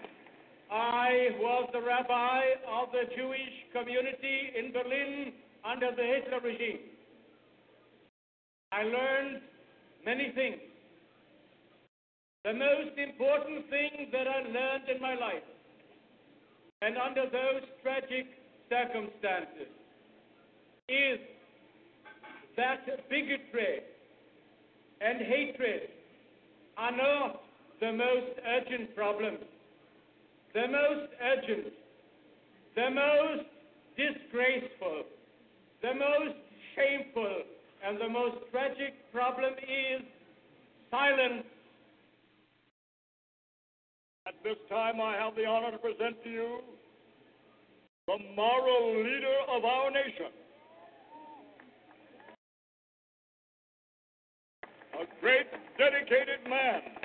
I 0.71 1.29
was 1.39 1.69
the 1.73 1.81
rabbi 1.81 2.43
of 2.69 2.89
the 2.93 3.05
Jewish 3.15 3.55
community 3.73 4.53
in 4.57 4.73
Berlin 4.73 5.33
under 5.65 5.91
the 5.95 6.03
Hitler 6.03 6.41
regime, 6.41 6.81
I 8.73 8.83
learned 8.83 9.41
many 10.05 10.33
things. 10.35 10.61
The 12.45 12.53
most 12.53 12.99
important 12.99 13.71
thing 13.71 14.09
that 14.13 14.27
I 14.29 14.41
learned 14.49 14.89
in 14.95 15.01
my 15.01 15.15
life, 15.15 15.47
and 16.83 16.97
under 16.99 17.25
those 17.25 17.63
tragic 17.83 18.27
circumstances, 18.69 19.73
is 20.89 21.19
that 22.57 23.09
bigotry 23.09 23.81
and 25.01 25.21
hatred 25.21 25.89
are 26.77 26.97
not 26.97 27.43
the 27.81 27.93
most 27.93 28.39
urgent 28.47 28.95
problem. 28.95 29.37
The 30.55 30.69
most 30.69 31.11
urgent, 31.21 31.73
the 32.77 32.91
most 32.91 33.47
disgraceful, 33.97 35.03
the 35.83 35.95
most 35.95 36.37
shameful, 36.75 37.43
and 37.85 38.01
the 38.01 38.09
most 38.09 38.37
tragic 38.51 38.95
problem 39.13 39.53
is 39.55 40.03
silence. 40.91 41.45
At 44.27 44.35
this 44.43 44.57
time, 44.71 45.01
I 45.01 45.17
have 45.17 45.35
the 45.35 45.45
honor 45.45 45.73
to 45.73 45.79
present 45.79 46.23
to 46.25 46.31
you 46.31 46.61
the 48.07 48.19
moral 48.37 48.97
leader 48.97 49.39
of 49.49 49.65
our 49.65 49.91
nation. 49.91 50.44
A 54.95 55.07
great, 55.21 55.47
dedicated 55.77 56.49
man. 56.49 57.04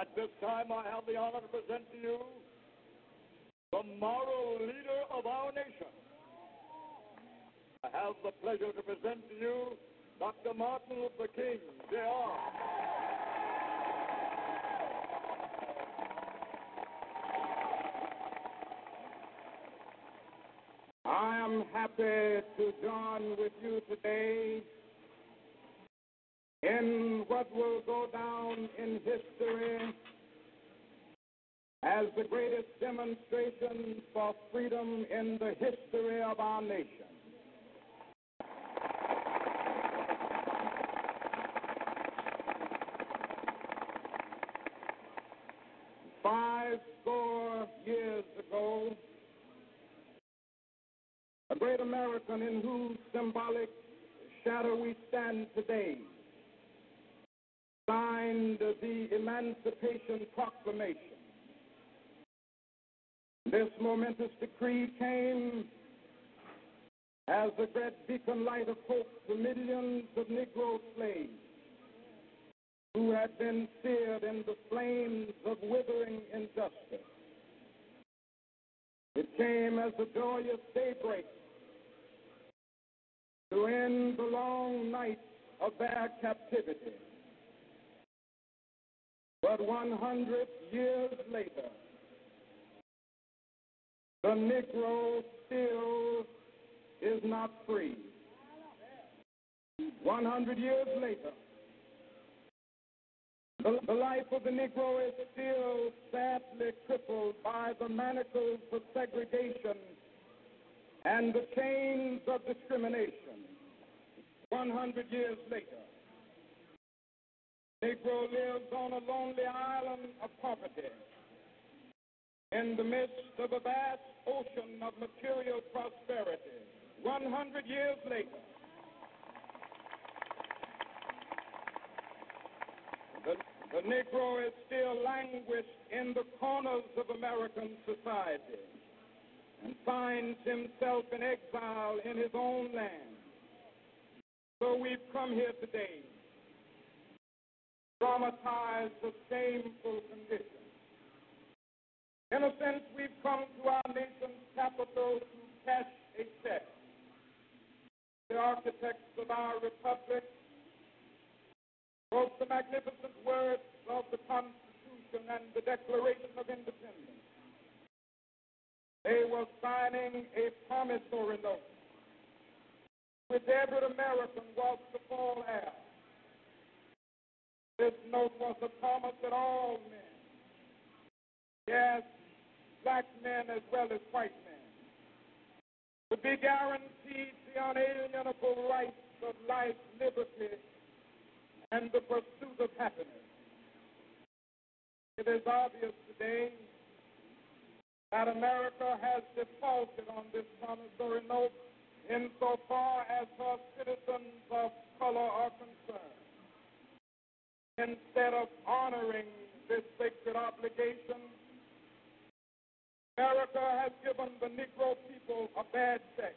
At 0.00 0.16
this 0.16 0.30
time, 0.40 0.72
I 0.72 0.88
have 0.94 1.04
the 1.06 1.16
honor 1.16 1.40
to 1.40 1.48
present 1.48 1.84
to 1.92 1.98
you 1.98 2.20
the 3.70 3.82
moral 4.00 4.56
leader 4.58 5.02
of 5.12 5.26
our 5.26 5.52
nation. 5.52 5.92
I 7.84 7.88
have 7.92 8.14
the 8.24 8.30
pleasure 8.42 8.72
to 8.72 8.82
present 8.82 9.28
to 9.28 9.34
you 9.34 9.76
Dr. 10.18 10.54
Martin 10.56 10.96
Luther 11.02 11.30
King, 11.36 11.58
Jr. 11.90 11.98
I 21.04 21.44
am 21.44 21.64
happy 21.74 22.40
to 22.56 22.72
join 22.82 23.36
with 23.36 23.52
you 23.62 23.82
today 23.86 24.62
in 26.62 27.24
what 27.28 27.54
will 27.54 27.80
go 27.86 28.06
down 28.12 28.68
in 28.78 29.00
history 29.04 29.94
as 31.82 32.06
the 32.16 32.24
greatest 32.24 32.68
demonstration 32.80 34.02
for 34.12 34.34
freedom 34.52 35.06
in 35.10 35.38
the 35.38 35.54
history 35.58 36.22
of 36.22 36.38
our 36.38 36.60
nation. 36.60 36.86
Five 46.22 46.78
score 47.00 47.66
years 47.86 48.24
ago, 48.38 48.94
a 51.48 51.56
great 51.56 51.80
American 51.80 52.42
in 52.42 52.60
whose 52.60 52.98
symbolic 53.14 53.70
shadow 54.44 54.76
we 54.76 54.94
stand 55.08 55.46
today 55.56 55.96
signed 57.90 58.58
the 58.60 59.08
Emancipation 59.16 60.24
Proclamation. 60.34 61.18
This 63.50 63.68
momentous 63.80 64.30
decree 64.38 64.92
came 64.96 65.64
as 67.26 67.50
a 67.58 67.66
great 67.66 68.06
beacon 68.06 68.44
light 68.44 68.68
of 68.68 68.76
hope 68.86 69.08
to 69.26 69.34
millions 69.34 70.04
of 70.16 70.26
Negro 70.28 70.78
slaves 70.96 71.30
who 72.94 73.10
had 73.10 73.36
been 73.38 73.66
seared 73.82 74.22
in 74.22 74.44
the 74.46 74.56
flames 74.70 75.32
of 75.44 75.56
withering 75.62 76.20
injustice. 76.32 77.06
It 79.16 79.28
came 79.36 79.80
as 79.80 79.92
a 79.98 80.06
joyous 80.16 80.60
daybreak 80.74 81.26
to 83.52 83.66
end 83.66 84.16
the 84.16 84.30
long 84.30 84.92
night 84.92 85.18
of 85.60 85.72
their 85.78 86.08
captivity. 86.20 86.92
But 89.42 89.60
100 89.60 90.46
years 90.70 91.14
later, 91.32 91.68
the 94.22 94.28
Negro 94.28 95.22
still 95.46 96.26
is 97.00 97.20
not 97.24 97.50
free. 97.66 97.96
100 100.02 100.58
years 100.58 100.86
later, 101.00 101.32
the, 103.62 103.78
the 103.86 103.92
life 103.94 104.26
of 104.32 104.44
the 104.44 104.50
Negro 104.50 105.06
is 105.06 105.14
still 105.32 105.90
sadly 106.12 106.72
crippled 106.86 107.34
by 107.42 107.72
the 107.80 107.88
manacles 107.88 108.60
of 108.72 108.82
segregation 108.94 109.76
and 111.04 111.34
the 111.34 111.46
chains 111.56 112.20
of 112.26 112.40
discrimination. 112.46 113.44
100 114.50 115.06
years 115.10 115.38
later, 115.50 115.80
Negro 117.82 118.28
lives 118.30 118.68
on 118.76 118.92
a 118.92 119.00
lonely 119.10 119.48
island 119.48 120.12
of 120.22 120.28
poverty 120.42 120.92
in 122.52 122.76
the 122.76 122.84
midst 122.84 123.32
of 123.38 123.52
a 123.52 123.60
vast 123.60 124.04
ocean 124.26 124.82
of 124.84 124.92
material 125.00 125.60
prosperity. 125.72 126.60
100 127.02 127.66
years 127.66 127.96
later, 128.04 128.44
the, 133.24 133.34
the 133.72 133.82
Negro 133.88 134.46
is 134.46 134.52
still 134.66 135.02
languished 135.02 135.80
in 135.90 136.12
the 136.12 136.24
corners 136.38 136.84
of 136.98 137.08
American 137.16 137.70
society 137.88 138.60
and 139.64 139.74
finds 139.86 140.36
himself 140.44 141.04
in 141.12 141.22
exile 141.22 141.96
in 142.04 142.18
his 142.18 142.34
own 142.34 142.74
land. 142.74 143.16
So 144.60 144.76
we've 144.76 145.00
come 145.14 145.32
here 145.32 145.52
today, 145.62 146.04
traumatized 148.00 148.96
of 149.04 149.12
shameful 149.28 150.00
conditions. 150.08 150.72
In 152.32 152.44
a 152.44 152.52
sense, 152.56 152.82
we've 152.96 153.12
come 153.22 153.44
to 153.60 153.68
our 153.68 153.88
nation's 153.92 154.40
capital 154.56 155.20
to 155.20 155.38
cash 155.66 155.92
a 156.18 156.24
check. 156.42 156.64
The 158.30 158.38
architects 158.38 159.12
of 159.20 159.30
our 159.30 159.54
republic 159.60 160.24
wrote 162.12 162.38
the 162.38 162.46
magnificent 162.46 163.12
words 163.26 163.66
of 163.90 164.04
the 164.10 164.18
Constitution 164.26 165.26
and 165.28 165.44
the 165.54 165.60
Declaration 165.60 166.30
of 166.38 166.48
Independence. 166.48 167.26
They 169.04 169.24
were 169.30 169.46
signing 169.60 170.24
a 170.36 170.50
promissory 170.68 171.38
note 171.42 171.66
which 173.28 173.46
every 173.46 173.78
American 173.78 174.42
was 174.56 174.78
to 174.92 174.98
fall 175.08 175.44
heir. 175.46 175.72
This 177.80 177.96
note 178.12 178.32
was 178.38 178.56
a 178.60 178.68
promise 178.68 179.16
that 179.22 179.32
all 179.32 179.80
men, 179.88 180.12
yes, 181.66 182.02
black 182.84 183.06
men 183.24 183.48
as 183.48 183.62
well 183.72 183.88
as 183.90 184.00
white 184.10 184.36
men, 184.44 184.60
would 186.10 186.22
be 186.22 186.36
guaranteed 186.36 187.32
the 187.48 187.56
unalienable 187.56 188.68
rights 188.68 189.00
of 189.26 189.32
life, 189.48 189.80
liberty, 189.98 190.60
and 191.72 191.90
the 191.90 192.00
pursuit 192.00 192.60
of 192.60 192.68
happiness. 192.76 193.24
It 195.16 195.26
is 195.26 195.40
obvious 195.46 195.96
today 196.12 196.52
that 198.12 198.28
America 198.28 198.98
has 199.00 199.22
defaulted 199.34 200.04
on 200.14 200.24
this 200.34 200.44
promissory 200.60 201.22
note 201.26 201.52
insofar 202.10 203.06
as 203.08 203.26
her 203.38 203.56
citizens 203.78 204.36
of 204.50 204.70
color 204.98 205.30
are 205.32 205.50
concerned. 205.56 206.19
Instead 207.80 208.34
of 208.34 208.48
honoring 208.66 209.24
this 209.66 209.80
sacred 209.96 210.36
obligation, 210.36 211.16
America 213.16 213.60
has 213.80 213.92
given 214.04 214.28
the 214.38 214.48
Negro 214.48 214.96
people 215.08 215.48
a 215.56 215.64
bad 215.72 216.02
check. 216.14 216.34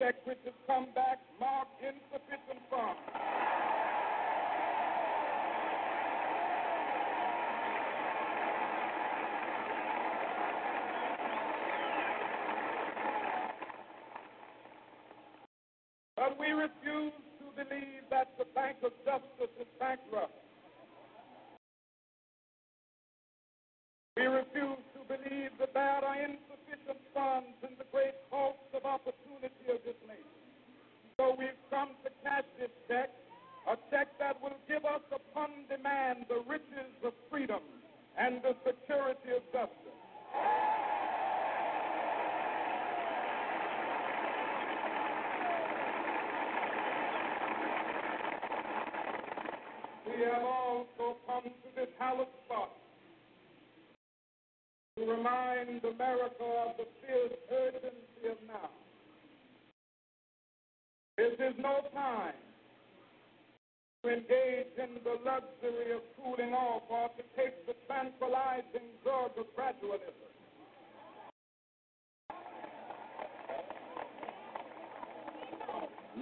Check 0.00 0.14
which 0.24 0.38
has 0.44 0.54
come 0.68 0.86
back 0.94 1.18
marked 1.40 1.82
insufficient 1.82 2.62
funds. 2.70 3.00
But 16.16 16.38
we 16.38 16.50
refuse 16.50 17.12
believe 17.54 18.04
that 18.10 18.34
the 18.38 18.44
Bank 18.54 18.78
of 18.82 18.92
Justice 19.06 19.54
is 19.60 19.70
bankrupt. 19.78 20.34
We 24.16 24.26
refuse 24.26 24.82
to 24.94 25.00
believe 25.06 25.50
that 25.58 25.74
there 25.74 26.02
are 26.02 26.18
insufficient 26.18 27.00
funds 27.14 27.58
in 27.66 27.74
the 27.78 27.86
great 27.90 28.14
cost 28.30 28.62
of 28.74 28.84
opportunity 28.86 29.66
of 29.70 29.82
this 29.82 29.98
nation. 30.06 30.38
So 31.18 31.34
we've 31.38 31.58
come 31.70 31.90
to 32.02 32.10
cash 32.22 32.46
this 32.58 32.70
check, 32.86 33.10
a 33.70 33.74
check 33.90 34.08
that 34.18 34.40
will 34.42 34.58
give 34.68 34.84
us 34.84 35.02
upon 35.10 35.50
demand 35.68 36.26
the 36.28 36.42
riches 36.46 36.94
of 37.04 37.12
freedom 37.30 37.62
and 38.18 38.42
the 38.42 38.54
security 38.66 39.30
of 39.34 39.42
justice. 39.52 39.94
We 50.06 50.22
have 50.22 50.42
also 50.42 51.16
come 51.26 51.44
to 51.44 51.68
this 51.74 51.88
hallowed 51.98 52.28
spot 52.44 52.70
to 54.96 55.10
remind 55.10 55.84
America 55.84 56.44
of 56.44 56.76
the 56.76 56.86
fierce 57.02 57.32
urgency 57.50 58.30
of 58.30 58.38
now. 58.46 58.70
This 61.16 61.32
is 61.38 61.54
no 61.58 61.80
time 61.92 62.34
to 64.04 64.10
engage 64.10 64.74
in 64.78 65.02
the 65.02 65.16
luxury 65.24 65.92
of 65.94 66.02
cooling 66.16 66.52
off 66.52 66.82
or 66.88 67.08
to 67.08 67.22
take 67.36 67.66
the 67.66 67.74
tranquilizing 67.86 68.86
drug 69.02 69.30
of 69.38 69.46
gradualism. 69.56 70.14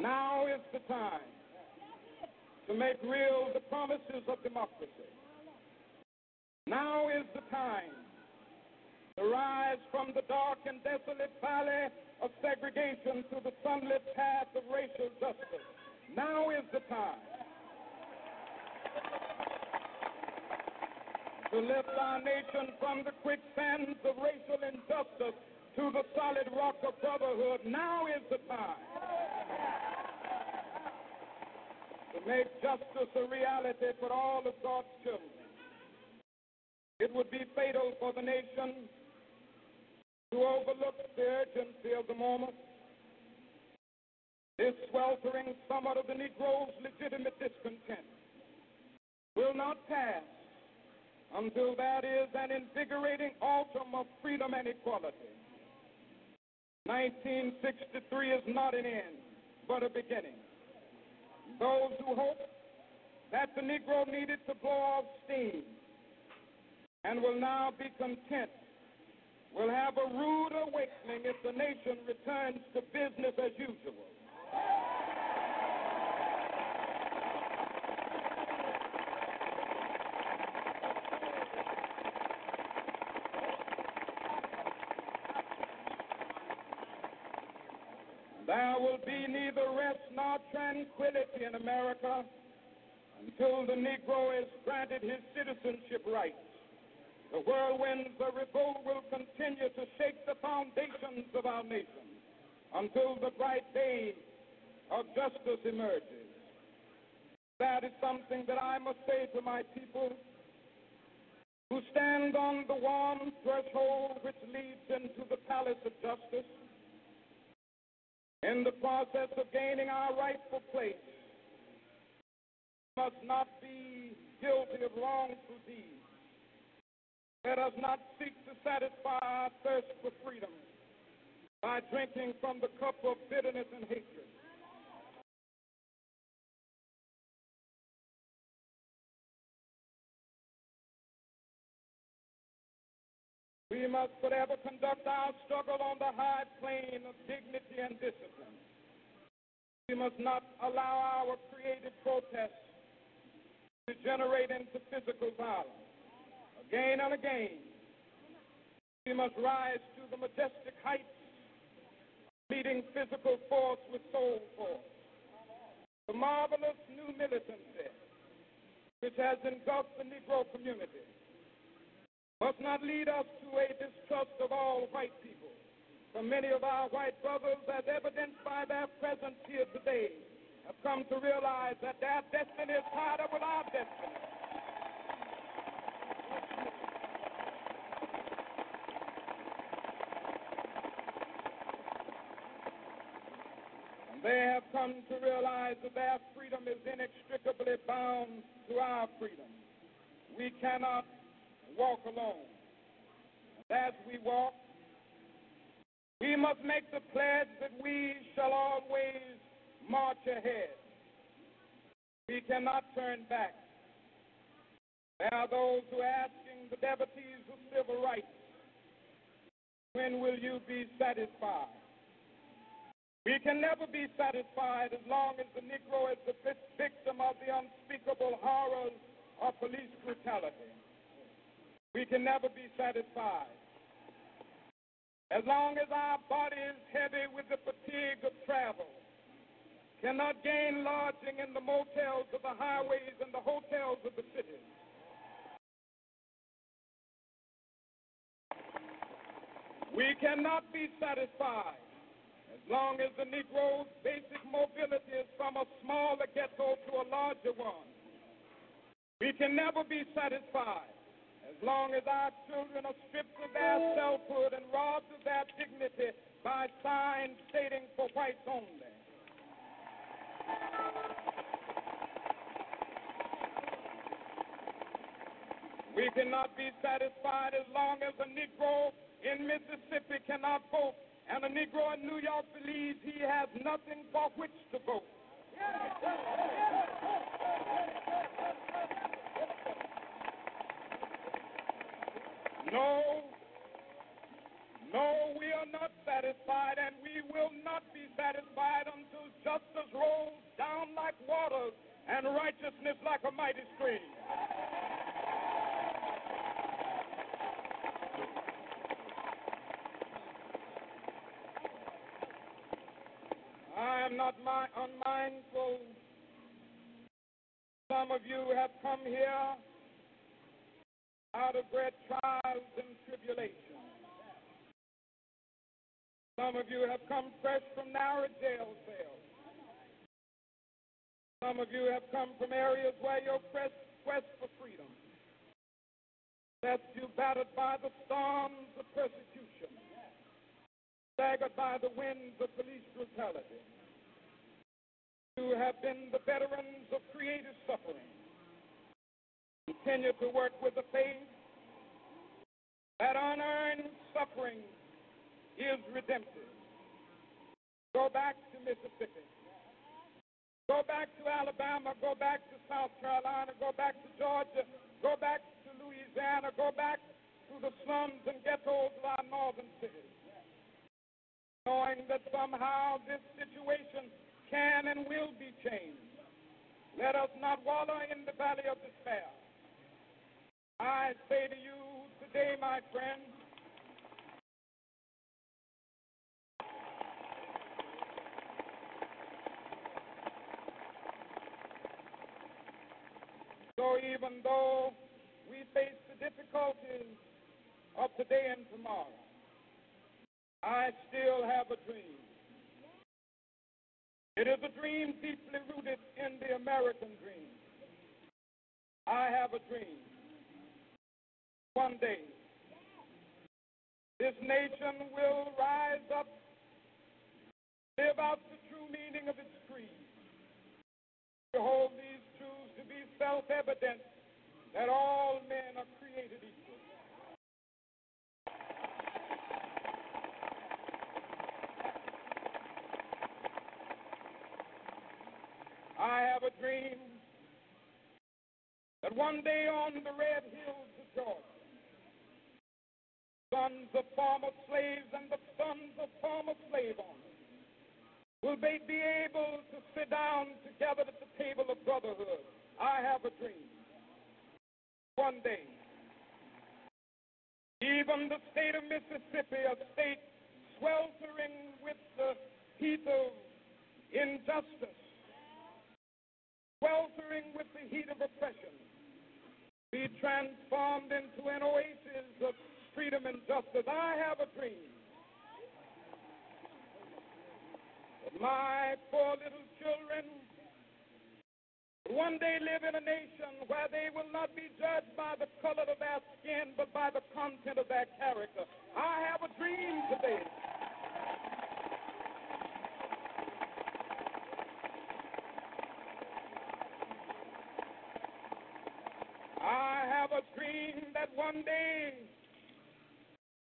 Now 0.00 0.46
is 0.46 0.60
the 0.72 0.80
time 0.92 1.20
to 2.68 2.74
make 2.74 2.96
real 3.02 3.48
the 3.52 3.60
promises 3.60 4.24
of 4.28 4.42
democracy. 4.42 5.10
Now 6.66 7.08
is 7.08 7.26
the 7.34 7.42
time 7.50 7.92
to 9.18 9.24
rise 9.24 9.82
from 9.90 10.08
the 10.14 10.22
dark 10.28 10.58
and 10.66 10.82
desolate 10.84 11.32
valley 11.40 11.92
of 12.22 12.30
segregation 12.40 13.24
to 13.30 13.42
the 13.44 13.52
sunlit 13.62 14.02
path 14.16 14.48
of 14.56 14.62
racial 14.72 15.10
justice. 15.20 15.66
Now 16.16 16.50
is 16.50 16.64
the 16.72 16.80
time 16.88 17.20
to 21.51 21.51
lift 21.62 21.94
our 21.94 22.18
nation 22.18 22.74
from 22.80 23.04
the 23.04 23.14
quicksands 23.22 23.98
of 24.02 24.18
racial 24.18 24.58
injustice 24.66 25.38
to 25.76 25.84
the 25.94 26.02
solid 26.14 26.48
rock 26.56 26.76
of 26.86 26.98
brotherhood. 27.00 27.60
Now 27.64 28.06
is 28.06 28.22
the 28.30 28.38
time 28.50 28.82
to 32.12 32.18
make 32.26 32.50
justice 32.60 33.10
a 33.14 33.24
reality 33.30 33.94
for 34.00 34.12
all 34.12 34.42
of 34.44 34.54
God's 34.62 34.90
children. 35.04 35.30
It 36.98 37.14
would 37.14 37.30
be 37.30 37.44
fatal 37.54 37.94
for 37.98 38.12
the 38.12 38.22
nation 38.22 38.90
to 40.32 40.38
overlook 40.38 40.98
the 41.16 41.22
urgency 41.22 41.94
of 41.98 42.06
the 42.06 42.14
moment. 42.14 42.54
This 44.58 44.74
sweltering 44.90 45.54
summit 45.68 45.96
of 45.96 46.06
the 46.06 46.14
Negro's 46.14 46.74
legitimate 46.82 47.38
discontent 47.38 48.06
will 49.34 49.54
not 49.54 49.78
pass 49.88 50.22
until 51.36 51.74
that 51.76 52.04
is 52.04 52.28
an 52.34 52.50
invigorating 52.52 53.30
autumn 53.40 53.94
of 53.94 54.06
freedom 54.20 54.54
and 54.54 54.68
equality. 54.68 55.32
1963 56.84 58.30
is 58.30 58.42
not 58.48 58.74
an 58.74 58.84
end, 58.84 59.16
but 59.68 59.82
a 59.82 59.88
beginning. 59.88 60.36
Those 61.58 61.92
who 62.04 62.14
hope 62.14 62.40
that 63.30 63.50
the 63.54 63.62
Negro 63.62 64.06
needed 64.06 64.40
to 64.48 64.54
blow 64.56 64.70
off 64.70 65.04
steam 65.24 65.62
and 67.04 67.22
will 67.22 67.38
now 67.40 67.72
be 67.78 67.86
content 67.98 68.50
will 69.54 69.70
have 69.70 69.94
a 69.96 70.06
rude 70.16 70.52
awakening 70.52 71.28
if 71.28 71.36
the 71.44 71.52
nation 71.52 72.00
returns 72.06 72.60
to 72.74 72.80
business 72.92 73.34
as 73.38 73.52
usual. 73.58 74.11
There 88.52 88.76
will 88.84 89.00
be 89.00 89.24
neither 89.32 89.64
rest 89.72 90.04
nor 90.12 90.36
tranquility 90.52 91.40
in 91.40 91.56
America 91.56 92.20
until 93.24 93.64
the 93.64 93.80
Negro 93.80 94.28
is 94.36 94.44
granted 94.68 95.00
his 95.00 95.24
citizenship 95.32 96.04
rights. 96.04 96.36
The 97.32 97.40
whirlwinds 97.40 98.12
of 98.20 98.36
revolt 98.36 98.84
will 98.84 99.08
continue 99.08 99.72
to 99.72 99.84
shake 99.96 100.20
the 100.28 100.36
foundations 100.44 101.32
of 101.32 101.46
our 101.46 101.64
nation 101.64 102.12
until 102.76 103.16
the 103.24 103.32
bright 103.40 103.64
day 103.72 104.12
of 104.92 105.06
justice 105.16 105.64
emerges. 105.64 106.28
That 107.58 107.84
is 107.84 107.92
something 108.04 108.44
that 108.48 108.60
I 108.60 108.76
must 108.76 109.00
say 109.08 109.32
to 109.32 109.40
my 109.40 109.62
people 109.72 110.12
who 111.70 111.80
stand 111.90 112.36
on 112.36 112.66
the 112.68 112.76
warm 112.76 113.32
threshold 113.42 114.20
which 114.20 114.36
leads 114.44 114.84
into 114.92 115.24
the 115.30 115.40
palace 115.48 115.80
of 115.88 115.96
justice. 116.04 116.44
In 118.42 118.64
the 118.64 118.72
process 118.72 119.30
of 119.38 119.52
gaining 119.52 119.88
our 119.88 120.16
rightful 120.18 120.60
place, 120.72 120.98
we 122.96 123.02
must 123.02 123.16
not 123.24 123.46
be 123.62 124.16
guilty 124.40 124.84
of 124.84 124.90
wrongful 124.98 125.62
deeds. 125.66 126.02
Let 127.44 127.58
us 127.58 127.72
not 127.78 127.98
seek 128.18 128.34
to 128.46 128.52
satisfy 128.64 129.18
our 129.22 129.50
thirst 129.62 129.94
for 130.02 130.10
freedom 130.24 130.50
by 131.62 131.80
drinking 131.90 132.34
from 132.40 132.58
the 132.60 132.68
cup 132.80 132.96
of 133.04 133.14
bitterness 133.30 133.66
and 133.74 133.84
hatred. 133.84 134.31
We 143.72 143.88
must 143.88 144.12
forever 144.20 144.60
conduct 144.60 145.08
our 145.08 145.32
struggle 145.48 145.80
on 145.80 145.96
the 145.96 146.12
high 146.12 146.44
plane 146.60 147.08
of 147.08 147.16
dignity 147.24 147.80
and 147.80 147.96
discipline. 148.04 148.52
We 149.88 149.96
must 149.96 150.20
not 150.20 150.44
allow 150.60 151.24
our 151.24 151.40
creative 151.48 151.96
protests 152.04 152.68
to 153.88 153.96
degenerate 153.96 154.52
into 154.52 154.76
physical 154.92 155.32
violence. 155.40 155.88
Again 156.68 157.00
and 157.00 157.16
again, 157.16 157.64
we 159.08 159.16
must 159.16 159.40
rise 159.40 159.80
to 159.96 160.04
the 160.12 160.20
majestic 160.20 160.76
heights, 160.84 161.16
meeting 162.52 162.84
physical 162.92 163.40
force 163.48 163.80
with 163.88 164.04
soul 164.12 164.44
force. 164.52 164.84
The 166.08 166.12
marvelous 166.12 166.76
new 166.92 167.08
militancy 167.16 167.88
which 169.00 169.16
has 169.16 169.40
engulfed 169.48 169.96
the 169.96 170.04
Negro 170.04 170.44
community 170.52 171.08
must 172.42 172.58
not 172.58 172.82
lead 172.82 173.08
us 173.08 173.24
to 173.38 173.48
a 173.54 173.70
distrust 173.78 174.34
of 174.42 174.50
all 174.50 174.88
white 174.90 175.14
people. 175.22 175.54
For 176.12 176.24
many 176.24 176.48
of 176.50 176.64
our 176.64 176.88
white 176.88 177.14
brothers, 177.22 177.62
as 177.70 177.84
evidenced 177.86 178.42
by 178.44 178.64
their 178.66 178.88
presence 178.98 179.38
here 179.46 179.64
today, 179.70 180.10
have 180.66 180.74
come 180.82 181.04
to 181.06 181.22
realize 181.22 181.78
that 181.82 182.00
their 182.00 182.18
destiny 182.34 182.74
is 182.74 182.82
tied 182.92 183.20
up 183.22 183.32
with 183.32 183.42
our 183.46 183.62
destiny. 183.70 184.18
And 194.12 194.22
they 194.24 194.50
have 194.50 194.66
come 194.72 194.94
to 194.98 195.16
realize 195.22 195.76
that 195.84 195.94
their 195.94 196.18
freedom 196.34 196.66
is 196.66 196.82
inextricably 196.82 197.78
bound 197.86 198.42
to 198.68 198.78
our 198.82 199.06
freedom. 199.20 199.46
We 200.36 200.50
cannot 200.60 201.06
walk 201.78 202.00
alone. 202.06 202.46
As 203.70 203.92
we 204.06 204.18
walk, 204.24 204.54
we 206.20 206.36
must 206.36 206.60
make 206.64 206.90
the 206.92 207.00
pledge 207.12 207.48
that 207.60 207.72
we 207.82 208.14
shall 208.34 208.52
always 208.52 209.40
march 209.88 210.22
ahead. 210.26 210.76
We 212.28 212.40
cannot 212.42 212.84
turn 212.94 213.24
back. 213.28 213.54
There 215.18 215.34
are 215.34 215.48
those 215.48 215.82
who 215.90 215.98
are 216.00 216.16
asking 216.26 216.70
the 216.70 216.76
devotees 216.76 217.46
of 217.50 217.58
civil 217.70 218.02
rights, 218.02 218.26
when 219.94 220.20
will 220.20 220.38
you 220.38 220.60
be 220.66 220.86
satisfied? 220.98 221.70
We 223.24 223.38
can 223.38 223.60
never 223.60 223.86
be 223.86 224.06
satisfied 224.18 224.90
as 224.90 225.04
long 225.06 225.38
as 225.38 225.46
the 225.54 225.62
Negro 225.62 226.10
is 226.10 226.18
the 226.26 226.34
victim 226.74 227.22
of 227.22 227.38
the 227.38 227.54
unspeakable 227.54 228.38
horrors 228.42 228.98
of 229.38 229.54
police 229.60 229.94
brutality. 230.02 230.74
We 231.94 232.06
can 232.06 232.24
never 232.24 232.48
be 232.48 232.72
satisfied. 232.80 233.52
As 235.30 235.44
long 235.44 235.76
as 235.76 235.88
our 235.92 236.16
body 236.28 236.56
is 236.56 236.80
heavy 236.88 237.28
with 237.36 237.44
the 237.52 237.60
fatigue 237.60 238.24
of 238.24 238.32
travel, 238.48 238.88
cannot 240.00 240.42
gain 240.42 240.84
lodging 240.84 241.36
in 241.36 241.52
the 241.52 241.60
motels 241.60 242.32
of 242.32 242.40
the 242.40 242.56
highways 242.56 243.16
and 243.20 243.28
the 243.32 243.44
hotels 243.44 244.00
of 244.08 244.16
the 244.16 244.24
cities. 244.32 244.68
We 249.92 250.16
cannot 250.20 250.72
be 250.72 250.88
satisfied 250.96 251.76
as 252.56 252.64
long 252.72 253.00
as 253.04 253.12
the 253.20 253.28
Negro's 253.28 253.92
basic 254.00 254.40
mobility 254.48 255.12
is 255.12 255.28
from 255.36 255.60
a 255.60 255.68
smaller 255.84 256.24
ghetto 256.32 256.80
to 256.88 256.92
a 257.04 257.06
larger 257.12 257.52
one. 257.52 257.84
We 259.20 259.32
can 259.36 259.54
never 259.54 259.84
be 259.84 260.04
satisfied 260.16 261.01
long 261.62 261.94
as 261.94 262.02
our 262.10 262.30
children 262.50 262.84
are 262.86 262.98
stripped 263.08 263.38
of 263.38 263.50
their 263.54 263.78
selfhood 263.94 264.52
and 264.52 264.66
robbed 264.74 265.06
of 265.14 265.22
their 265.24 265.46
dignity 265.54 266.10
by 266.42 266.66
signs 266.82 267.38
stating 267.50 267.86
for 267.96 268.10
whites 268.14 268.42
only. 268.50 268.90
We 275.94 276.10
cannot 276.16 276.56
be 276.56 276.70
satisfied 276.82 277.54
as 277.54 277.66
long 277.74 278.02
as 278.02 278.14
a 278.18 278.26
Negro 278.26 278.90
in 279.22 279.46
Mississippi 279.46 280.18
cannot 280.26 280.62
vote 280.72 280.96
and 281.30 281.44
a 281.44 281.48
Negro 281.48 281.94
in 281.94 282.06
New 282.06 282.18
York 282.18 282.46
believes 282.58 282.98
he 283.04 283.20
has 283.20 283.48
nothing 283.62 284.04
for 284.10 284.30
which 284.36 284.56
to 284.72 284.78
vote. 284.84 285.06
No, 292.72 293.22
no, 294.92 295.06
we 295.38 295.52
are 295.52 295.68
not 295.72 295.92
satisfied, 296.06 296.76
and 296.80 296.96
we 297.02 297.20
will 297.32 297.52
not 297.64 297.84
be 297.94 298.08
satisfied 298.16 298.88
until 298.88 299.28
justice 299.44 299.90
rolls 299.94 300.40
down 300.58 300.94
like 300.96 301.14
waters 301.28 301.74
and 302.08 302.26
righteousness 302.26 302.96
like 303.04 303.20
a 303.28 303.32
mighty 303.32 303.62
stream. 303.76 304.00
I 313.76 314.06
am 314.06 314.16
not 314.16 314.34
my 314.44 314.66
unmindful. 314.76 315.80
Some 317.90 318.10
of 318.12 318.22
you 318.26 318.54
have 318.56 318.70
come 318.82 319.00
here 319.04 319.56
out 321.34 321.56
of 321.56 321.64
great 321.72 321.96
trials 322.08 322.68
and 322.76 322.92
tribulations. 323.08 323.88
Some 326.38 326.56
of 326.56 326.68
you 326.68 326.88
have 326.88 327.00
come 327.08 327.32
fresh 327.40 327.64
from 327.76 327.92
narrow 327.92 328.28
jail 328.40 328.72
cells. 328.84 329.24
Some 331.42 331.58
of 331.58 331.68
you 331.72 331.90
have 331.92 332.06
come 332.12 332.36
from 332.38 332.52
areas 332.52 332.94
where 333.00 333.20
your 333.20 333.40
quest, 333.50 333.74
quest 334.04 334.28
for 334.38 334.48
freedom 334.60 334.88
left 336.62 336.86
you 336.94 337.10
battered 337.16 337.50
by 337.56 337.74
the 337.82 337.90
storms 338.06 338.70
of 338.78 338.86
persecution, 338.94 339.72
staggered 341.18 341.54
by 341.56 341.76
the 341.82 341.90
winds 341.98 342.38
of 342.38 342.54
police 342.54 342.86
brutality. 342.94 343.58
You 345.36 345.58
have 345.58 345.82
been 345.82 346.14
the 346.14 346.22
veterans 346.22 346.86
of 346.94 347.02
creative 347.10 347.58
suffering. 347.66 348.21
Continue 349.70 350.10
to 350.18 350.28
work 350.34 350.50
with 350.58 350.74
the 350.74 350.82
faith 350.90 351.22
that 352.98 353.14
unearned 353.14 353.94
suffering 354.10 354.58
is 355.54 355.78
redemptive. 355.94 356.50
Go 357.94 358.10
back 358.10 358.34
to 358.50 358.58
Mississippi. 358.66 359.22
Go 360.66 360.82
back 360.82 361.14
to 361.14 361.22
Alabama. 361.30 361.94
Go 362.02 362.18
back 362.18 362.42
to 362.50 362.58
South 362.66 362.90
Carolina. 362.98 363.54
Go 363.62 363.70
back 363.78 363.94
to 364.02 364.08
Georgia. 364.18 364.66
Go 364.98 365.14
back 365.20 365.46
to 365.62 365.70
Louisiana. 365.78 366.50
Go 366.58 366.74
back 366.74 366.98
to 367.50 367.54
the 367.62 367.70
slums 367.86 368.18
and 368.26 368.42
ghettos 368.42 368.90
of 368.98 369.04
our 369.06 369.22
northern 369.30 369.70
cities. 369.78 370.10
Knowing 371.70 372.02
that 372.10 372.26
somehow 372.34 372.98
this 373.06 373.22
situation 373.38 374.10
can 374.50 374.90
and 374.90 375.06
will 375.06 375.30
be 375.38 375.54
changed. 375.62 376.02
Let 376.98 377.14
us 377.14 377.30
not 377.38 377.62
wallow 377.62 378.02
in 378.10 378.26
the 378.26 378.34
valley 378.34 378.66
of 378.66 378.82
despair. 378.82 379.30
I 380.80 381.12
say 381.28 381.48
to 381.48 381.56
you 381.56 382.08
today, 382.26 382.56
my 382.60 382.80
friends, 382.92 383.32
So 393.78 393.96
even 393.98 394.42
though 394.44 394.92
we 395.50 395.64
face 395.74 395.98
the 396.08 396.16
difficulties 396.22 397.16
of 397.98 398.14
today 398.16 398.52
and 398.56 398.66
tomorrow, 398.70 399.10
I 400.62 400.90
still 401.08 401.42
have 401.48 401.66
a 401.72 401.78
dream. 401.90 402.20
It 404.36 404.48
is 404.48 404.58
a 404.64 404.72
dream 404.80 405.14
deeply 405.22 405.60
rooted 405.68 405.98
in 406.16 406.38
the 406.40 406.56
American 406.56 407.10
dream. 407.22 407.50
I 409.06 409.30
have 409.30 409.54
a 409.54 409.60
dream. 409.68 410.11
One 411.82 411.98
day, 412.00 412.20
this 414.20 414.34
nation 414.40 415.10
will 415.12 415.50
rise 415.58 416.06
up, 416.16 416.28
live 417.98 418.18
out 418.20 418.38
the 418.50 418.58
true 418.70 418.86
meaning 418.86 419.28
of 419.28 419.38
its 419.38 419.50
creed. 419.66 419.90
Behold 421.52 421.92
these 421.98 422.22
truths 422.38 422.72
to 422.78 422.84
be 422.86 423.02
self 423.18 423.44
evident 423.50 424.00
that 424.74 424.88
all 424.88 425.42
men 425.48 425.74
are 425.76 425.90
created 425.98 426.38
equal. 426.38 426.78
I 435.98 436.20
have 436.22 436.44
a 436.44 436.52
dream 436.62 436.98
that 439.02 439.16
one 439.16 439.42
day 439.42 439.66
on 439.68 439.94
the 440.04 440.12
red 440.18 440.44
hills 440.52 440.90
of 441.00 441.06
Georgia, 441.14 441.51
sons 443.52 443.92
of 443.92 444.08
former 444.16 444.48
slaves 444.64 445.12
and 445.12 445.28
the 445.28 445.36
sons 445.60 445.92
of 446.00 446.08
former 446.24 446.56
slave 446.72 446.96
owners 446.96 447.36
will 448.40 448.56
they 448.56 448.80
be 448.88 448.96
able 448.96 449.60
to 449.68 449.78
sit 449.92 450.08
down 450.08 450.56
together 450.64 451.04
at 451.04 451.20
the 451.20 451.30
table 451.36 451.68
of 451.68 451.76
brotherhood. 451.84 452.42
I 452.80 453.04
have 453.04 453.22
a 453.28 453.30
dream. 453.36 453.68
One 455.14 455.44
day, 455.44 455.68
even 457.84 458.32
the 458.32 458.40
state 458.50 458.74
of 458.74 458.88
Mississippi, 458.88 459.60
a 459.68 459.76
state 459.92 460.24
sweltering 460.80 461.76
with 461.84 462.00
the 462.16 462.34
heat 462.80 463.04
of 463.06 463.36
injustice, 464.10 465.02
sweltering 466.80 467.52
with 467.54 467.68
the 467.76 467.84
heat 467.92 468.08
of 468.08 468.16
oppression, 468.18 468.74
be 469.92 470.08
transformed 470.18 471.12
into 471.12 471.46
an 471.52 471.62
oasis 471.62 472.32
of 472.40 472.56
freedom 472.94 473.26
and 473.26 473.40
justice. 473.48 473.86
I 473.88 474.16
have 474.18 474.40
a 474.40 474.48
dream. 474.58 474.90
that 478.24 478.40
My 478.40 478.96
poor 479.10 479.36
little 479.38 479.66
children 479.80 480.26
one 482.10 482.38
day 482.38 482.58
live 482.60 482.82
in 482.88 482.94
a 482.96 483.04
nation 483.04 483.64
where 483.68 483.88
they 483.92 484.08
will 484.14 484.30
not 484.32 484.54
be 484.56 484.68
judged 484.80 485.14
by 485.16 485.34
the 485.38 485.48
color 485.62 485.86
of 485.88 485.98
their 485.98 486.20
skin, 486.40 486.74
but 486.76 486.92
by 486.92 487.10
the 487.14 487.22
content 487.34 487.78
of 487.78 487.88
their 487.88 488.06
character. 488.18 488.64
I 488.96 489.24
have 489.30 489.42
a 489.44 489.50
dream 489.58 490.02
today. 490.12 490.42
I 499.60 500.04
have 500.10 500.32
a 500.32 500.42
dream 500.58 501.12
that 501.14 501.30
one 501.36 501.62
day 501.64 502.14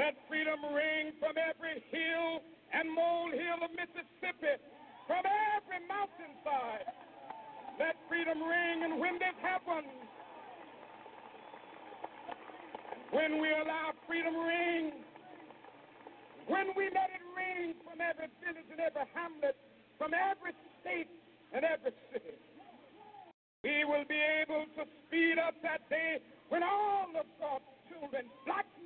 Let 0.00 0.16
freedom 0.32 0.64
ring 0.72 1.12
from 1.20 1.36
every 1.36 1.84
hill 1.92 2.40
and 2.72 2.88
molehill 2.88 3.60
of 3.60 3.68
Mississippi, 3.76 4.56
from 5.04 5.20
every 5.28 5.84
mountainside. 5.84 6.88
Let 7.76 8.00
freedom 8.08 8.40
ring, 8.40 8.80
and 8.88 8.96
when 8.96 9.20
this 9.20 9.36
happens, 9.44 9.92
when 13.12 13.44
we 13.44 13.52
allow 13.52 13.92
freedom 14.08 14.40
ring, 14.40 15.04
when 16.48 16.72
we 16.72 16.88
let 16.96 17.12
it 17.12 17.24
ring 17.36 17.76
from 17.84 18.00
every 18.00 18.32
village 18.40 18.72
and 18.72 18.80
every 18.80 19.04
hamlet, 19.12 19.56
from 19.98 20.16
every 20.16 20.56
state 20.80 21.12
and 21.52 21.60
every 21.60 21.92
city, 22.08 22.40
we 23.64 23.84
will 23.84 24.08
be 24.08 24.16
able 24.16 24.64
to 24.80 24.88
speed 25.04 25.36
up 25.36 25.60
that 25.60 25.84
day 25.90 26.24
when 26.48 26.62
all 26.62 27.12
of 27.20 27.26
God's 27.36 27.68
children, 27.92 28.24
black 28.46 28.64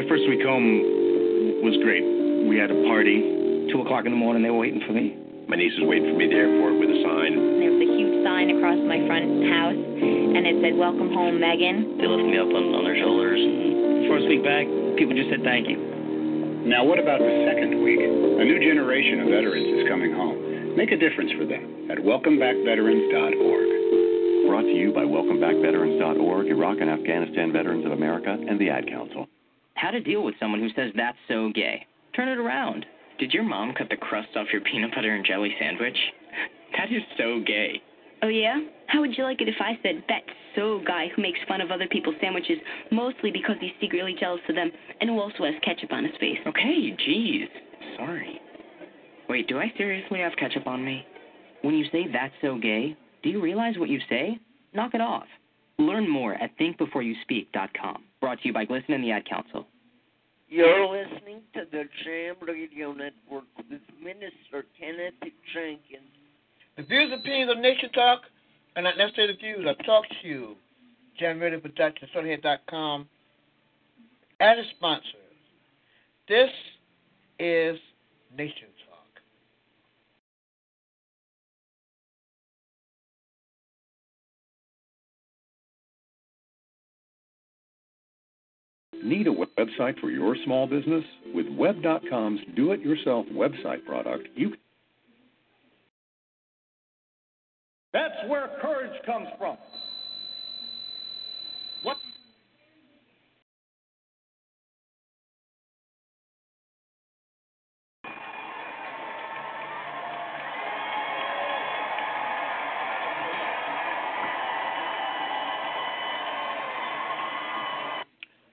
My 0.00 0.08
first 0.08 0.24
week 0.32 0.40
home 0.40 1.60
was 1.60 1.76
great. 1.84 2.00
We 2.48 2.56
had 2.56 2.72
a 2.72 2.78
party. 2.88 3.68
Two 3.68 3.84
o'clock 3.84 4.08
in 4.08 4.16
the 4.16 4.16
morning, 4.16 4.40
they 4.40 4.48
were 4.48 4.64
waiting 4.64 4.80
for 4.88 4.96
me. 4.96 5.12
My 5.44 5.60
niece 5.60 5.76
was 5.76 5.92
waiting 5.92 6.08
for 6.08 6.16
me 6.16 6.24
at 6.24 6.32
the 6.32 6.40
airport 6.40 6.80
with 6.80 6.88
a 6.88 7.04
sign. 7.04 7.36
There 7.36 7.68
was 7.68 7.84
a 7.84 7.90
huge 8.00 8.24
sign 8.24 8.48
across 8.48 8.80
my 8.80 8.96
front 9.04 9.28
house, 9.52 9.76
and 9.76 10.48
it 10.48 10.56
said, 10.64 10.80
Welcome 10.80 11.12
home, 11.12 11.36
Megan. 11.36 12.00
They 12.00 12.08
lifted 12.08 12.32
me 12.32 12.40
up 12.40 12.48
on, 12.48 12.80
on 12.80 12.88
their 12.88 12.96
shoulders. 12.96 13.44
And 13.44 14.08
first 14.08 14.24
week 14.24 14.40
back, 14.40 14.64
people 14.96 15.12
just 15.12 15.28
said 15.28 15.44
thank 15.44 15.68
you. 15.68 15.76
Now, 16.64 16.80
what 16.80 16.96
about 16.96 17.20
the 17.20 17.44
second 17.44 17.84
week? 17.84 18.00
A 18.00 18.44
new 18.48 18.56
generation 18.56 19.20
of 19.20 19.28
veterans 19.28 19.68
is 19.68 19.84
coming 19.84 20.16
home. 20.16 20.80
Make 20.80 20.96
a 20.96 20.98
difference 21.00 21.36
for 21.36 21.44
them 21.44 21.92
at 21.92 22.00
welcomebackveterans.org. 22.00 24.48
Brought 24.48 24.64
to 24.64 24.72
you 24.72 24.96
by 24.96 25.04
WelcomeBackVeterans.org, 25.04 26.48
Iraq 26.48 26.80
and 26.80 26.88
Afghanistan 26.88 27.52
Veterans 27.52 27.84
of 27.84 27.92
America, 27.92 28.32
and 28.32 28.56
the 28.56 28.72
Ad 28.72 28.88
Council. 28.88 29.28
How 29.80 29.90
to 29.90 30.00
deal 30.00 30.22
with 30.22 30.34
someone 30.38 30.60
who 30.60 30.68
says 30.76 30.92
that's 30.94 31.16
so 31.26 31.50
gay. 31.54 31.86
Turn 32.14 32.28
it 32.28 32.36
around. 32.36 32.84
Did 33.18 33.32
your 33.32 33.44
mom 33.44 33.72
cut 33.72 33.88
the 33.88 33.96
crust 33.96 34.28
off 34.36 34.48
your 34.52 34.60
peanut 34.60 34.94
butter 34.94 35.14
and 35.14 35.24
jelly 35.24 35.54
sandwich? 35.58 35.96
That 36.76 36.92
is 36.92 37.02
so 37.16 37.40
gay. 37.46 37.80
Oh, 38.22 38.28
yeah? 38.28 38.60
How 38.88 39.00
would 39.00 39.16
you 39.16 39.24
like 39.24 39.40
it 39.40 39.48
if 39.48 39.54
I 39.58 39.78
said, 39.82 40.04
that's 40.06 40.26
so 40.54 40.82
guy 40.86 41.06
who 41.14 41.22
makes 41.22 41.38
fun 41.48 41.62
of 41.62 41.70
other 41.70 41.88
people's 41.88 42.16
sandwiches 42.20 42.58
mostly 42.92 43.30
because 43.30 43.56
he's 43.58 43.72
secretly 43.80 44.14
jealous 44.20 44.42
of 44.50 44.54
them 44.54 44.70
and 45.00 45.08
who 45.08 45.18
also 45.18 45.44
has 45.44 45.54
ketchup 45.64 45.92
on 45.92 46.04
his 46.04 46.12
face? 46.20 46.38
Okay, 46.46 46.94
jeez. 47.08 47.46
Sorry. 47.96 48.38
Wait, 49.30 49.48
do 49.48 49.58
I 49.58 49.72
seriously 49.78 50.20
have 50.20 50.32
ketchup 50.36 50.66
on 50.66 50.84
me? 50.84 51.06
When 51.62 51.74
you 51.74 51.86
say 51.90 52.06
that's 52.12 52.34
so 52.42 52.58
gay, 52.58 52.96
do 53.22 53.30
you 53.30 53.40
realize 53.40 53.78
what 53.78 53.88
you 53.88 54.00
say? 54.10 54.38
Knock 54.74 54.92
it 54.92 55.00
off. 55.00 55.26
Learn 55.78 56.06
more 56.06 56.34
at 56.34 56.58
thinkbeforeyouspeak.com. 56.58 58.04
Brought 58.20 58.40
to 58.42 58.48
you 58.48 58.52
by 58.52 58.66
GLSEN 58.66 58.90
and 58.90 59.04
the 59.04 59.12
Ad 59.12 59.26
Council. 59.26 59.66
You're 60.50 60.84
listening 60.88 61.42
to 61.54 61.60
the 61.70 61.84
Jam 62.04 62.34
Radio 62.42 62.92
Network 62.92 63.44
with 63.56 63.80
Minister 64.02 64.66
Kenneth 64.76 65.14
Jenkins. 65.54 66.10
The 66.76 66.82
views 66.82 67.12
and 67.12 67.20
opinions 67.20 67.52
of 67.52 67.58
Nation 67.58 67.88
Talk 67.92 68.22
are 68.74 68.82
not 68.82 68.98
necessarily 68.98 69.34
the 69.34 69.38
views 69.38 69.64
of 69.68 69.76
TalkShoe, 69.86 70.56
Jam 71.20 71.38
Radio 71.38 71.60
Production, 71.60 72.08
SodaHead.com, 72.12 73.08
as 74.40 74.58
a 74.58 74.64
sponsor. 74.76 75.22
This 76.28 76.50
is 77.38 77.78
Nation 78.36 78.66
Need 89.02 89.26
a 89.26 89.30
website 89.30 89.98
for 90.00 90.10
your 90.10 90.36
small 90.44 90.66
business? 90.66 91.04
With 91.34 91.46
Web.com's 91.48 92.40
do 92.54 92.72
it 92.72 92.80
yourself 92.80 93.26
website 93.32 93.84
product, 93.86 94.28
you 94.34 94.54
That's 97.92 98.14
where 98.28 98.48
courage 98.60 98.92
comes 99.06 99.28
from. 99.38 99.56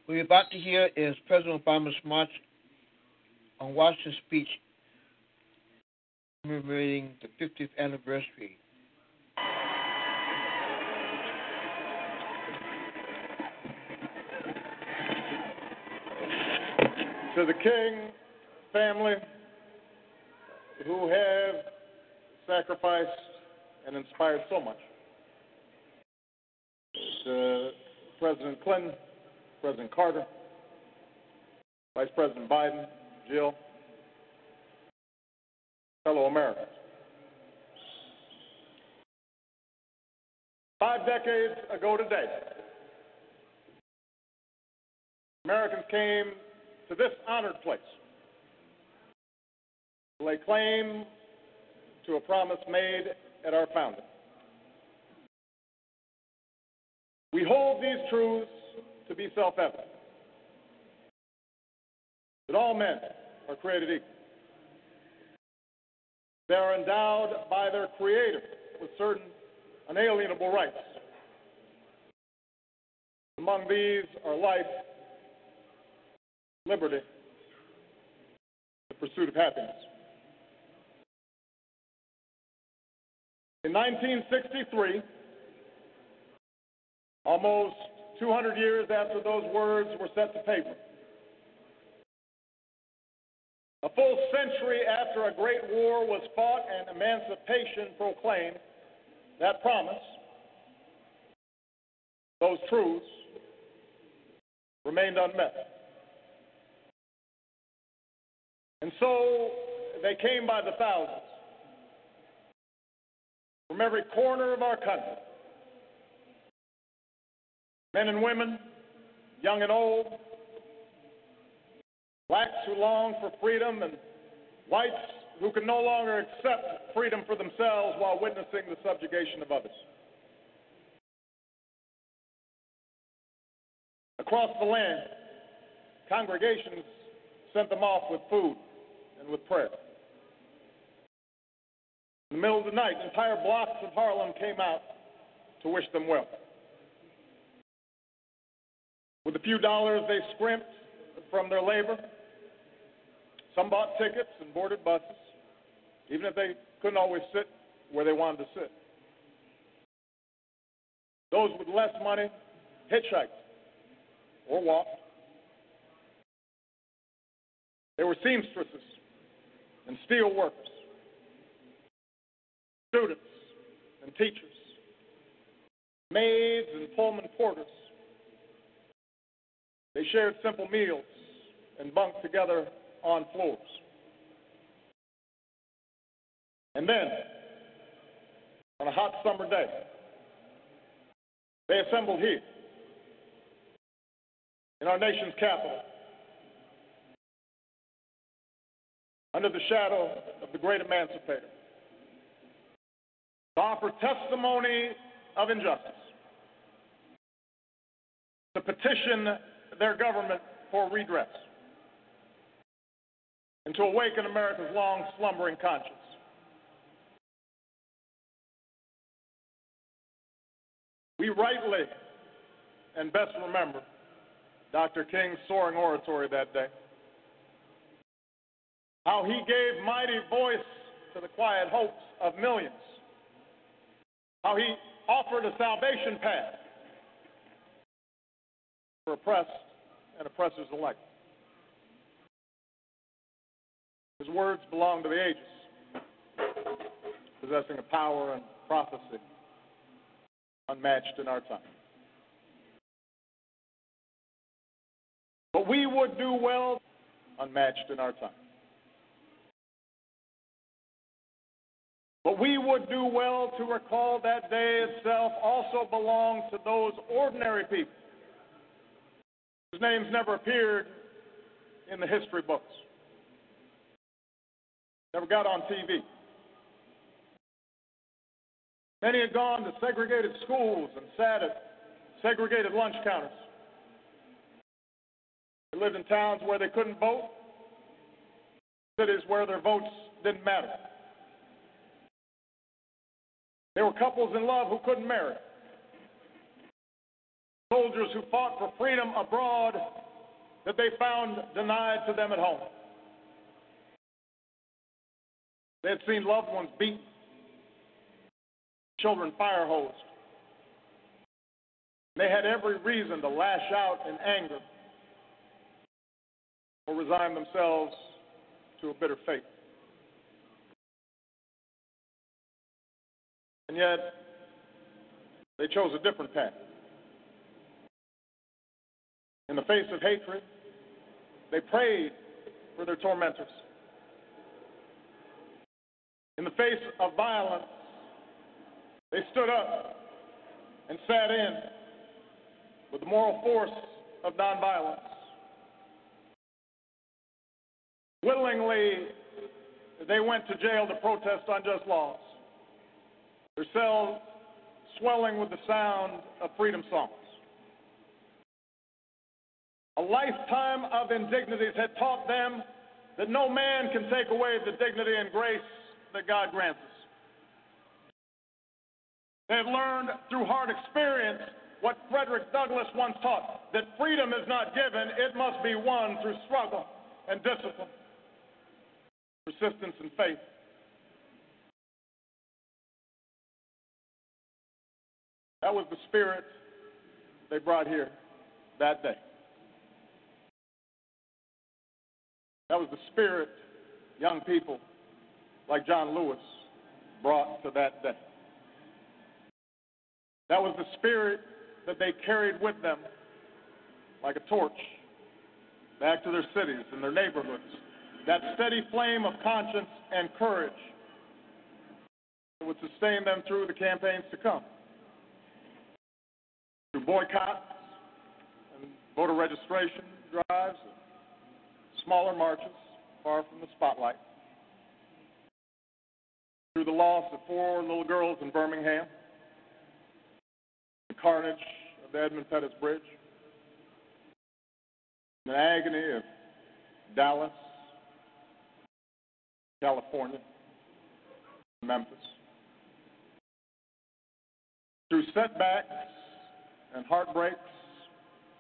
We're 0.08 0.22
about 0.22 0.50
to 0.52 0.58
hear 0.58 0.90
is 0.96 1.16
President 1.28 1.64
Obama's 1.64 1.96
March 2.06 2.30
on 3.60 3.74
Washington 3.74 4.14
speech 4.26 4.48
commemorating 6.44 7.12
the 7.22 7.46
50th 7.46 7.70
anniversary. 7.78 8.58
to 17.36 17.46
the 17.46 17.54
King 17.54 18.10
family 18.74 19.14
who 20.88 21.08
have 21.08 21.56
sacrificed 22.48 23.10
and 23.86 23.96
inspired 23.96 24.42
so 24.50 24.60
much. 24.60 24.78
To 27.26 27.70
President 28.20 28.64
Clinton, 28.64 28.94
President 29.62 29.94
Carter, 29.94 30.26
Vice 31.96 32.10
President 32.16 32.50
Biden, 32.50 32.86
Jill, 33.30 33.54
fellow 36.04 36.26
Americans. 36.26 36.68
Five 40.80 41.06
decades 41.06 41.56
ago 41.76 41.98
today, 41.98 42.26
Americans 45.44 45.84
came 45.90 46.26
to 46.90 46.96
this 46.96 47.12
honored 47.28 47.60
place 47.64 47.80
to 50.20 50.26
lay 50.26 50.38
claim 50.46 51.04
to 52.06 52.16
a 52.16 52.20
promise 52.22 52.60
made 52.70 53.06
at 53.46 53.54
our 53.54 53.68
founding. 53.74 54.02
We 57.34 57.44
hold 57.44 57.84
these 57.84 57.98
truths 58.10 58.48
to 59.08 59.16
be 59.16 59.30
self 59.36 59.58
evident 59.58 59.88
that 62.48 62.56
all 62.56 62.74
men 62.74 63.00
are 63.50 63.56
created 63.56 63.90
equal. 63.90 64.10
They 66.48 66.56
are 66.56 66.76
endowed 66.76 67.50
by 67.50 67.70
their 67.72 67.88
Creator 67.98 68.42
with 68.80 68.90
certain 68.98 69.24
unalienable 69.90 70.52
rights. 70.52 70.78
Among 73.38 73.68
these 73.70 74.06
are 74.26 74.36
life, 74.36 74.66
liberty, 76.66 77.00
the 78.90 78.96
pursuit 78.96 79.30
of 79.30 79.36
happiness. 79.36 79.76
In 83.64 83.74
1963, 83.74 85.02
almost 87.26 87.76
200 88.20 88.58
years 88.58 88.88
after 88.90 89.22
those 89.24 89.44
words 89.54 89.90
were 90.00 90.10
set 90.16 90.34
to 90.34 90.40
paper, 90.40 90.76
a 93.84 93.90
full 93.90 94.18
century 94.32 94.82
after 94.86 95.26
a 95.26 95.34
great 95.34 95.62
war 95.72 96.06
was 96.06 96.22
fought 96.36 96.62
and 96.68 96.96
emancipation 96.96 97.94
proclaimed, 97.98 98.58
that 99.40 99.62
promise, 99.62 99.94
those 102.42 102.58
truths, 102.70 103.06
remained 104.84 105.18
unmet. 105.18 105.54
And 108.82 108.92
so 109.00 109.52
they 110.02 110.16
came 110.22 110.48
by 110.48 110.62
the 110.62 110.72
thousands 110.80 111.22
from 113.68 113.82
every 113.82 114.04
corner 114.16 114.54
of 114.54 114.62
our 114.62 114.78
country 114.78 115.27
men 117.98 118.10
and 118.10 118.22
women, 118.22 118.60
young 119.42 119.64
and 119.64 119.72
old, 119.72 120.06
blacks 122.30 122.52
who 122.68 122.76
long 122.76 123.16
for 123.20 123.32
freedom, 123.42 123.82
and 123.82 123.94
whites 124.70 124.94
who 125.40 125.52
can 125.52 125.66
no 125.66 125.82
longer 125.82 126.20
accept 126.20 126.94
freedom 126.94 127.22
for 127.26 127.36
themselves 127.36 127.98
while 127.98 128.20
witnessing 128.22 128.70
the 128.70 128.78
subjugation 128.86 129.42
of 129.42 129.52
others. 129.52 129.72
Across 134.20 134.52
the 134.60 134.66
land, 134.68 135.02
congregations 136.08 136.86
sent 137.52 137.68
them 137.72 137.80
off 137.80 138.12
with 138.12 138.22
food 138.30 138.58
and 139.20 139.28
with 139.28 139.44
prayer. 139.48 139.70
In 142.30 142.38
the 142.38 142.42
middle 142.42 142.60
of 142.60 142.66
the 142.66 142.72
night, 142.72 142.94
entire 143.04 143.42
blocks 143.42 143.80
of 143.82 143.92
Harlem 143.94 144.34
came 144.40 144.60
out 144.62 144.82
to 145.64 145.70
wish 145.70 145.86
them 145.94 146.08
well. 146.08 146.28
With 149.28 149.34
the 149.34 149.42
few 149.42 149.58
dollars 149.60 150.04
they 150.08 150.20
scrimped 150.36 150.68
from 151.30 151.50
their 151.50 151.62
labor, 151.62 151.98
some 153.58 153.70
bought 153.70 153.90
tickets 153.98 154.30
and 154.40 154.54
boarded 154.54 154.86
buses, 154.86 155.18
even 156.10 156.26
if 156.28 156.34
they 156.34 156.54
couldn't 156.82 156.96
always 156.96 157.22
sit 157.34 157.46
where 157.92 158.06
they 158.06 158.14
wanted 158.14 158.38
to 158.38 158.46
sit. 158.56 158.72
Those 161.34 161.50
with 161.60 161.68
less 161.68 161.90
money 162.02 162.32
hitchhiked 162.90 163.36
or 164.48 164.64
walked. 164.64 164.96
There 167.98 168.08
were 168.08 168.16
seamstresses 168.24 168.82
and 169.90 169.98
steel 170.06 170.34
workers, 170.34 170.70
students 172.96 173.20
and 174.04 174.16
teachers, 174.16 174.56
maids 176.12 176.68
and 176.74 176.88
Pullman 176.96 177.26
porters. 177.36 177.66
They 179.98 180.06
shared 180.12 180.36
simple 180.44 180.68
meals 180.68 181.04
and 181.80 181.92
bunked 181.92 182.22
together 182.22 182.68
on 183.02 183.26
floors. 183.34 183.58
And 186.76 186.88
then, 186.88 187.08
on 188.80 188.88
a 188.88 188.92
hot 188.92 189.14
summer 189.24 189.50
day, 189.50 189.66
they 191.68 191.80
assembled 191.80 192.20
here 192.20 192.42
in 194.82 194.88
our 194.88 195.00
nation's 195.00 195.34
capital 195.40 195.80
under 199.34 199.50
the 199.50 199.60
shadow 199.68 200.12
of 200.44 200.50
the 200.52 200.60
great 200.60 200.82
emancipator 200.82 201.42
to 203.56 203.62
offer 203.64 203.92
testimony 204.00 204.90
of 205.36 205.50
injustice, 205.50 205.92
to 208.54 208.62
petition 208.62 209.40
their 209.80 209.96
government 209.98 210.42
for 210.72 210.90
redress, 210.92 211.28
and 213.66 213.76
to 213.76 213.84
awaken 213.84 214.26
America's 214.26 214.70
long 214.74 215.04
slumbering 215.18 215.58
conscience. 215.62 215.94
We 221.20 221.30
rightly 221.30 221.86
and 222.96 223.12
best 223.12 223.32
remember 223.46 223.82
Dr. 224.72 225.04
King's 225.04 225.38
soaring 225.48 225.78
oratory 225.78 226.28
that 226.30 226.54
day. 226.54 226.68
How 229.06 229.24
he 229.24 229.40
gave 229.48 229.86
mighty 229.86 230.20
voice 230.30 230.66
to 231.14 231.22
the 231.22 231.30
quiet 231.30 231.70
hopes 231.70 232.02
of 232.22 232.36
millions. 232.36 232.76
How 234.44 234.56
he 234.58 234.76
offered 235.08 235.46
a 235.46 235.52
salvation 235.58 236.20
path 236.22 236.67
for 239.08 239.14
oppressed 239.14 239.50
and 240.20 240.28
oppressors 240.28 240.68
alike. 240.74 240.98
His 244.20 244.28
words 244.28 244.62
belong 244.70 245.02
to 245.04 245.08
the 245.08 245.28
ages, 245.28 246.02
possessing 247.40 247.78
a 247.80 247.84
power 247.84 248.34
and 248.34 248.44
prophecy 248.68 249.22
unmatched 250.68 251.20
in 251.20 251.30
our 251.30 251.40
time. 251.40 251.60
But 255.54 255.70
we 255.70 255.86
would 255.86 256.18
do 256.18 256.34
well, 256.34 256.82
unmatched 257.40 257.90
in 257.90 258.02
our 258.02 258.12
time. 258.12 258.32
But 262.26 262.38
we 262.38 262.58
would 262.58 262.90
do 262.90 263.06
well 263.06 263.54
to 263.58 263.64
recall 263.64 264.20
that 264.24 264.50
day 264.50 264.86
itself 264.90 265.32
also 265.42 265.88
belonged 265.90 266.44
to 266.52 266.58
those 266.66 266.92
ordinary 267.10 267.64
people 267.64 267.94
whose 269.78 269.82
names 269.82 270.08
never 270.12 270.36
appeared 270.36 270.88
in 271.92 272.00
the 272.00 272.08
history 272.08 272.42
books, 272.42 272.74
never 275.14 275.26
got 275.26 275.46
on 275.46 275.62
TV. 275.62 276.00
Many 279.02 279.22
had 279.22 279.34
gone 279.34 279.64
to 279.64 279.72
segregated 279.80 280.32
schools 280.44 280.90
and 280.96 281.06
sat 281.16 281.44
at 281.44 281.64
segregated 282.22 282.74
lunch 282.74 282.96
counters. 283.04 283.30
They 285.72 285.80
lived 285.80 285.96
in 285.96 286.04
towns 286.06 286.42
where 286.44 286.58
they 286.58 286.70
couldn't 286.70 287.00
vote, 287.00 287.30
cities 289.00 289.22
where 289.28 289.46
their 289.46 289.62
votes 289.62 289.86
didn't 290.24 290.44
matter. 290.44 290.72
There 293.76 293.86
were 293.86 293.94
couples 293.94 294.36
in 294.36 294.48
love 294.48 294.70
who 294.70 294.80
couldn't 294.84 295.08
marry. 295.08 295.36
Soldiers 297.72 298.08
who 298.14 298.22
fought 298.32 298.58
for 298.60 298.74
freedom 298.78 299.10
abroad 299.18 299.76
that 300.66 300.78
they 300.78 300.90
found 300.98 301.38
denied 301.54 302.00
to 302.08 302.14
them 302.14 302.32
at 302.32 302.40
home. 302.40 302.62
They 305.84 305.90
had 305.90 306.00
seen 306.08 306.26
loved 306.26 306.48
ones 306.52 306.70
beaten, 306.80 307.00
children 309.00 309.32
fire 309.38 309.66
hosed. 309.68 309.94
They 312.16 312.30
had 312.30 312.46
every 312.46 312.78
reason 312.80 313.22
to 313.22 313.30
lash 313.30 313.72
out 313.72 314.00
in 314.10 314.18
anger 314.26 314.60
or 316.88 316.96
resign 316.96 317.36
themselves 317.36 317.94
to 318.82 318.90
a 318.90 318.94
bitter 318.94 319.18
fate. 319.26 319.44
And 323.70 323.78
yet, 323.78 324.00
they 325.60 325.68
chose 325.68 325.92
a 325.94 326.04
different 326.04 326.34
path. 326.34 326.54
In 329.50 329.56
the 329.56 329.62
face 329.62 329.86
of 329.94 330.02
hatred, 330.02 330.44
they 331.52 331.62
prayed 331.62 332.12
for 332.76 332.86
their 332.86 332.98
tormentors. 332.98 333.48
In 336.38 336.44
the 336.44 336.52
face 336.52 336.84
of 337.00 337.16
violence, 337.16 337.64
they 339.12 339.20
stood 339.32 339.50
up 339.50 339.96
and 340.90 341.00
sat 341.08 341.32
in 341.32 341.54
with 342.92 343.02
the 343.02 343.08
moral 343.08 343.42
force 343.42 343.72
of 344.26 344.34
nonviolence. 344.34 345.00
Willingly, 348.24 349.08
they 350.08 350.20
went 350.20 350.46
to 350.48 350.56
jail 350.56 350.88
to 350.88 350.96
protest 350.96 351.44
unjust 351.48 351.88
laws, 351.88 352.20
their 353.56 353.66
cells 353.74 354.20
swelling 355.00 355.38
with 355.38 355.50
the 355.50 355.58
sound 355.66 356.14
of 356.42 356.50
freedom 356.58 356.84
songs. 356.90 357.12
A 359.98 360.02
lifetime 360.02 360.86
of 360.94 361.12
indignities 361.12 361.74
had 361.76 361.98
taught 361.98 362.28
them 362.28 362.62
that 363.18 363.30
no 363.30 363.50
man 363.50 363.90
can 363.92 364.04
take 364.12 364.30
away 364.30 364.58
the 364.64 364.72
dignity 364.74 365.16
and 365.18 365.32
grace 365.32 365.60
that 366.14 366.28
God 366.28 366.52
grants 366.52 366.80
us. 366.80 366.98
They 369.50 369.56
had 369.56 369.66
learned 369.66 370.10
through 370.30 370.46
hard 370.46 370.70
experience 370.70 371.42
what 371.82 371.98
Frederick 372.12 372.52
Douglass 372.52 372.88
once 372.96 373.16
taught 373.24 373.72
that 373.74 373.84
freedom 373.98 374.30
is 374.30 374.48
not 374.48 374.76
given, 374.76 375.10
it 375.18 375.36
must 375.36 375.64
be 375.64 375.74
won 375.74 376.18
through 376.22 376.36
struggle 376.46 376.86
and 377.28 377.42
discipline, 377.44 377.90
persistence 379.46 379.94
and 380.00 380.12
faith. 380.18 380.38
That 385.62 385.74
was 385.74 385.86
the 385.90 385.98
spirit 386.08 386.44
they 387.50 387.58
brought 387.58 387.88
here 387.88 388.10
that 388.80 389.02
day. 389.02 389.16
That 392.70 392.80
was 392.80 392.88
the 392.92 392.98
spirit 393.12 393.50
young 394.20 394.42
people 394.42 394.80
like 395.70 395.86
John 395.86 396.14
Lewis 396.14 396.40
brought 397.22 397.64
to 397.64 397.72
that 397.72 398.04
day. 398.04 398.18
That 400.50 400.62
was 400.62 400.76
the 400.78 400.86
spirit 400.98 401.42
that 401.86 402.00
they 402.00 402.12
carried 402.26 402.62
with 402.62 402.76
them 402.82 403.00
like 404.24 404.36
a 404.36 404.50
torch 404.50 404.78
back 406.00 406.24
to 406.24 406.32
their 406.32 406.46
cities 406.54 406.86
and 406.94 407.04
their 407.04 407.12
neighborhoods. 407.12 407.64
That 408.26 408.42
steady 408.56 408.82
flame 408.92 409.26
of 409.26 409.34
conscience 409.44 409.88
and 410.14 410.30
courage 410.38 410.72
that 412.60 412.66
would 412.66 412.78
sustain 412.82 413.24
them 413.24 413.44
through 413.48 413.68
the 413.68 413.74
campaigns 413.74 414.24
to 414.32 414.38
come. 414.38 414.64
Through 416.92 417.06
boycotts 417.06 417.62
and 418.76 418.92
voter 419.16 419.34
registration 419.34 420.04
drives, 420.32 420.78
smaller 422.08 422.34
marches 422.34 422.66
far 423.22 423.44
from 423.50 423.60
the 423.60 423.68
spotlight. 423.76 424.16
Through 426.74 426.86
the 426.86 426.92
loss 426.92 427.26
of 427.34 427.40
four 427.46 427.82
little 427.82 428.06
girls 428.06 428.38
in 428.42 428.50
Birmingham, 428.50 429.06
the 431.10 431.16
carnage 431.16 431.56
of 432.06 432.12
the 432.14 432.24
Edmund 432.24 432.50
Pettus 432.50 432.72
Bridge, 432.80 433.02
the 435.46 435.56
agony 435.56 436.16
of 436.16 436.24
Dallas, 437.16 437.52
California, 439.82 440.40
Memphis. 441.84 442.16
Through 445.10 445.24
setbacks 445.34 445.88
and 446.96 447.06
heartbreaks 447.06 447.58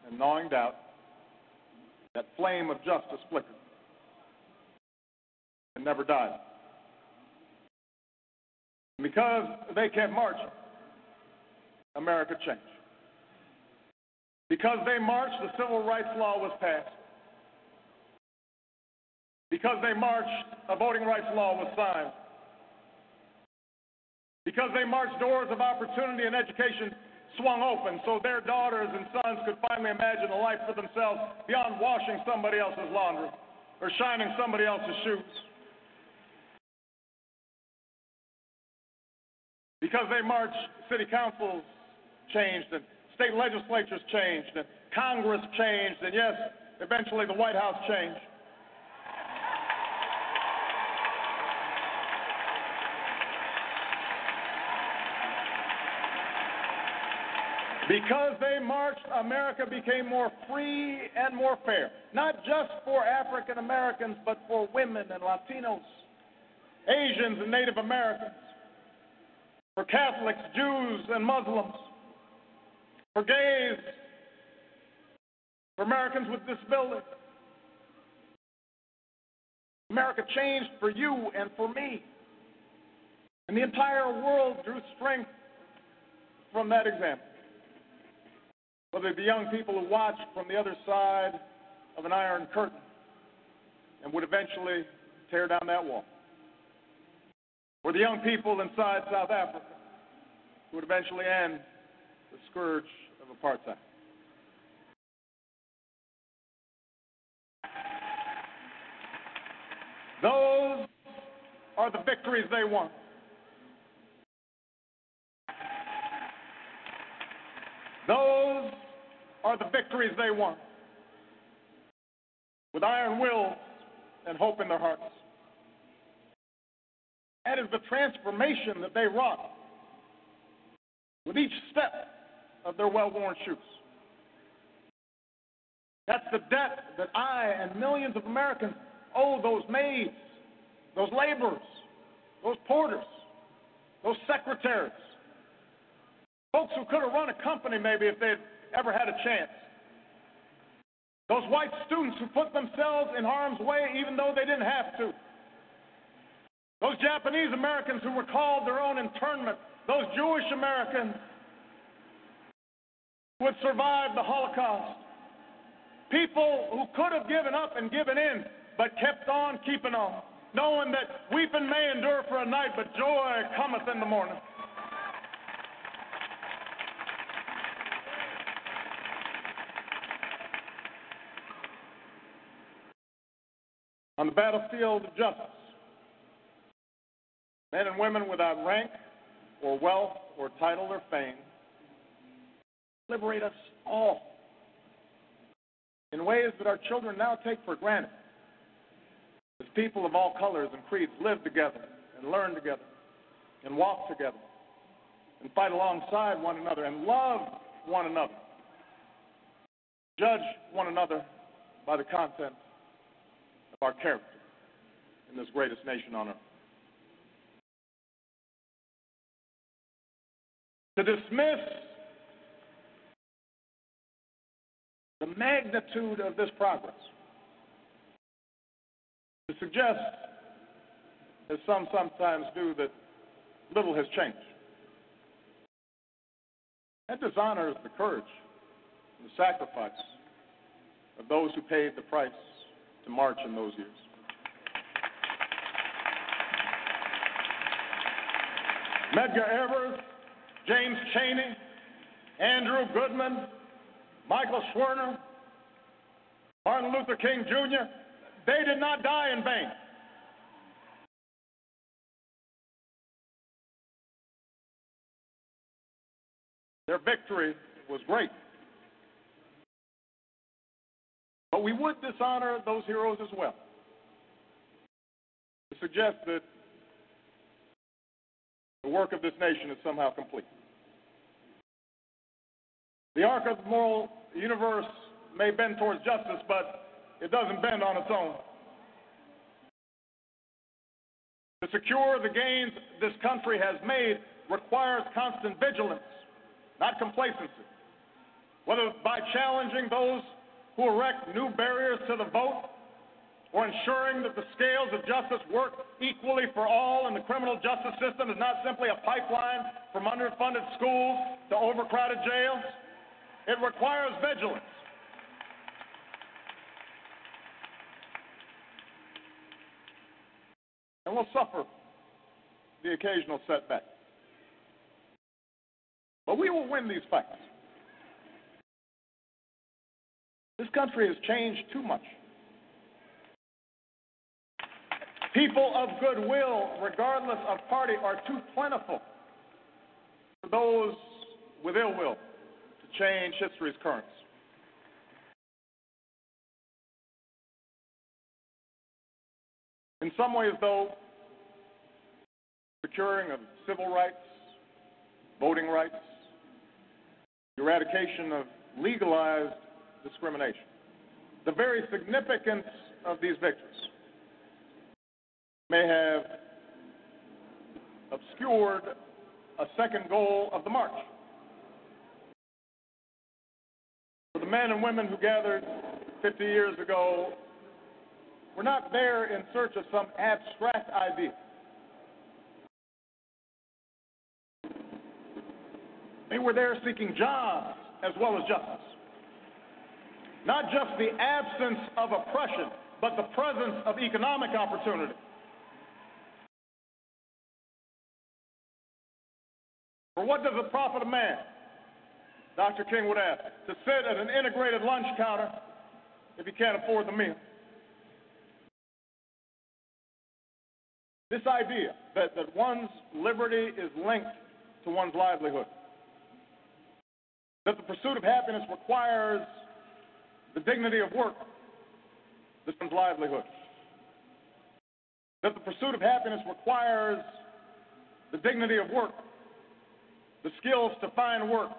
and 0.07 0.18
gnawing 0.19 0.49
doubt, 0.49 0.76
that 2.18 2.26
flame 2.35 2.72
of 2.72 2.77
justice 2.77 3.22
flickered 3.30 3.53
and 5.76 5.85
never 5.85 6.03
died. 6.03 6.39
And 8.98 9.03
because 9.03 9.45
they 9.76 9.88
kept 9.89 10.11
marching, 10.11 10.49
America 11.95 12.34
changed. 12.44 12.61
Because 14.49 14.80
they 14.88 14.98
marched, 14.98 15.35
the 15.44 15.52
civil 15.61 15.84
rights 15.84 16.07
law 16.18 16.39
was 16.39 16.52
passed. 16.60 16.89
Because 19.52 19.77
they 19.84 19.94
marched, 19.94 20.27
a 20.69 20.76
voting 20.76 21.03
rights 21.03 21.27
law 21.35 21.56
was 21.56 21.72
signed. 21.77 22.11
Because 24.44 24.72
they 24.73 24.89
marched, 24.89 25.19
doors 25.19 25.49
of 25.52 25.61
opportunity 25.61 26.26
and 26.26 26.35
education 26.35 26.95
swung 27.36 27.62
open 27.62 27.99
so 28.06 28.20
their 28.24 28.41
daughters 28.41 28.90
and 28.91 29.06
sons 29.12 29.40
could 29.45 29.58
finally 29.68 29.91
imagine 29.91 30.32
a 30.32 30.40
life 30.40 30.60
for 30.68 30.74
themselves 30.74 31.20
beyond 31.48 31.80
washing 31.80 32.20
somebody 32.26 32.60
else's 32.60 32.90
laundry 32.91 33.30
or 33.82 33.91
shining 33.99 34.32
somebody 34.40 34.66
else's 34.66 34.95
shoes. 35.04 35.32
Because 39.82 40.08
they 40.10 40.26
marched, 40.26 40.58
city 40.90 41.06
councils 41.06 41.64
changed 42.34 42.68
and 42.72 42.84
state 43.16 43.34
legislatures 43.34 44.02
changed 44.12 44.49
and 44.56 44.66
Congress 44.94 45.41
changed 45.58 46.02
and 46.02 46.14
yes, 46.14 46.34
eventually 46.82 47.26
the 47.26 47.34
White 47.34 47.56
House 47.56 47.78
changed. 47.88 48.20
Because 57.88 58.34
they 58.41 58.59
marched, 58.65 59.05
America 59.18 59.64
became 59.65 60.09
more 60.09 60.30
free 60.49 60.99
and 61.15 61.35
more 61.35 61.57
fair. 61.65 61.89
Not 62.14 62.35
just 62.43 62.72
for 62.84 63.01
African 63.03 63.59
Americans, 63.59 64.18
but 64.26 64.39
for 64.47 64.68
women 64.73 65.05
and 65.09 65.23
Latinos, 65.23 65.80
Asians 66.89 67.39
and 67.41 67.49
Native 67.51 67.77
Americans, 67.77 68.35
for 69.73 69.85
Catholics, 69.85 70.39
Jews, 70.53 71.01
and 71.09 71.23
Muslims, 71.23 71.73
for 73.14 73.23
gays, 73.23 73.80
for 75.77 75.84
Americans 75.84 76.27
with 76.30 76.41
disabilities. 76.45 77.07
America 79.91 80.23
changed 80.35 80.72
for 80.81 80.89
you 80.89 81.31
and 81.39 81.49
for 81.55 81.73
me. 81.73 82.03
And 83.47 83.55
the 83.55 83.64
entire 83.64 84.09
world 84.09 84.57
drew 84.65 84.81
strength 84.97 85.30
from 86.51 86.68
that 86.68 86.85
example 86.85 87.27
whether 88.91 89.07
it 89.09 89.18
be 89.18 89.23
young 89.23 89.47
people 89.47 89.80
who 89.80 89.89
watched 89.89 90.22
from 90.34 90.47
the 90.47 90.55
other 90.55 90.76
side 90.85 91.39
of 91.97 92.05
an 92.05 92.11
iron 92.11 92.47
curtain 92.53 92.80
and 94.03 94.14
would 94.14 94.23
eventually 94.23 94.85
tear 95.30 95.47
down 95.47 95.61
that 95.68 95.84
wall, 95.84 96.05
or 97.84 97.91
the 97.91 97.99
young 97.99 98.19
people 98.19 98.61
inside 98.61 99.01
South 99.11 99.31
Africa 99.31 99.65
who 100.72 100.77
would 100.77 100.84
eventually 100.84 101.26
end 101.26 101.59
the 102.31 102.38
scourge 102.49 102.85
of 103.22 103.35
apartheid. 103.35 103.76
Those 110.22 110.88
are 111.77 111.91
the 111.91 112.03
victories 112.05 112.45
they 112.49 112.64
won. 112.64 112.89
Those 118.07 118.71
are 119.43 119.57
the 119.57 119.69
victories 119.71 120.11
they 120.17 120.31
won. 120.31 120.55
With 122.73 122.84
iron 122.84 123.19
will 123.19 123.55
and 124.27 124.38
hope 124.38 124.61
in 124.61 124.67
their 124.69 124.79
hearts. 124.79 125.01
That 127.45 127.59
is 127.59 127.65
the 127.71 127.79
transformation 127.89 128.81
that 128.81 128.93
they 128.93 129.05
wrought 129.05 129.51
with 131.25 131.38
each 131.38 131.51
step 131.71 131.93
of 132.65 132.77
their 132.77 132.88
well 132.88 133.11
worn 133.11 133.35
shoes. 133.45 133.57
That's 136.07 136.23
the 136.31 136.39
debt 136.49 136.79
that 136.97 137.09
I 137.15 137.53
and 137.61 137.77
millions 137.79 138.15
of 138.15 138.25
Americans 138.25 138.73
owe 139.15 139.41
those 139.41 139.63
maids, 139.69 140.11
those 140.95 141.09
laborers, 141.11 141.61
those 142.43 142.55
porters, 142.67 143.03
those 144.03 144.15
secretaries, 144.25 144.91
Folks 146.52 146.74
who 146.76 146.86
could 146.86 147.03
have 147.03 147.14
run 147.14 147.30
a 147.30 147.38
company 147.44 147.78
maybe 147.78 148.07
if 148.07 148.19
they'd 148.19 148.41
ever 148.78 148.91
had 148.91 149.10
a 149.10 149.18
chance. 149.24 149.52
Those 151.30 151.44
white 151.49 151.72
students 151.86 152.18
who 152.19 152.28
put 152.28 152.53
themselves 152.53 153.11
in 153.18 153.24
harm's 153.24 153.60
way 153.60 153.91
even 153.99 154.15
though 154.15 154.32
they 154.36 154.45
didn't 154.45 154.68
have 154.68 154.98
to. 154.98 155.11
Those 156.80 156.95
Japanese 157.02 157.52
Americans 157.53 158.02
who 158.03 158.14
were 158.14 158.28
called 158.32 158.68
their 158.68 158.80
own 158.80 158.98
internment. 158.98 159.57
Those 159.88 160.06
Jewish 160.15 160.45
Americans 160.53 161.15
who 163.40 163.45
had 163.45 163.56
survived 163.61 164.15
the 164.15 164.24
Holocaust. 164.24 164.99
People 166.10 166.69
who 166.72 166.86
could 166.95 167.11
have 167.11 167.28
given 167.28 167.53
up 167.53 167.76
and 167.76 167.91
given 167.91 168.18
in, 168.18 168.45
but 168.78 168.95
kept 168.95 169.28
on 169.28 169.60
keeping 169.65 169.94
on, 169.94 170.24
knowing 170.53 170.91
that 170.91 171.28
weeping 171.34 171.68
may 171.68 171.91
endure 171.94 172.24
for 172.30 172.40
a 172.40 172.45
night, 172.45 172.72
but 172.78 172.88
joy 172.95 173.44
cometh 173.57 173.84
in 173.91 173.99
the 173.99 174.06
morning. 174.06 174.38
On 184.18 184.26
the 184.27 184.31
battlefield 184.31 185.06
of 185.06 185.15
justice. 185.15 185.45
Men 187.72 187.88
and 187.88 187.99
women 187.99 188.27
without 188.30 188.64
rank 188.65 188.89
or 189.61 189.77
wealth 189.80 190.18
or 190.38 190.49
title 190.60 190.88
or 190.89 191.02
fame 191.11 191.35
liberate 193.10 193.44
us 193.44 193.53
all 193.85 194.22
in 196.11 196.26
ways 196.26 196.52
that 196.57 196.68
our 196.68 196.80
children 196.88 197.18
now 197.18 197.38
take 197.45 197.60
for 197.65 197.76
granted. 197.76 198.10
As 199.60 199.68
people 199.76 200.06
of 200.06 200.14
all 200.14 200.35
colors 200.39 200.69
and 200.73 200.85
creeds 200.85 201.11
live 201.23 201.44
together 201.44 201.81
and 202.18 202.31
learn 202.31 202.53
together 202.53 202.81
and 203.65 203.76
walk 203.76 204.07
together 204.07 204.38
and 205.41 205.52
fight 205.53 205.72
alongside 205.72 206.41
one 206.41 206.57
another 206.57 206.85
and 206.85 207.03
love 207.03 207.41
one 207.85 208.06
another. 208.06 208.34
Judge 210.19 210.41
one 210.72 210.88
another 210.88 211.23
by 211.85 211.98
the 211.98 212.03
content 212.03 212.53
our 213.82 213.94
character 213.94 214.26
in 215.32 215.38
this 215.38 215.48
greatest 215.54 215.86
nation 215.86 216.16
on 216.16 216.30
earth. 216.30 216.36
To 220.98 221.04
dismiss 221.04 221.60
the 225.20 225.28
magnitude 225.28 226.20
of 226.20 226.36
this 226.36 226.49
progress, 226.58 226.94
to 229.49 229.56
suggest, 229.60 229.99
as 231.52 231.58
some 231.68 231.88
sometimes 231.94 232.45
do, 232.56 232.74
that 232.80 232.91
little 233.76 233.95
has 233.95 234.06
changed. 234.18 234.38
That 237.10 237.22
dishonors 237.22 237.76
the 237.84 237.90
courage 237.90 238.24
and 239.20 239.30
the 239.30 239.34
sacrifice 239.38 239.91
of 241.20 241.28
those 241.30 241.52
who 241.56 241.62
paid 241.62 241.91
the 241.95 242.02
price 242.02 242.32
to 243.07 243.11
march 243.13 243.38
in 243.45 243.55
those 243.55 243.73
years. 243.77 243.89
Medgar 249.15 249.49
Evers, 249.49 249.99
James 250.67 250.97
Chaney, 251.13 251.55
Andrew 252.39 252.85
Goodman, 252.93 253.47
Michael 254.29 254.61
Schwerner, 254.75 255.17
Martin 256.65 256.91
Luther 256.91 257.15
King 257.15 257.43
Jr., 257.47 257.88
they 258.45 258.63
did 258.65 258.79
not 258.79 259.01
die 259.01 259.31
in 259.35 259.43
vain. 259.43 259.71
Their 266.88 266.99
victory 266.99 267.55
was 267.89 268.01
great. 268.07 268.29
But 271.52 271.64
we 271.64 271.74
would 271.74 271.95
dishonor 272.02 272.60
those 272.65 272.84
heroes 272.86 273.18
as 273.22 273.30
well. 273.38 273.56
To 275.72 275.80
suggest 275.80 276.18
that 276.26 276.41
the 278.84 278.90
work 278.90 279.14
of 279.14 279.22
this 279.22 279.34
nation 279.40 279.72
is 279.72 279.78
somehow 279.84 280.11
complete. 280.14 280.45
The 283.15 283.24
arc 283.24 283.48
of 283.48 283.64
the 283.64 283.69
moral 283.69 284.10
universe 284.36 284.86
may 285.36 285.52
bend 285.52 285.78
towards 285.80 285.99
justice, 286.06 286.41
but 286.48 286.86
it 287.22 287.32
doesn't 287.32 287.61
bend 287.61 287.84
on 287.84 287.98
its 287.98 288.07
own. 288.10 288.36
To 291.64 291.68
secure 291.72 292.19
the 292.22 292.30
gains 292.30 292.72
this 293.02 293.14
country 293.24 293.57
has 293.57 293.76
made 293.86 294.19
requires 294.49 295.02
constant 295.15 295.60
vigilance, 295.60 296.06
not 296.80 296.99
complacency. 296.99 297.65
Whether 298.65 298.94
by 299.03 299.19
challenging 299.34 299.88
those 299.90 300.22
who 300.78 300.88
erect 300.88 301.34
new 301.34 301.49
barriers 301.58 301.99
to 302.08 302.16
the 302.16 302.30
vote, 302.30 302.70
or 303.52 303.66
ensuring 303.66 304.22
that 304.22 304.36
the 304.36 304.44
scales 304.56 304.90
of 304.94 305.02
justice 305.10 305.41
work 305.52 305.74
equally 305.99 306.45
for 306.54 306.68
all 306.68 307.08
and 307.08 307.16
the 307.16 307.26
criminal 307.26 307.56
justice 307.56 307.98
system 307.99 308.30
is 308.30 308.38
not 308.38 308.62
simply 308.64 308.88
a 308.90 309.02
pipeline 309.02 309.66
from 309.91 310.06
underfunded 310.06 310.64
schools 310.78 311.18
to 311.49 311.56
overcrowded 311.56 312.20
jails, 312.24 312.64
it 313.48 313.58
requires 313.66 314.12
vigilance. 314.22 314.62
And 321.08 321.16
we'll 321.16 321.28
suffer 321.34 321.64
the 322.84 322.91
occasional 322.91 323.40
setback. 323.48 323.84
But 326.26 326.38
we 326.38 326.49
will 326.49 326.70
win 326.70 326.88
these 326.88 327.02
fights. 327.10 327.47
This 330.57 330.67
country 330.73 331.07
has 331.07 331.17
changed 331.27 331.61
too 331.71 331.84
much. 331.84 332.01
People 335.34 335.71
of 335.75 335.89
goodwill, 335.99 336.71
regardless 336.81 337.38
of 337.47 337.59
party, 337.69 337.93
are 338.03 338.15
too 338.27 338.39
plentiful 338.55 339.01
for 340.41 340.49
those 340.49 340.95
with 341.63 341.75
ill 341.77 341.95
will 341.95 342.15
to 342.15 342.99
change 342.99 343.35
history's 343.39 343.75
currents. 343.84 344.07
In 350.01 350.11
some 350.17 350.34
ways, 350.34 350.53
though, 350.61 350.89
securing 352.85 353.31
of 353.31 353.39
civil 353.67 353.93
rights, 353.93 354.15
voting 355.39 355.67
rights, 355.67 355.95
eradication 357.57 358.31
of 358.31 358.45
legalized 358.79 359.53
discrimination, 360.03 360.64
the 361.45 361.52
very 361.52 361.82
significance 361.91 362.65
of 363.06 363.18
these 363.22 363.36
victories 363.41 363.76
may 365.69 365.86
have 365.88 366.24
obscured 368.11 368.84
a 369.60 369.65
second 369.76 370.10
goal 370.10 370.49
of 370.53 370.64
the 370.64 370.69
march. 370.69 370.91
For 374.34 374.40
the 374.40 374.45
men 374.45 374.72
and 374.72 374.82
women 374.82 375.07
who 375.07 375.18
gathered 375.18 375.64
50 376.22 376.44
years 376.44 376.78
ago, 376.80 377.34
were 378.56 378.64
not 378.64 378.91
there 378.91 379.36
in 379.36 379.44
search 379.53 379.76
of 379.76 379.84
some 379.91 380.07
abstract 380.18 380.90
idea. 380.91 381.34
They 386.30 386.40
were 386.40 386.53
there 386.53 386.76
seeking 386.86 387.14
jobs 387.18 387.78
as 388.03 388.14
well 388.19 388.36
as 388.36 388.44
justice. 388.48 388.97
Not 390.48 390.72
just 390.72 390.98
the 390.98 391.11
absence 391.19 391.91
of 391.98 392.10
oppression, 392.14 392.72
but 393.02 393.18
the 393.18 393.28
presence 393.36 393.84
of 393.86 393.99
economic 393.99 394.52
opportunity. 394.52 395.11
For 400.15 400.26
what 400.26 400.44
does 400.44 400.53
it 400.56 400.72
profit 400.72 401.03
a 401.03 401.06
man, 401.06 401.38
Dr. 402.56 402.86
King 402.86 403.10
would 403.10 403.18
ask, 403.18 403.44
to 403.68 403.76
sit 403.84 404.07
at 404.10 404.15
an 404.15 404.30
integrated 404.30 404.84
lunch 404.84 405.06
counter 405.18 405.52
if 406.38 406.45
he 406.45 406.53
can't 406.53 406.82
afford 406.82 407.07
the 407.07 407.11
meal? 407.11 407.36
This 411.30 411.41
idea 411.45 411.94
that, 412.15 412.36
that 412.38 412.56
one's 412.56 412.90
liberty 413.14 413.68
is 413.78 413.91
linked 413.98 414.32
to 414.86 414.91
one's 414.91 415.14
livelihood, 415.14 415.65
that 417.65 417.76
the 417.76 417.84
pursuit 417.84 418.15
of 418.15 418.24
happiness 418.24 418.64
requires 418.72 419.45
the 420.57 420.63
dignity 420.71 420.97
of 421.01 421.11
work, 421.11 421.35
one's 422.65 422.91
livelihood, 422.91 423.43
that 425.43 425.53
the 425.53 425.59
pursuit 425.59 425.93
of 425.93 426.01
happiness 426.01 426.39
requires 426.49 427.19
the 428.31 428.39
dignity 428.39 428.77
of 428.77 428.89
work, 428.89 429.11
the 430.43 430.49
skills 430.57 430.91
to 430.99 431.11
find 431.11 431.47
work, 431.47 431.69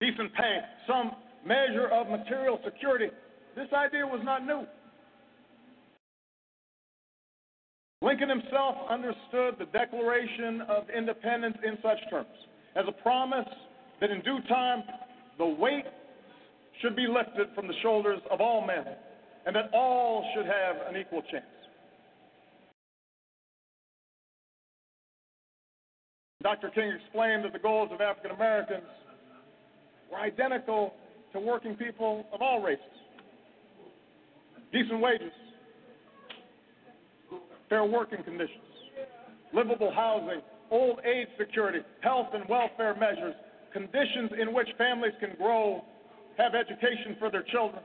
decent 0.00 0.32
pay, 0.34 0.58
some 0.86 1.10
measure 1.44 1.88
of 1.88 2.08
material 2.08 2.60
security. 2.64 3.08
This 3.56 3.66
idea 3.74 4.06
was 4.06 4.20
not 4.22 4.46
new. 4.46 4.64
Lincoln 8.02 8.28
himself 8.28 8.76
understood 8.88 9.56
the 9.58 9.66
Declaration 9.72 10.60
of 10.68 10.84
Independence 10.96 11.56
in 11.66 11.76
such 11.82 11.98
terms 12.08 12.28
as 12.76 12.84
a 12.86 13.02
promise 13.02 13.48
that 14.00 14.12
in 14.12 14.20
due 14.20 14.38
time 14.48 14.84
the 15.38 15.46
weight 15.46 15.86
should 16.82 16.96
be 16.96 17.06
lifted 17.06 17.48
from 17.54 17.68
the 17.68 17.74
shoulders 17.82 18.20
of 18.30 18.40
all 18.40 18.66
men 18.66 18.84
and 19.46 19.56
that 19.56 19.70
all 19.72 20.28
should 20.34 20.46
have 20.46 20.76
an 20.88 21.00
equal 21.00 21.22
chance. 21.30 21.44
Dr. 26.42 26.70
King 26.70 26.92
explained 27.00 27.44
that 27.44 27.52
the 27.52 27.58
goals 27.58 27.90
of 27.92 28.00
African 28.00 28.32
Americans 28.32 28.82
were 30.10 30.18
identical 30.18 30.92
to 31.32 31.38
working 31.38 31.76
people 31.76 32.26
of 32.32 32.42
all 32.42 32.60
races 32.60 32.84
decent 34.72 35.00
wages, 35.00 35.32
fair 37.68 37.84
working 37.84 38.22
conditions, 38.24 38.56
livable 39.52 39.92
housing, 39.94 40.40
old 40.70 40.98
age 41.04 41.28
security, 41.38 41.80
health 42.00 42.28
and 42.32 42.48
welfare 42.48 42.96
measures, 42.98 43.34
conditions 43.72 44.30
in 44.40 44.54
which 44.54 44.68
families 44.78 45.12
can 45.20 45.34
grow, 45.36 45.84
have 46.38 46.54
education 46.54 47.16
for 47.18 47.30
their 47.30 47.42
children, 47.42 47.82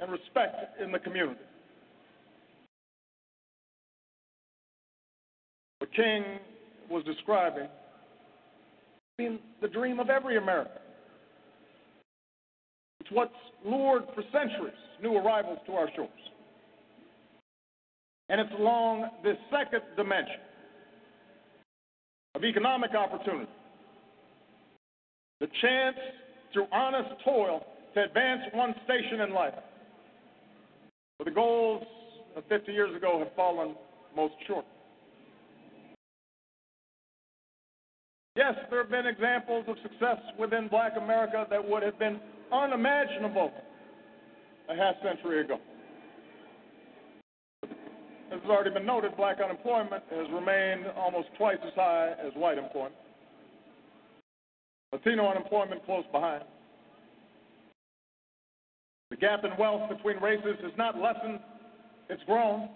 and 0.00 0.10
respect 0.10 0.80
in 0.80 0.92
the 0.92 0.98
community. 0.98 1.40
The 5.80 5.86
King 5.86 6.24
was 6.90 7.04
describing 7.04 7.68
being 9.18 9.38
the 9.62 9.68
dream 9.68 9.98
of 9.98 10.10
every 10.10 10.36
American. 10.36 10.82
It's 13.00 13.10
what's 13.10 13.32
lured 13.64 14.02
for 14.14 14.22
centuries 14.32 14.74
new 15.02 15.16
arrivals 15.16 15.58
to 15.66 15.72
our 15.72 15.88
shores. 15.94 16.10
And 18.28 18.40
it's 18.40 18.52
along 18.58 19.08
this 19.22 19.36
second 19.50 19.82
dimension 19.96 20.40
of 22.34 22.44
economic 22.44 22.94
opportunity, 22.94 23.50
the 25.40 25.46
chance 25.62 25.96
through 26.56 26.66
honest 26.72 27.10
toil 27.22 27.66
to 27.92 28.02
advance 28.02 28.40
one 28.54 28.74
station 28.84 29.20
in 29.20 29.34
life, 29.34 29.52
But 31.18 31.26
the 31.26 31.30
goals 31.30 31.84
of 32.34 32.44
50 32.48 32.72
years 32.72 32.96
ago 32.96 33.18
have 33.18 33.28
fallen 33.36 33.74
most 34.16 34.32
short. 34.46 34.64
Yes, 38.36 38.54
there 38.70 38.80
have 38.80 38.90
been 38.90 39.06
examples 39.06 39.66
of 39.68 39.76
success 39.82 40.16
within 40.38 40.68
black 40.68 40.92
America 40.96 41.46
that 41.50 41.62
would 41.62 41.82
have 41.82 41.98
been 41.98 42.18
unimaginable 42.50 43.52
a 44.70 44.74
half 44.74 44.94
century 45.02 45.42
ago. 45.42 45.58
As 48.32 48.40
has 48.40 48.50
already 48.50 48.70
been 48.70 48.86
noted, 48.86 49.14
black 49.18 49.38
unemployment 49.44 50.02
has 50.10 50.26
remained 50.32 50.86
almost 50.96 51.28
twice 51.36 51.58
as 51.66 51.72
high 51.74 52.12
as 52.26 52.32
white 52.34 52.56
employment. 52.56 52.94
Latino 54.92 55.28
unemployment 55.28 55.84
close 55.84 56.04
behind. 56.12 56.44
The 59.10 59.16
gap 59.16 59.44
in 59.44 59.52
wealth 59.58 59.88
between 59.88 60.18
races 60.18 60.56
has 60.62 60.72
not 60.76 60.98
lessened, 60.98 61.40
it's 62.08 62.22
grown. 62.24 62.68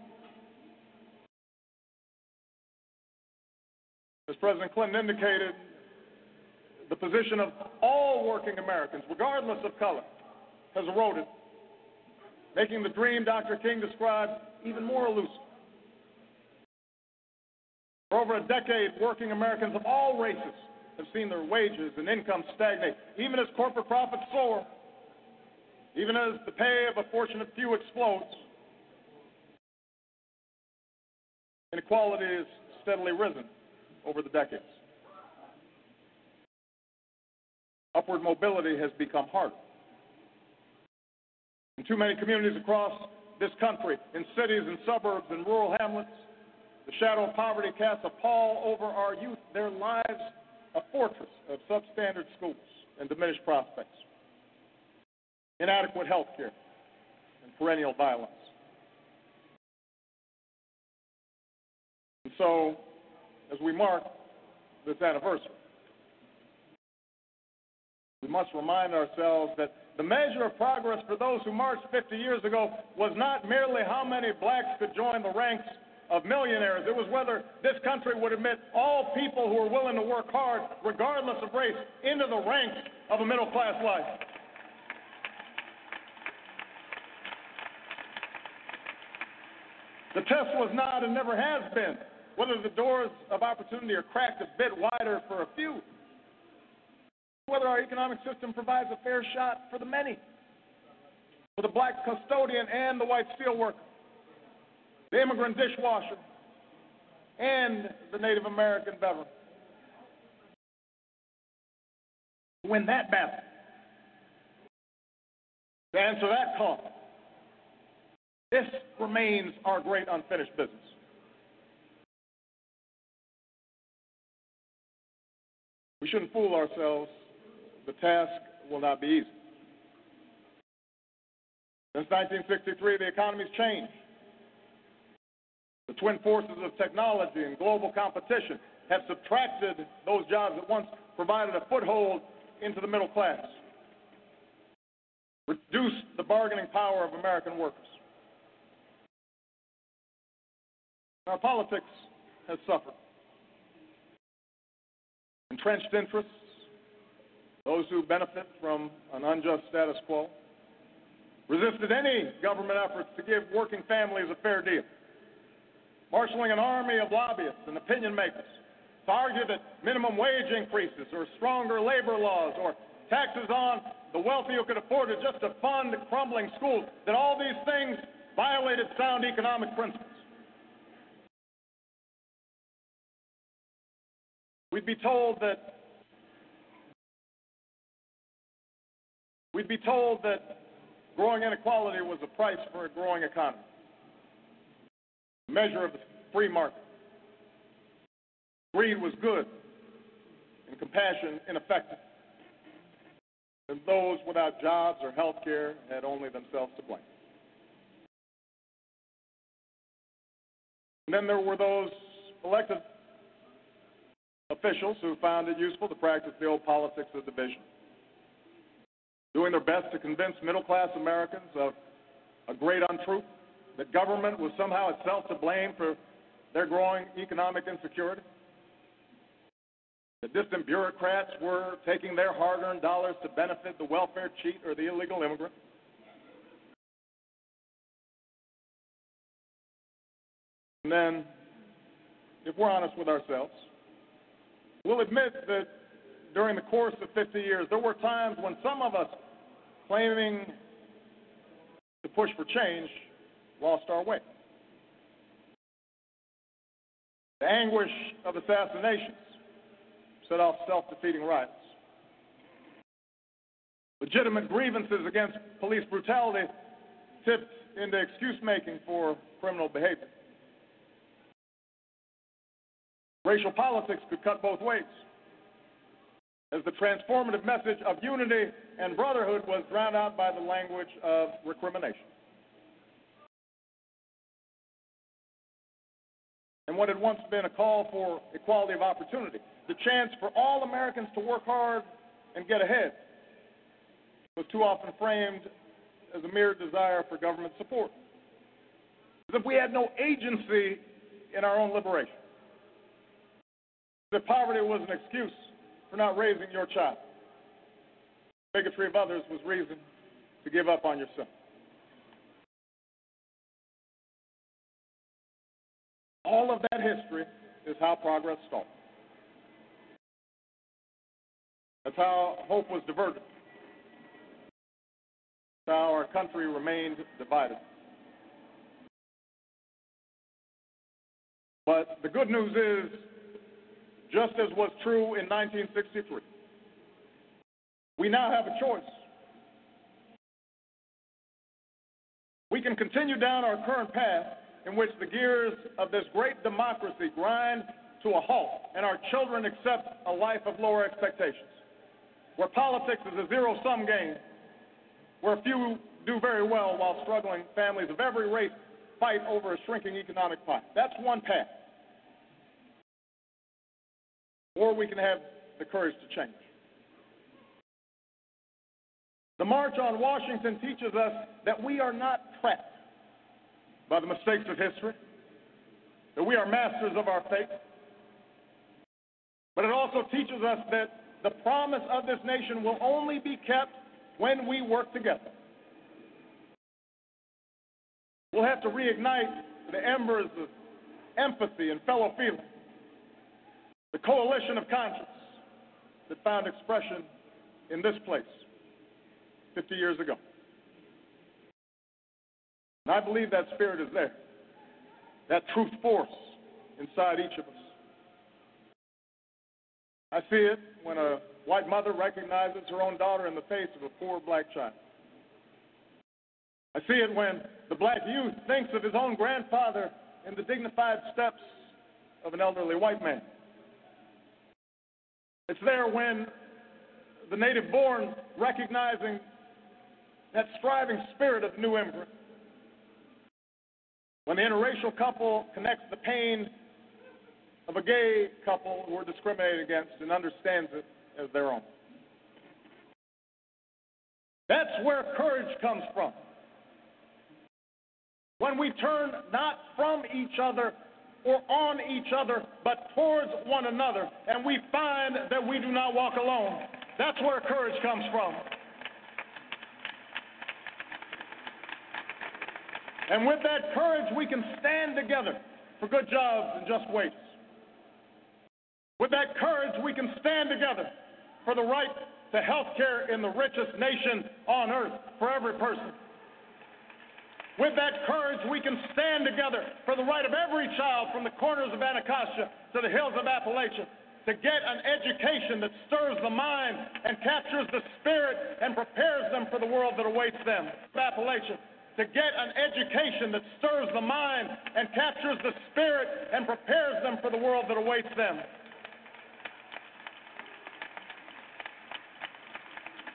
As 4.28 4.36
President 4.36 4.72
Clinton 4.72 5.00
indicated, 5.00 5.54
the 6.88 6.96
position 6.96 7.40
of 7.40 7.52
all 7.82 8.28
working 8.28 8.58
Americans, 8.58 9.02
regardless 9.08 9.58
of 9.64 9.76
color, 9.78 10.02
has 10.74 10.84
eroded, 10.86 11.24
making 12.54 12.82
the 12.82 12.88
dream 12.88 13.24
Dr. 13.24 13.56
King 13.56 13.80
described 13.80 14.32
even 14.64 14.84
more 14.84 15.06
elusive. 15.06 15.30
For 18.08 18.20
over 18.20 18.36
a 18.36 18.40
decade, 18.40 18.90
working 19.00 19.32
Americans 19.32 19.74
of 19.74 19.82
all 19.84 20.18
races 20.18 20.54
have 21.00 21.08
seen 21.14 21.28
their 21.30 21.42
wages 21.42 21.92
and 21.96 22.08
incomes 22.08 22.44
stagnate, 22.54 22.94
even 23.18 23.38
as 23.40 23.46
corporate 23.56 23.88
profits 23.88 24.22
soar, 24.32 24.66
even 25.96 26.14
as 26.14 26.38
the 26.44 26.52
pay 26.52 26.86
of 26.90 27.04
a 27.04 27.08
fortunate 27.10 27.48
few 27.54 27.74
explodes. 27.74 28.26
Inequality 31.72 32.24
has 32.24 32.46
steadily 32.82 33.12
risen 33.12 33.44
over 34.04 34.20
the 34.22 34.28
decades. 34.28 34.62
Upward 37.94 38.22
mobility 38.22 38.76
has 38.78 38.90
become 38.98 39.26
harder. 39.28 39.54
In 41.78 41.84
too 41.84 41.96
many 41.96 42.14
communities 42.14 42.60
across 42.60 42.92
this 43.40 43.50
country, 43.58 43.96
in 44.14 44.24
cities 44.36 44.62
and 44.66 44.78
suburbs 44.84 45.26
and 45.30 45.46
rural 45.46 45.74
hamlets, 45.80 46.10
the 46.86 46.92
shadow 47.00 47.24
of 47.24 47.34
poverty 47.34 47.70
casts 47.78 48.04
a 48.04 48.10
pall 48.20 48.62
over 48.66 48.84
our 48.84 49.14
youth, 49.14 49.38
their 49.54 49.70
lives 49.70 50.20
a 50.74 50.80
fortress 50.92 51.28
of 51.50 51.58
substandard 51.68 52.24
schools 52.36 52.56
and 52.98 53.08
diminished 53.08 53.44
prospects, 53.44 53.96
inadequate 55.58 56.06
health 56.06 56.28
care, 56.36 56.52
and 57.44 57.52
perennial 57.58 57.94
violence. 57.94 58.30
And 62.24 62.32
so, 62.38 62.76
as 63.52 63.58
we 63.60 63.72
mark 63.72 64.04
this 64.86 65.00
anniversary, 65.02 65.48
we 68.22 68.28
must 68.28 68.50
remind 68.54 68.92
ourselves 68.92 69.52
that 69.56 69.74
the 69.96 70.02
measure 70.02 70.44
of 70.44 70.56
progress 70.56 70.98
for 71.08 71.16
those 71.16 71.40
who 71.44 71.52
marched 71.52 71.82
50 71.90 72.16
years 72.16 72.44
ago 72.44 72.70
was 72.96 73.12
not 73.16 73.48
merely 73.48 73.82
how 73.86 74.04
many 74.04 74.28
blacks 74.40 74.68
could 74.78 74.94
join 74.94 75.22
the 75.22 75.32
ranks 75.32 75.64
of 76.10 76.24
millionaires. 76.24 76.84
It 76.86 76.94
was 76.94 77.06
whether 77.10 77.44
this 77.62 77.78
country 77.84 78.18
would 78.18 78.32
admit 78.32 78.58
all 78.74 79.14
people 79.14 79.48
who 79.48 79.56
are 79.58 79.70
willing 79.70 79.94
to 79.94 80.02
work 80.02 80.30
hard, 80.30 80.62
regardless 80.84 81.36
of 81.42 81.54
race, 81.54 81.78
into 82.02 82.26
the 82.28 82.42
ranks 82.42 82.76
of 83.10 83.20
a 83.20 83.26
middle 83.26 83.46
class 83.52 83.74
life. 83.84 84.04
The 90.14 90.22
test 90.22 90.50
was 90.58 90.70
not 90.74 91.04
and 91.04 91.14
never 91.14 91.36
has 91.36 91.72
been 91.72 91.96
whether 92.34 92.60
the 92.60 92.74
doors 92.74 93.10
of 93.30 93.42
opportunity 93.42 93.94
are 93.94 94.02
cracked 94.02 94.42
a 94.42 94.46
bit 94.58 94.72
wider 94.76 95.22
for 95.28 95.42
a 95.42 95.46
few, 95.54 95.80
whether 97.46 97.66
our 97.66 97.80
economic 97.80 98.18
system 98.28 98.52
provides 98.52 98.88
a 98.90 99.02
fair 99.04 99.24
shot 99.34 99.68
for 99.70 99.78
the 99.78 99.84
many, 99.84 100.18
for 101.54 101.62
the 101.62 101.68
black 101.68 102.04
custodian 102.04 102.66
and 102.66 103.00
the 103.00 103.04
white 103.04 103.26
steelworker 103.38 103.74
the 105.10 105.20
immigrant 105.20 105.56
dishwasher, 105.56 106.16
and 107.38 107.88
the 108.12 108.18
Native 108.18 108.44
American 108.44 108.94
veteran. 109.00 109.26
Win 112.66 112.86
that 112.86 113.10
battle. 113.10 113.40
To 115.94 116.00
answer 116.00 116.28
that 116.28 116.56
call, 116.56 116.92
this 118.52 118.64
remains 119.00 119.52
our 119.64 119.80
great 119.80 120.06
unfinished 120.10 120.56
business. 120.56 120.76
We 126.00 126.08
shouldn't 126.08 126.32
fool 126.32 126.54
ourselves. 126.54 127.10
The 127.86 127.92
task 127.94 128.30
will 128.70 128.80
not 128.80 129.00
be 129.00 129.06
easy. 129.06 129.26
Since 131.96 132.08
1963, 132.08 132.98
the 132.98 133.08
economy's 133.08 133.48
changed. 133.56 133.92
The 135.90 135.94
twin 135.94 136.20
forces 136.20 136.56
of 136.62 136.78
technology 136.78 137.42
and 137.42 137.58
global 137.58 137.90
competition 137.90 138.60
have 138.90 139.00
subtracted 139.08 139.84
those 140.06 140.22
jobs 140.30 140.54
that 140.54 140.70
once 140.70 140.86
provided 141.16 141.56
a 141.56 141.66
foothold 141.68 142.20
into 142.62 142.80
the 142.80 142.86
middle 142.86 143.08
class, 143.08 143.44
reduced 145.48 146.04
the 146.16 146.22
bargaining 146.22 146.68
power 146.72 147.04
of 147.04 147.18
American 147.18 147.58
workers. 147.58 147.88
Our 151.26 151.38
politics 151.38 151.90
has 152.46 152.60
suffered. 152.68 152.94
Entrenched 155.50 155.92
interests, 155.92 156.30
those 157.64 157.84
who 157.90 158.04
benefit 158.04 158.46
from 158.60 158.92
an 159.12 159.24
unjust 159.24 159.64
status 159.70 159.96
quo, 160.06 160.28
resisted 161.48 161.90
any 161.90 162.30
government 162.40 162.78
efforts 162.78 163.08
to 163.16 163.24
give 163.24 163.42
working 163.52 163.82
families 163.88 164.26
a 164.30 164.40
fair 164.40 164.62
deal 164.62 164.84
marshaling 166.10 166.50
an 166.50 166.58
army 166.58 166.98
of 166.98 167.12
lobbyists 167.12 167.62
and 167.66 167.76
opinion 167.76 168.14
makers 168.14 168.48
to 169.06 169.12
argue 169.12 169.46
that 169.48 169.84
minimum 169.84 170.16
wage 170.16 170.50
increases 170.56 171.06
or 171.12 171.26
stronger 171.36 171.80
labor 171.80 172.18
laws 172.18 172.54
or 172.60 172.74
taxes 173.08 173.48
on 173.48 173.80
the 174.12 174.18
wealthy 174.18 174.54
who 174.54 174.64
could 174.64 174.76
afford 174.76 175.10
it 175.10 175.18
just 175.22 175.40
to 175.40 175.54
fund 175.62 175.94
crumbling 176.08 176.50
schools, 176.56 176.84
that 177.06 177.14
all 177.14 177.38
these 177.38 177.58
things 177.64 177.96
violated 178.36 178.86
sound 178.98 179.24
economic 179.24 179.74
principles. 179.76 180.06
We'd 184.72 184.86
be 184.86 184.96
told 184.96 185.40
that 185.40 185.74
we'd 189.52 189.66
be 189.66 189.78
told 189.78 190.22
that 190.22 190.60
growing 191.16 191.42
inequality 191.42 192.00
was 192.02 192.18
the 192.20 192.28
price 192.28 192.58
for 192.72 192.84
a 192.84 192.88
growing 192.88 193.24
economy 193.24 193.58
measure 195.50 195.84
of 195.84 195.92
the 195.92 195.98
free 196.32 196.48
market. 196.48 196.82
Greed 198.74 199.00
was 199.00 199.12
good 199.20 199.46
and 200.68 200.78
compassion 200.78 201.40
ineffective. 201.48 201.98
And 203.68 203.80
those 203.86 204.18
without 204.26 204.60
jobs 204.60 204.98
or 205.02 205.12
health 205.12 205.36
care 205.44 205.74
had 205.90 206.04
only 206.04 206.28
themselves 206.28 206.72
to 206.76 206.82
blame. 206.82 207.00
And 211.06 211.14
then 211.14 211.26
there 211.26 211.40
were 211.40 211.56
those 211.56 211.90
elected 212.44 212.78
officials 214.50 214.96
who 215.00 215.16
found 215.16 215.48
it 215.48 215.58
useful 215.58 215.88
to 215.88 215.94
practice 215.94 216.32
the 216.40 216.46
old 216.46 216.64
politics 216.64 217.08
of 217.14 217.24
division, 217.24 217.60
doing 219.34 219.52
their 219.52 219.60
best 219.60 219.90
to 219.92 219.98
convince 219.98 220.34
middle 220.42 220.62
class 220.62 220.88
Americans 220.96 221.50
of 221.56 221.72
a 222.48 222.54
great 222.54 222.82
untruth 222.88 223.24
that 223.80 223.90
government 223.94 224.38
was 224.38 224.52
somehow 224.58 224.90
itself 224.90 225.26
to 225.28 225.34
blame 225.34 225.72
for 225.74 225.96
their 226.52 226.66
growing 226.66 227.06
economic 227.16 227.64
insecurity? 227.66 228.20
That 230.20 230.34
distant 230.34 230.66
bureaucrats 230.66 231.30
were 231.40 231.76
taking 231.86 232.14
their 232.14 232.34
hard 232.34 232.60
earned 232.62 232.82
dollars 232.82 233.14
to 233.22 233.30
benefit 233.30 233.78
the 233.78 233.86
welfare 233.86 234.30
cheat 234.42 234.56
or 234.66 234.74
the 234.74 234.86
illegal 234.92 235.22
immigrant? 235.22 235.54
And 240.84 240.92
then, 240.92 241.24
if 242.44 242.54
we're 242.58 242.70
honest 242.70 242.98
with 242.98 243.08
ourselves, 243.08 243.52
we'll 244.84 245.00
admit 245.00 245.32
that 245.46 245.68
during 246.34 246.56
the 246.56 246.62
course 246.62 246.94
of 247.00 247.08
50 247.14 247.40
years, 247.40 247.66
there 247.70 247.78
were 247.78 247.94
times 247.94 248.36
when 248.42 248.58
some 248.62 248.82
of 248.82 248.94
us 248.94 249.08
claiming 249.88 250.44
to 252.02 252.08
push 252.10 252.28
for 252.36 252.44
change 252.44 252.90
lost 253.60 253.84
our 253.88 254.02
way. 254.02 254.18
The 257.40 257.46
anguish 257.46 257.90
of 258.24 258.36
assassinations 258.36 259.16
set 260.28 260.40
off 260.40 260.56
self 260.66 260.84
defeating 260.90 261.22
riots. 261.22 261.52
Legitimate 264.00 264.48
grievances 264.48 265.06
against 265.06 265.36
police 265.58 265.84
brutality 265.90 266.46
tipped 267.24 267.52
into 267.82 268.00
excuse 268.00 268.36
making 268.42 268.78
for 268.86 269.16
criminal 269.40 269.68
behavior. 269.68 270.08
Racial 273.24 273.52
politics 273.52 274.00
could 274.08 274.22
cut 274.24 274.40
both 274.40 274.60
ways, 274.62 274.82
as 276.52 276.62
the 276.64 276.72
transformative 276.72 277.44
message 277.44 277.78
of 277.86 277.96
unity 278.02 278.50
and 278.78 278.96
brotherhood 278.96 279.42
was 279.46 279.62
drowned 279.70 279.94
out 279.94 280.16
by 280.16 280.32
the 280.32 280.40
language 280.40 280.88
of 281.02 281.28
recrimination. 281.44 282.09
And 286.70 286.78
what 286.78 286.88
had 286.88 287.00
once 287.00 287.18
been 287.32 287.46
a 287.46 287.50
call 287.50 287.88
for 287.90 288.20
equality 288.32 288.74
of 288.74 288.80
opportunity, 288.80 289.38
the 289.66 289.74
chance 289.84 290.12
for 290.20 290.30
all 290.36 290.62
Americans 290.62 291.08
to 291.14 291.20
work 291.20 291.44
hard 291.44 291.82
and 292.36 292.46
get 292.46 292.62
ahead 292.62 292.92
was 294.36 294.46
too 294.52 294.62
often 294.62 294.92
framed 294.96 295.40
as 296.16 296.22
a 296.22 296.32
mere 296.32 296.54
desire 296.54 297.02
for 297.08 297.18
government 297.18 297.52
support. 297.58 297.90
As 299.30 299.40
if 299.40 299.44
we 299.44 299.56
had 299.56 299.72
no 299.72 299.88
agency 299.98 300.78
in 301.36 301.44
our 301.44 301.58
own 301.58 301.74
liberation. 301.74 302.14
That 304.12 304.24
poverty 304.26 304.60
was 304.60 304.80
an 304.88 304.96
excuse 304.96 305.32
for 305.90 305.96
not 305.96 306.16
raising 306.16 306.52
your 306.52 306.66
child. 306.66 306.98
Bigotry 308.54 308.86
of 308.86 308.94
others 308.94 309.22
was 309.28 309.40
reason 309.44 309.74
to 310.44 310.50
give 310.50 310.68
up 310.68 310.84
on 310.84 311.00
yourself. 311.00 311.26
All 316.24 316.52
of 316.52 316.62
that 316.70 316.80
history 316.80 317.24
is 317.66 317.76
how 317.80 317.96
progress 317.96 318.38
stalled. 318.48 318.66
That's 321.84 321.96
how 321.96 322.36
hope 322.46 322.70
was 322.70 322.82
diverted. 322.86 323.22
That's 325.66 325.76
how 325.76 325.92
our 325.92 326.06
country 326.06 326.46
remained 326.46 326.98
divided. 327.18 327.56
But 331.66 331.98
the 332.02 332.08
good 332.08 332.28
news 332.28 332.50
is, 332.50 332.98
just 334.12 334.32
as 334.34 334.54
was 334.56 334.70
true 334.82 335.14
in 335.14 335.28
1963, 335.28 336.20
we 337.98 338.08
now 338.08 338.30
have 338.30 338.46
a 338.46 338.58
choice. 338.58 338.82
We 342.50 342.60
can 342.60 342.74
continue 342.74 343.16
down 343.16 343.44
our 343.44 343.64
current 343.64 343.92
path 343.92 344.26
in 344.66 344.76
which 344.76 344.90
the 345.00 345.06
gears 345.06 345.54
of 345.78 345.90
this 345.90 346.04
great 346.12 346.42
democracy 346.42 347.10
grind 347.14 347.64
to 348.02 348.10
a 348.10 348.20
halt 348.20 348.62
and 348.76 348.84
our 348.84 348.98
children 349.10 349.44
accept 349.44 349.88
a 350.06 350.12
life 350.12 350.40
of 350.46 350.58
lower 350.58 350.84
expectations, 350.84 351.50
where 352.36 352.48
politics 352.48 353.02
is 353.12 353.18
a 353.18 353.28
zero 353.28 353.56
sum 353.62 353.86
game, 353.86 354.14
where 355.20 355.36
few 355.42 355.78
do 356.06 356.18
very 356.20 356.42
well 356.42 356.76
while 356.78 357.00
struggling 357.02 357.42
families 357.54 357.88
of 357.90 358.00
every 358.00 358.28
race 358.28 358.50
fight 358.98 359.20
over 359.28 359.54
a 359.54 359.56
shrinking 359.66 359.96
economic 359.96 360.44
pie. 360.46 360.62
That's 360.74 360.92
one 361.00 361.20
path. 361.20 361.48
Or 364.54 364.74
we 364.74 364.86
can 364.86 364.98
have 364.98 365.18
the 365.58 365.64
courage 365.64 365.94
to 365.94 366.16
change. 366.16 366.34
The 369.38 369.44
March 369.44 369.78
on 369.80 369.98
Washington 369.98 370.58
teaches 370.60 370.94
us 370.94 371.12
that 371.46 371.62
we 371.62 371.80
are 371.80 371.92
not 371.92 372.20
trapped 372.40 372.69
by 373.90 374.00
the 374.00 374.06
mistakes 374.06 374.44
of 374.48 374.56
history, 374.56 374.94
that 376.14 376.22
we 376.22 376.36
are 376.36 376.46
masters 376.46 376.92
of 376.96 377.08
our 377.08 377.22
fate. 377.28 377.48
But 379.56 379.64
it 379.64 379.72
also 379.72 380.04
teaches 380.10 380.42
us 380.46 380.58
that 380.70 381.00
the 381.24 381.30
promise 381.42 381.82
of 381.92 382.06
this 382.06 382.18
nation 382.24 382.62
will 382.62 382.78
only 382.80 383.18
be 383.18 383.36
kept 383.46 383.74
when 384.18 384.46
we 384.46 384.62
work 384.62 384.92
together. 384.92 385.20
We'll 388.32 388.44
have 388.44 388.62
to 388.62 388.68
reignite 388.68 389.42
the 389.72 389.86
embers 389.86 390.30
of 390.40 390.48
empathy 391.18 391.70
and 391.70 391.80
fellow 391.82 392.14
feeling, 392.16 392.40
the 393.92 393.98
coalition 393.98 394.56
of 394.56 394.68
conscience 394.70 395.08
that 396.08 396.22
found 396.22 396.46
expression 396.46 397.02
in 397.70 397.82
this 397.82 397.94
place 398.06 398.22
50 399.56 399.74
years 399.74 399.98
ago. 399.98 400.14
And 402.90 403.00
I 403.00 403.06
believe 403.06 403.30
that 403.30 403.46
spirit 403.54 403.80
is 403.80 403.86
there, 403.94 404.10
that 405.28 405.44
truth 405.54 405.70
force 405.80 406.08
inside 406.80 407.20
each 407.20 407.38
of 407.38 407.44
us. 407.44 407.60
I 410.10 410.18
see 410.28 410.42
it 410.42 410.58
when 410.82 410.98
a 410.98 411.20
white 411.46 411.68
mother 411.68 411.92
recognizes 411.92 412.62
her 412.68 412.82
own 412.82 412.98
daughter 412.98 413.28
in 413.28 413.36
the 413.36 413.42
face 413.42 413.68
of 413.76 413.84
a 413.84 413.90
poor 414.00 414.18
black 414.18 414.52
child. 414.52 414.72
I 416.74 416.80
see 416.80 416.94
it 416.94 417.14
when 417.14 417.42
the 417.68 417.76
black 417.76 417.98
youth 418.08 418.34
thinks 418.48 418.70
of 418.74 418.82
his 418.82 418.94
own 418.96 419.14
grandfather 419.14 419.92
in 420.26 420.34
the 420.34 420.42
dignified 420.42 420.98
steps 421.12 421.38
of 422.26 422.34
an 422.34 422.40
elderly 422.40 422.74
white 422.74 423.00
man. 423.04 423.22
It's 425.48 425.60
there 425.64 425.86
when 425.86 426.26
the 427.30 427.36
native 427.36 427.70
born 427.70 428.16
recognizing 428.36 429.20
that 430.34 430.46
striving 430.58 430.98
spirit 431.14 431.44
of 431.44 431.52
the 431.54 431.62
new 431.62 431.78
immigrant. 431.78 432.08
When 434.30 434.36
the 434.36 434.44
interracial 434.44 434.96
couple 434.96 435.46
connects 435.54 435.82
the 435.90 435.96
pain 435.96 436.48
of 437.66 437.74
a 437.74 437.82
gay 437.82 438.28
couple 438.44 438.84
who 438.86 438.96
are 438.96 439.04
discriminated 439.04 439.62
against 439.62 439.90
and 440.00 440.12
understands 440.12 440.70
it 440.72 440.84
as 441.20 441.28
their 441.32 441.46
own. 441.46 441.62
That's 444.48 444.70
where 444.84 445.04
courage 445.16 445.48
comes 445.60 445.82
from. 445.92 446.12
When 448.38 448.56
we 448.56 448.70
turn 448.80 449.10
not 449.32 449.58
from 449.74 450.04
each 450.14 450.38
other 450.40 450.74
or 451.24 451.42
on 451.50 451.78
each 451.80 452.12
other, 452.16 452.44
but 452.62 452.86
towards 452.94 453.32
one 453.46 453.66
another, 453.66 454.08
and 454.28 454.44
we 454.44 454.60
find 454.70 455.16
that 455.28 455.44
we 455.44 455.58
do 455.58 455.72
not 455.72 455.92
walk 455.92 456.14
alone. 456.14 456.56
That's 456.98 457.20
where 457.22 457.40
courage 457.40 457.82
comes 457.82 458.04
from. 458.12 458.36
And 463.10 463.26
with 463.26 463.42
that 463.42 463.74
courage, 463.74 464.06
we 464.16 464.24
can 464.26 464.38
stand 464.60 464.94
together 464.94 465.34
for 465.80 465.88
good 465.88 466.06
jobs 466.08 466.62
and 466.62 466.64
just 466.70 466.86
wages. 466.94 467.18
With 469.00 469.10
that 469.10 469.34
courage, 469.34 469.74
we 469.82 469.92
can 469.92 470.14
stand 470.20 470.48
together 470.48 470.86
for 471.44 471.56
the 471.58 471.66
right 471.66 471.90
to 472.30 472.38
health 472.38 472.70
care 472.76 473.10
in 473.10 473.20
the 473.20 473.34
richest 473.34 473.74
nation 473.82 474.30
on 474.46 474.70
earth 474.70 474.94
for 475.18 475.26
every 475.26 475.58
person. 475.58 475.90
With 477.58 477.74
that 477.74 478.06
courage, 478.06 478.38
we 478.48 478.62
can 478.62 478.78
stand 478.94 479.26
together 479.26 479.66
for 479.84 479.96
the 479.96 480.06
right 480.06 480.24
of 480.24 480.30
every 480.30 480.70
child 480.78 481.08
from 481.12 481.24
the 481.24 481.34
corners 481.34 481.74
of 481.74 481.82
Anacostia 481.82 482.46
to 482.72 482.78
the 482.78 482.88
hills 482.88 483.12
of 483.18 483.26
Appalachia 483.26 483.90
to 484.28 484.32
get 484.38 484.60
an 484.62 484.78
education 484.86 485.58
that 485.60 485.72
stirs 485.88 486.16
the 486.22 486.30
mind 486.30 486.78
and 487.04 487.18
captures 487.24 487.66
the 487.72 487.82
spirit 487.98 488.36
and 488.62 488.76
prepares 488.76 489.32
them 489.32 489.50
for 489.50 489.58
the 489.58 489.66
world 489.66 489.94
that 489.98 490.06
awaits 490.06 490.38
them. 490.46 490.70
Appalachia 490.94 491.58
to 491.96 492.04
get 492.04 492.32
an 492.38 492.52
education 492.56 493.32
that 493.32 493.42
stirs 493.58 493.88
the 493.94 494.00
mind 494.00 494.48
and 494.76 494.88
captures 494.94 495.38
the 495.42 495.50
spirit 495.72 496.08
and 496.32 496.46
prepares 496.46 497.02
them 497.02 497.18
for 497.20 497.30
the 497.30 497.36
world 497.36 497.64
that 497.68 497.76
awaits 497.76 498.08
them. 498.16 498.38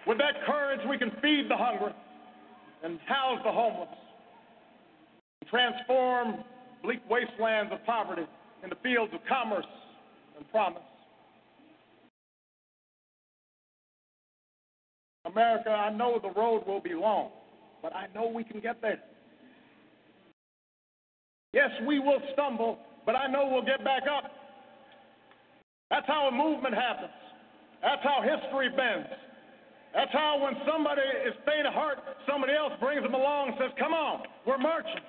With 0.05 0.17
that 0.19 0.45
courage, 0.45 0.81
we 0.87 0.97
can 0.97 1.11
feed 1.21 1.47
the 1.49 1.57
hungry 1.57 1.93
and 2.83 2.99
house 3.07 3.39
the 3.43 3.51
homeless, 3.51 3.89
and 5.41 5.49
transform 5.49 6.43
bleak 6.83 7.01
wastelands 7.09 7.71
of 7.73 7.83
poverty 7.85 8.27
into 8.63 8.75
fields 8.83 9.11
of 9.13 9.21
commerce 9.27 9.65
and 10.37 10.47
promise. 10.51 10.83
America, 15.25 15.71
I 15.71 15.89
know 15.91 16.19
the 16.21 16.29
road 16.39 16.67
will 16.67 16.81
be 16.81 16.93
long 16.93 17.31
but 17.85 17.95
I 17.95 18.07
know 18.15 18.25
we 18.33 18.43
can 18.43 18.59
get 18.59 18.81
there. 18.81 18.97
Yes, 21.53 21.69
we 21.85 21.99
will 21.99 22.17
stumble, 22.33 22.79
but 23.05 23.15
I 23.15 23.27
know 23.27 23.47
we'll 23.51 23.61
get 23.61 23.83
back 23.83 24.01
up. 24.09 24.31
That's 25.91 26.07
how 26.07 26.27
a 26.27 26.31
movement 26.31 26.73
happens. 26.73 27.13
That's 27.83 28.01
how 28.01 28.23
history 28.25 28.69
bends. 28.69 29.05
That's 29.93 30.11
how 30.11 30.41
when 30.41 30.55
somebody 30.65 31.05
is 31.29 31.35
faint 31.45 31.67
of 31.67 31.75
heart, 31.75 31.99
somebody 32.27 32.53
else 32.53 32.73
brings 32.81 33.03
them 33.03 33.13
along 33.13 33.49
and 33.49 33.57
says, 33.59 33.69
Come 33.77 33.93
on, 33.93 34.23
we're 34.47 34.57
marching. 34.57 35.05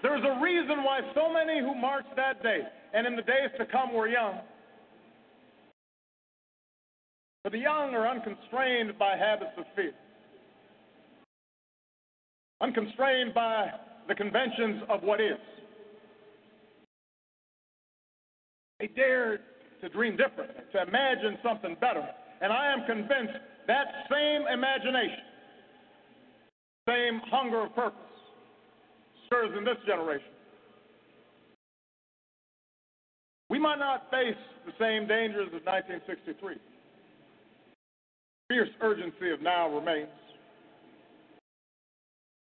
There's 0.00 0.22
a 0.22 0.40
reason 0.40 0.84
why 0.84 1.00
so 1.12 1.26
many 1.26 1.58
who 1.58 1.74
marched 1.74 2.14
that 2.14 2.40
day 2.44 2.60
and 2.94 3.04
in 3.04 3.16
the 3.16 3.22
days 3.22 3.50
to 3.58 3.66
come 3.66 3.92
were 3.92 4.06
young. 4.06 4.38
For 7.42 7.50
the 7.50 7.58
young 7.58 7.94
are 7.94 8.06
unconstrained 8.06 8.96
by 8.98 9.16
habits 9.16 9.50
of 9.58 9.64
fear, 9.74 9.92
unconstrained 12.60 13.34
by 13.34 13.68
the 14.06 14.14
conventions 14.14 14.82
of 14.88 15.02
what 15.02 15.20
is. 15.20 15.38
They 18.78 18.86
dare 18.88 19.40
to 19.80 19.88
dream 19.88 20.16
differently, 20.16 20.62
to 20.72 20.82
imagine 20.82 21.36
something 21.42 21.76
better. 21.80 22.06
And 22.40 22.52
I 22.52 22.72
am 22.72 22.86
convinced 22.86 23.38
that 23.66 23.86
same 24.10 24.42
imagination, 24.52 25.24
same 26.88 27.20
hunger 27.30 27.62
of 27.62 27.74
purpose, 27.74 27.98
stirs 29.26 29.50
in 29.58 29.64
this 29.64 29.78
generation. 29.84 30.30
We 33.50 33.58
might 33.58 33.78
not 33.78 34.10
face 34.10 34.38
the 34.64 34.72
same 34.78 35.08
dangers 35.08 35.48
of 35.48 35.62
1963 35.66 36.71
fierce 38.52 38.68
urgency 38.82 39.30
of 39.32 39.40
now 39.40 39.68
remains. 39.68 40.12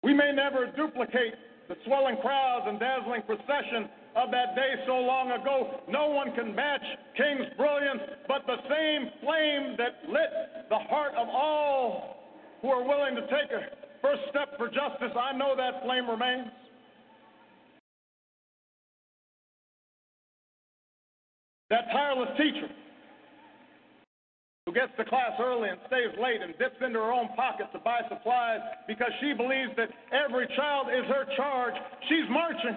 We 0.03 0.14
may 0.14 0.32
never 0.32 0.72
duplicate 0.78 1.34
the 1.68 1.76
swelling 1.86 2.18
crowds 2.22 2.65
and 2.69 2.80
dazzling 2.80 3.24
procession 3.24 3.90
of 4.15 4.30
that 4.30 4.56
day 4.56 4.78
so 4.86 4.94
long 4.94 5.32
ago. 5.32 5.82
No 5.90 6.07
one 6.07 6.34
can 6.36 6.53
match 6.53 6.86
King's 7.18 7.49
brilliance, 7.57 8.02
but 8.28 8.45
the 8.45 8.57
same 8.69 9.10
flame 9.26 9.76
that 9.78 10.07
lit 10.07 10.69
the 10.69 10.78
heart 10.88 11.14
of 11.18 11.28
all 11.30 12.18
who 12.61 12.69
are 12.69 12.84
willing 12.84 13.15
to 13.15 13.22
take 13.22 13.49
a 13.52 13.74
first 14.02 14.22
step 14.30 14.56
for 14.57 14.68
justice, 14.68 15.18
I 15.18 15.36
know 15.36 15.56
that 15.57 15.84
flame 15.84 16.07
remains. 16.10 16.48
That 21.69 21.90
tireless 21.91 22.30
teacher 22.38 22.69
who 24.68 24.76
gets 24.76 24.91
to 24.99 25.06
class 25.07 25.31
early 25.39 25.72
and 25.72 25.80
stays 25.88 26.11
late 26.19 26.44
and 26.44 26.52
dips 26.60 26.76
into 26.84 26.99
her 26.99 27.15
own 27.15 27.31
pocket 27.39 27.72
to 27.72 27.80
buy 27.80 28.03
supplies 28.11 28.60
because 28.84 29.15
she 29.23 29.31
believes 29.31 29.72
that 29.80 29.88
every 30.11 30.44
child 30.60 30.91
is 30.91 31.07
her 31.07 31.23
charge, 31.39 31.73
she's 32.11 32.27
marching. 32.27 32.76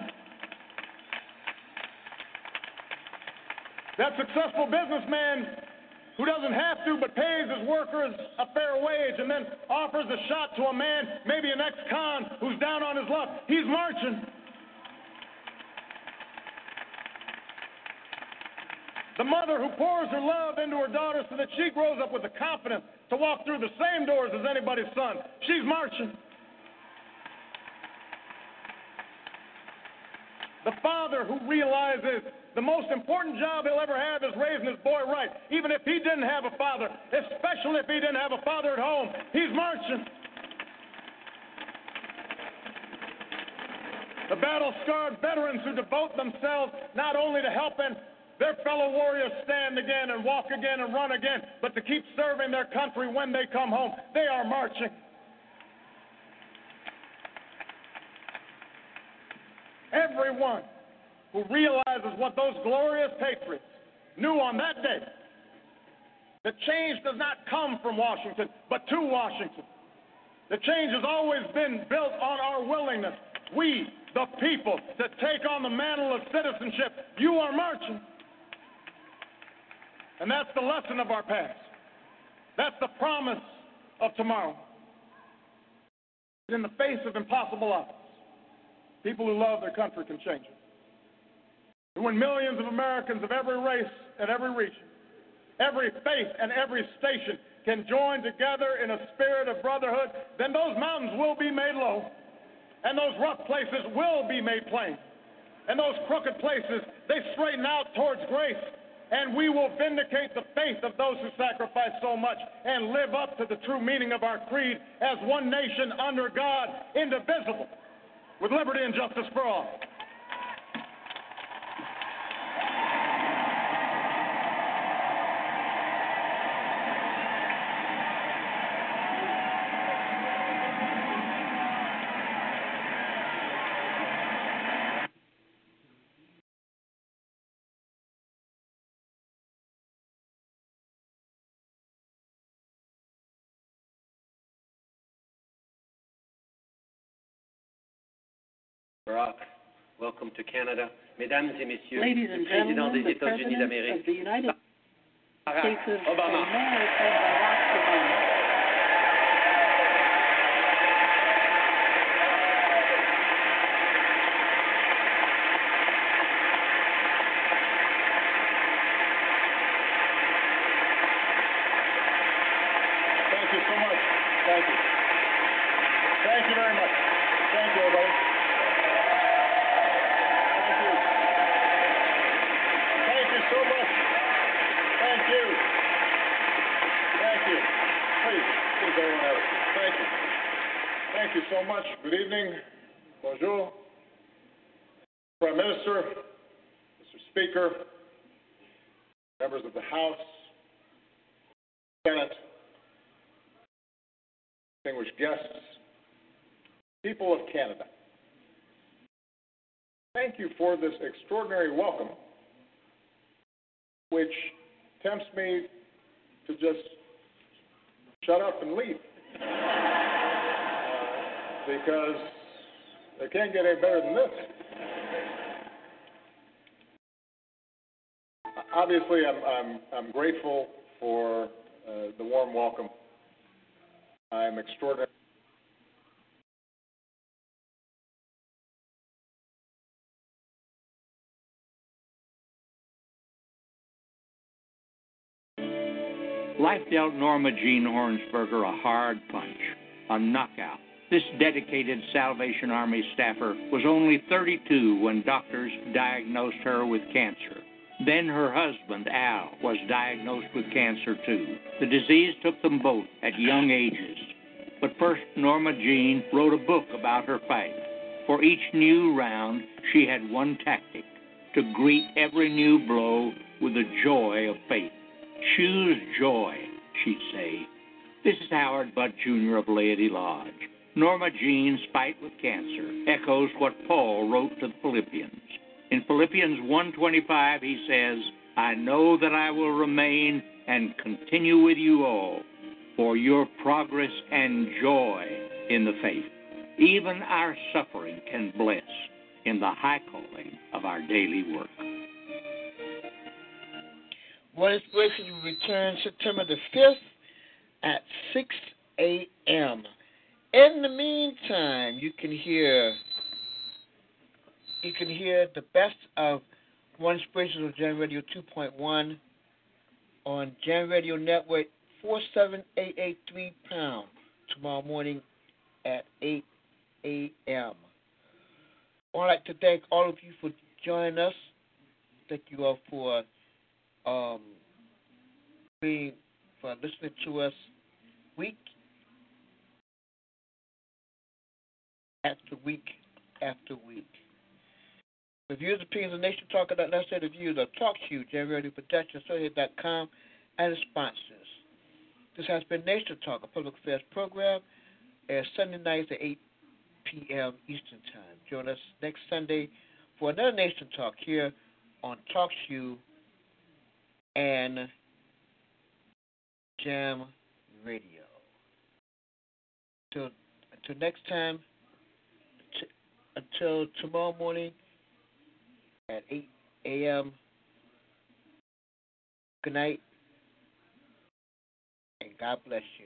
That 3.99 4.15
successful 4.15 4.71
businessman 4.71 5.67
who 6.15 6.23
doesn't 6.23 6.55
have 6.55 6.79
to 6.87 6.95
but 6.95 7.11
pays 7.11 7.51
his 7.59 7.67
workers 7.67 8.15
a 8.39 8.47
fair 8.55 8.79
wage 8.79 9.19
and 9.19 9.27
then 9.27 9.43
offers 9.67 10.07
a 10.07 10.19
shot 10.31 10.55
to 10.55 10.71
a 10.71 10.73
man, 10.73 11.27
maybe 11.27 11.51
an 11.51 11.59
ex 11.59 11.75
con, 11.91 12.23
who's 12.39 12.55
down 12.63 12.87
on 12.87 12.95
his 12.95 13.05
luck, 13.11 13.43
he's 13.51 13.67
marching. 13.67 14.23
The 19.21 19.29
mother 19.29 19.61
who 19.61 19.69
pours 19.77 20.09
her 20.09 20.19
love 20.19 20.57
into 20.57 20.81
her 20.81 20.89
daughter 20.89 21.21
so 21.29 21.37
that 21.37 21.45
she 21.53 21.69
grows 21.77 22.01
up 22.01 22.09
with 22.11 22.25
the 22.25 22.33
confidence 22.41 22.81
to 23.11 23.15
walk 23.15 23.45
through 23.45 23.59
the 23.61 23.69
same 23.77 24.09
doors 24.09 24.33
as 24.33 24.41
anybody's 24.49 24.89
son. 24.97 25.21
She's 25.45 25.61
marching. 25.61 26.17
The 30.65 30.73
father 30.81 31.21
who 31.23 31.37
realizes 31.45 32.25
the 32.55 32.65
most 32.65 32.89
important 32.89 33.37
job 33.37 33.69
he'll 33.69 33.77
ever 33.77 33.93
have 33.93 34.25
is 34.25 34.33
raising 34.41 34.65
his 34.65 34.81
boy 34.81 35.05
right, 35.05 35.29
even 35.53 35.69
if 35.69 35.85
he 35.85 36.01
didn't 36.01 36.25
have 36.25 36.49
a 36.49 36.57
father, 36.57 36.89
especially 37.13 37.77
if 37.77 37.85
he 37.85 38.01
didn't 38.01 38.17
have 38.17 38.33
a 38.33 38.41
father 38.41 38.73
at 38.73 38.81
home. 38.81 39.13
He's 39.33 39.53
marching. 39.53 40.01
The 44.33 44.41
battle 44.41 44.73
scarred 44.81 45.21
veterans 45.21 45.61
who 45.61 45.75
devote 45.75 46.17
themselves 46.17 46.73
not 46.95 47.15
only 47.15 47.43
to 47.43 47.51
helping 47.53 47.93
their 48.41 48.57
fellow 48.63 48.89
warriors 48.89 49.31
stand 49.45 49.77
again 49.77 50.09
and 50.09 50.25
walk 50.25 50.45
again 50.47 50.79
and 50.81 50.91
run 50.91 51.11
again, 51.11 51.41
but 51.61 51.75
to 51.75 51.81
keep 51.81 52.03
serving 52.17 52.49
their 52.49 52.65
country 52.73 53.07
when 53.07 53.31
they 53.31 53.45
come 53.53 53.69
home. 53.69 53.91
They 54.15 54.25
are 54.25 54.43
marching. 54.43 54.89
Everyone 59.93 60.63
who 61.33 61.43
realizes 61.53 62.17
what 62.17 62.35
those 62.35 62.55
glorious 62.63 63.11
patriots 63.21 63.63
knew 64.17 64.41
on 64.41 64.57
that 64.57 64.81
day 64.81 65.05
that 66.43 66.55
change 66.65 66.97
does 67.03 67.17
not 67.17 67.45
come 67.47 67.77
from 67.83 67.95
Washington, 67.95 68.49
but 68.71 68.87
to 68.89 69.01
Washington. 69.01 69.63
The 70.49 70.57
change 70.57 70.91
has 70.97 71.03
always 71.07 71.45
been 71.53 71.85
built 71.89 72.13
on 72.17 72.39
our 72.41 72.65
willingness, 72.65 73.13
we, 73.55 73.85
the 74.15 74.25
people, 74.41 74.79
to 74.97 75.03
take 75.21 75.45
on 75.47 75.61
the 75.61 75.69
mantle 75.69 76.15
of 76.15 76.21
citizenship. 76.33 77.05
You 77.19 77.33
are 77.35 77.51
marching. 77.53 78.01
And 80.21 80.29
that's 80.29 80.53
the 80.53 80.61
lesson 80.61 81.01
of 81.01 81.09
our 81.09 81.23
past. 81.23 81.57
That's 82.55 82.77
the 82.79 82.93
promise 82.99 83.41
of 83.99 84.13
tomorrow. 84.13 84.53
In 86.49 86.61
the 86.61 86.69
face 86.77 87.01
of 87.09 87.15
impossible 87.15 87.73
odds, 87.73 87.97
people 89.01 89.25
who 89.25 89.33
love 89.33 89.61
their 89.61 89.73
country 89.73 90.05
can 90.05 90.21
change 90.21 90.45
it. 90.45 90.57
And 91.95 92.05
when 92.05 92.19
millions 92.19 92.59
of 92.59 92.67
Americans 92.67 93.23
of 93.23 93.31
every 93.31 93.57
race 93.65 93.89
and 94.19 94.29
every 94.29 94.53
region, 94.53 94.85
every 95.59 95.89
faith 95.89 96.31
and 96.37 96.51
every 96.53 96.85
station 97.01 97.41
can 97.65 97.83
join 97.89 98.21
together 98.21 98.77
in 98.83 98.91
a 98.91 99.01
spirit 99.17 99.49
of 99.49 99.57
brotherhood, 99.65 100.13
then 100.37 100.53
those 100.53 100.77
mountains 100.77 101.17
will 101.17 101.35
be 101.35 101.49
made 101.49 101.73
low, 101.73 102.05
and 102.83 102.93
those 102.93 103.17
rough 103.19 103.41
places 103.47 103.89
will 103.97 104.29
be 104.29 104.39
made 104.39 104.69
plain, 104.69 104.97
and 105.67 105.79
those 105.79 105.97
crooked 106.05 106.37
places, 106.37 106.85
they 107.09 107.17
straighten 107.33 107.65
out 107.65 107.89
towards 107.95 108.21
grace 108.29 108.61
and 109.11 109.35
we 109.35 109.49
will 109.49 109.69
vindicate 109.77 110.33
the 110.33 110.43
faith 110.55 110.83
of 110.83 110.95
those 110.97 111.19
who 111.21 111.29
sacrifice 111.37 111.91
so 112.01 112.15
much 112.15 112.37
and 112.65 112.87
live 112.87 113.13
up 113.13 113.37
to 113.37 113.45
the 113.47 113.59
true 113.67 113.79
meaning 113.79 114.11
of 114.13 114.23
our 114.23 114.39
creed 114.47 114.77
as 115.01 115.17
one 115.23 115.51
nation 115.51 115.91
under 115.99 116.29
God, 116.29 116.69
indivisible, 116.95 117.67
with 118.41 118.51
liberty 118.51 118.79
and 118.83 118.95
justice 118.95 119.27
for 119.33 119.43
all. 119.43 119.67
Barack, 149.11 149.43
welcome 149.99 150.31
to 150.37 150.43
Canada. 150.43 150.87
Mesdames 151.19 151.51
et 151.59 151.65
messieurs, 151.65 151.99
Ladies 151.99 152.29
and 152.31 152.45
président 152.45 152.93
gentlemen, 152.93 153.03
des 153.03 153.11
États-Unis 153.11 153.43
President 153.43 153.59
d'Amérique, 153.59 153.99
of 153.99 154.05
the 154.05 154.13
United 154.13 154.55
Barack 155.45 155.59
States 155.59 156.07
of 156.07 156.15
Obama. 156.15 156.47
America, 156.47 157.03
Barack 157.03 157.59
Obama. 157.75 158.31
Thank 173.31 173.51
you 173.51 173.59
so 173.67 173.75
much. 173.75 173.99
Thank 174.47 174.65
you. 174.71 174.75
Thank 176.23 176.47
you 176.47 176.55
very 176.55 176.75
much. 176.75 176.91
Thank 177.51 177.75
you, 177.75 177.81
everybody. 177.81 178.31
Thank 180.61 180.79
you. 180.79 180.93
Thank 183.11 183.27
you 183.33 183.41
so 183.51 183.59
much. 183.65 183.89
Thank 185.01 185.21
you. 185.27 185.43
Thank 187.21 187.41
you. 187.49 187.57
Please, 188.23 188.47
please, 188.79 188.95
everyone 188.97 189.25
else. 189.25 189.45
Thank 189.75 189.93
you. 189.99 190.05
Thank 191.13 191.35
you 191.35 191.41
so 191.51 191.63
much. 191.67 191.85
Good 192.03 192.13
evening. 192.13 192.53
Bonjour. 193.21 193.73
Prime 195.39 195.57
Minister, 195.57 196.03
Mr. 197.01 197.17
Speaker, 197.51 197.71
members 199.41 199.63
of 199.65 199.73
the 199.73 199.81
House, 199.81 200.15
Senate, 202.07 202.31
distinguished 204.83 205.17
guests, 205.19 205.59
people 207.03 207.33
of 207.33 207.39
Canada. 207.51 207.83
Thank 210.13 210.35
you 210.39 210.49
for 210.57 210.77
this 210.77 210.93
extraordinary 211.01 211.75
welcome, 211.75 212.09
which 214.11 214.31
tempts 215.03 215.25
me 215.35 215.65
to 216.47 216.53
just 216.53 216.87
shut 218.23 218.41
up 218.41 218.61
and 218.61 218.73
leave. 218.73 218.97
Because 221.61 222.15
it 223.21 223.31
can't 223.31 223.53
get 223.53 223.67
any 223.67 223.79
better 223.79 224.01
than 224.01 224.15
this. 224.15 224.70
Obviously, 228.73 229.21
I'm, 229.25 229.35
I'm, 229.43 229.79
I'm 229.93 230.11
grateful 230.11 230.67
for 230.99 231.45
uh, 231.45 231.49
the 232.17 232.23
warm 232.23 232.53
welcome. 232.53 232.89
I'm 234.31 234.59
extraordinarily 234.59 235.11
Life 246.61 246.81
dealt 246.91 247.15
Norma 247.15 247.49
Jean 247.51 247.85
Hornsberger 247.85 248.63
a 248.63 248.81
hard 248.83 249.17
punch, 249.31 249.57
a 250.11 250.19
knockout. 250.19 250.77
This 251.09 251.23
dedicated 251.39 251.99
Salvation 252.13 252.69
Army 252.69 253.03
staffer 253.15 253.55
was 253.71 253.81
only 253.87 254.21
32 254.29 255.01
when 255.01 255.23
doctors 255.25 255.71
diagnosed 255.95 256.57
her 256.63 256.85
with 256.85 257.01
cancer. 257.11 257.63
Then 258.05 258.27
her 258.27 258.51
husband, 258.51 259.07
Al, 259.11 259.51
was 259.61 259.77
diagnosed 259.87 260.47
with 260.55 260.71
cancer 260.73 261.15
too. 261.25 261.57
The 261.79 261.85
disease 261.85 262.33
took 262.43 262.59
them 262.61 262.79
both 262.81 263.05
at 263.21 263.37
young 263.37 263.69
ages. 263.69 264.17
But 264.79 264.97
first, 264.97 265.21
Norma 265.37 265.73
Jean 265.73 266.23
wrote 266.33 266.53
a 266.53 266.65
book 266.65 266.85
about 266.97 267.25
her 267.25 267.39
fight. 267.47 267.75
For 268.25 268.43
each 268.43 268.73
new 268.73 269.15
round, 269.15 269.63
she 269.93 270.07
had 270.07 270.29
one 270.29 270.57
tactic 270.63 271.03
to 271.53 271.73
greet 271.73 272.05
every 272.17 272.49
new 272.49 272.85
blow 272.87 273.31
with 273.61 273.73
the 273.73 273.83
joy 274.03 274.49
of 274.49 274.55
faith. 274.67 274.91
Choose 275.57 275.97
joy, 276.19 276.55
she'd 277.03 277.19
say. 277.33 277.67
This 278.23 278.35
is 278.35 278.49
Howard 278.49 278.95
Butt 278.95 279.11
Jr. 279.23 279.57
of 279.57 279.67
Laity 279.67 280.09
Lodge. 280.09 280.49
Norma 280.95 281.29
Jean's 281.29 281.79
fight 281.93 282.15
with 282.21 282.33
cancer 282.41 283.03
echoes 283.07 283.49
what 283.57 283.73
Paul 283.87 284.29
wrote 284.29 284.51
to 284.59 284.67
the 284.67 284.73
Philippians. 284.81 285.31
In 285.91 286.03
Philippians 286.07 286.61
1:25 286.61 287.61
he 287.61 287.85
says, 287.85 288.19
"I 288.55 288.75
know 288.75 289.17
that 289.17 289.35
I 289.35 289.51
will 289.51 289.71
remain 289.71 290.41
and 290.67 290.97
continue 290.97 291.57
with 291.57 291.77
you 291.77 292.05
all 292.05 292.43
for 292.95 293.17
your 293.17 293.45
progress 293.61 294.11
and 294.31 294.73
joy 294.81 295.27
in 295.69 295.83
the 295.83 295.93
faith. 296.01 296.31
Even 296.77 297.21
our 297.23 297.57
suffering 297.73 298.21
can 298.31 298.51
bless 298.51 298.83
in 299.43 299.59
the 299.59 299.69
high 299.69 299.99
calling 300.11 300.57
of 300.71 300.85
our 300.85 301.01
daily 301.01 301.43
work." 301.43 301.69
One 304.53 304.73
inspiration 304.73 305.33
will 305.33 305.41
return 305.41 305.97
September 306.03 306.45
the 306.45 306.57
5th 306.73 307.03
at 307.83 308.03
6 308.31 308.55
a.m. 308.97 309.83
In 310.53 310.81
the 310.81 310.89
meantime, 310.89 311.99
you 311.99 312.11
can 312.13 312.31
hear 312.31 312.95
you 314.81 314.93
can 314.93 315.09
hear 315.09 315.47
the 315.53 315.63
best 315.73 315.95
of 316.17 316.41
One 316.97 317.19
on 317.35 317.73
Jam 317.77 317.99
Radio 317.99 318.21
2.1 318.55 319.17
on 320.25 320.51
Jam 320.65 320.89
Radio 320.89 321.15
Network 321.15 321.67
47883 322.01 323.53
pound 323.69 324.07
tomorrow 324.53 324.81
morning 324.81 325.21
at 325.85 326.05
8 326.21 326.43
a.m. 327.05 327.73
I'd 329.13 329.27
like 329.27 329.45
to 329.45 329.53
thank 329.55 329.83
all 329.91 330.09
of 330.09 330.15
you 330.21 330.33
for 330.39 330.49
joining 330.83 331.19
us. 331.19 331.33
Thank 332.29 332.43
you 332.49 332.65
all 332.65 332.79
for 332.89 333.23
um, 334.05 334.41
being 335.81 336.13
for 336.59 336.73
listening 336.75 337.11
to 337.25 337.41
us 337.41 337.53
week 338.37 338.57
after 342.23 342.55
week 342.63 342.85
after 343.41 343.75
week. 343.87 344.07
The 345.51 345.57
views, 345.57 345.81
opinions 345.81 346.13
of 346.13 346.21
Nation 346.21 346.45
Talk 346.49 346.71
are 346.71 346.77
not 346.77 346.91
necessarily 346.91 347.27
the 347.27 347.37
views 347.37 347.57
of 347.59 347.67
Talk 347.77 347.97
Shoe, 348.07 348.23
Radio 348.31 348.71
Production, 348.71 349.21
Associated.com, 349.25 350.07
and 350.57 350.71
its 350.71 350.81
sponsors. 350.89 351.49
This 352.37 352.45
has 352.47 352.63
been 352.69 352.85
Nation 352.85 353.17
Talk, 353.25 353.43
a 353.43 353.47
public 353.47 353.73
affairs 353.83 354.01
program, 354.11 354.61
airs 355.27 355.45
Sunday 355.57 355.77
nights 355.77 356.07
at 356.09 356.19
8 356.21 356.39
p.m. 357.03 357.53
Eastern 357.67 357.99
Time. 358.13 358.37
Join 358.49 358.69
us 358.69 358.77
next 359.01 359.19
Sunday 359.29 359.69
for 360.17 360.29
another 360.29 360.53
Nation 360.53 360.87
Talk 360.95 361.15
here 361.19 361.51
on 362.01 362.15
Talk 362.31 362.49
Shoe 362.69 362.95
and 364.37 364.87
Jam 366.81 367.25
Radio. 367.83 368.23
Until, 370.13 370.29
until 370.71 370.95
next 371.01 371.27
time, 371.27 371.59
t- 372.79 372.87
until 373.35 373.87
tomorrow 374.01 374.33
morning 374.39 374.71
at 376.17 376.23
8 376.29 376.49
a.m. 376.85 377.31
Good 379.63 379.73
night, 379.73 379.99
and 382.21 382.31
God 382.39 382.59
bless 382.67 382.81
you. 382.99 383.05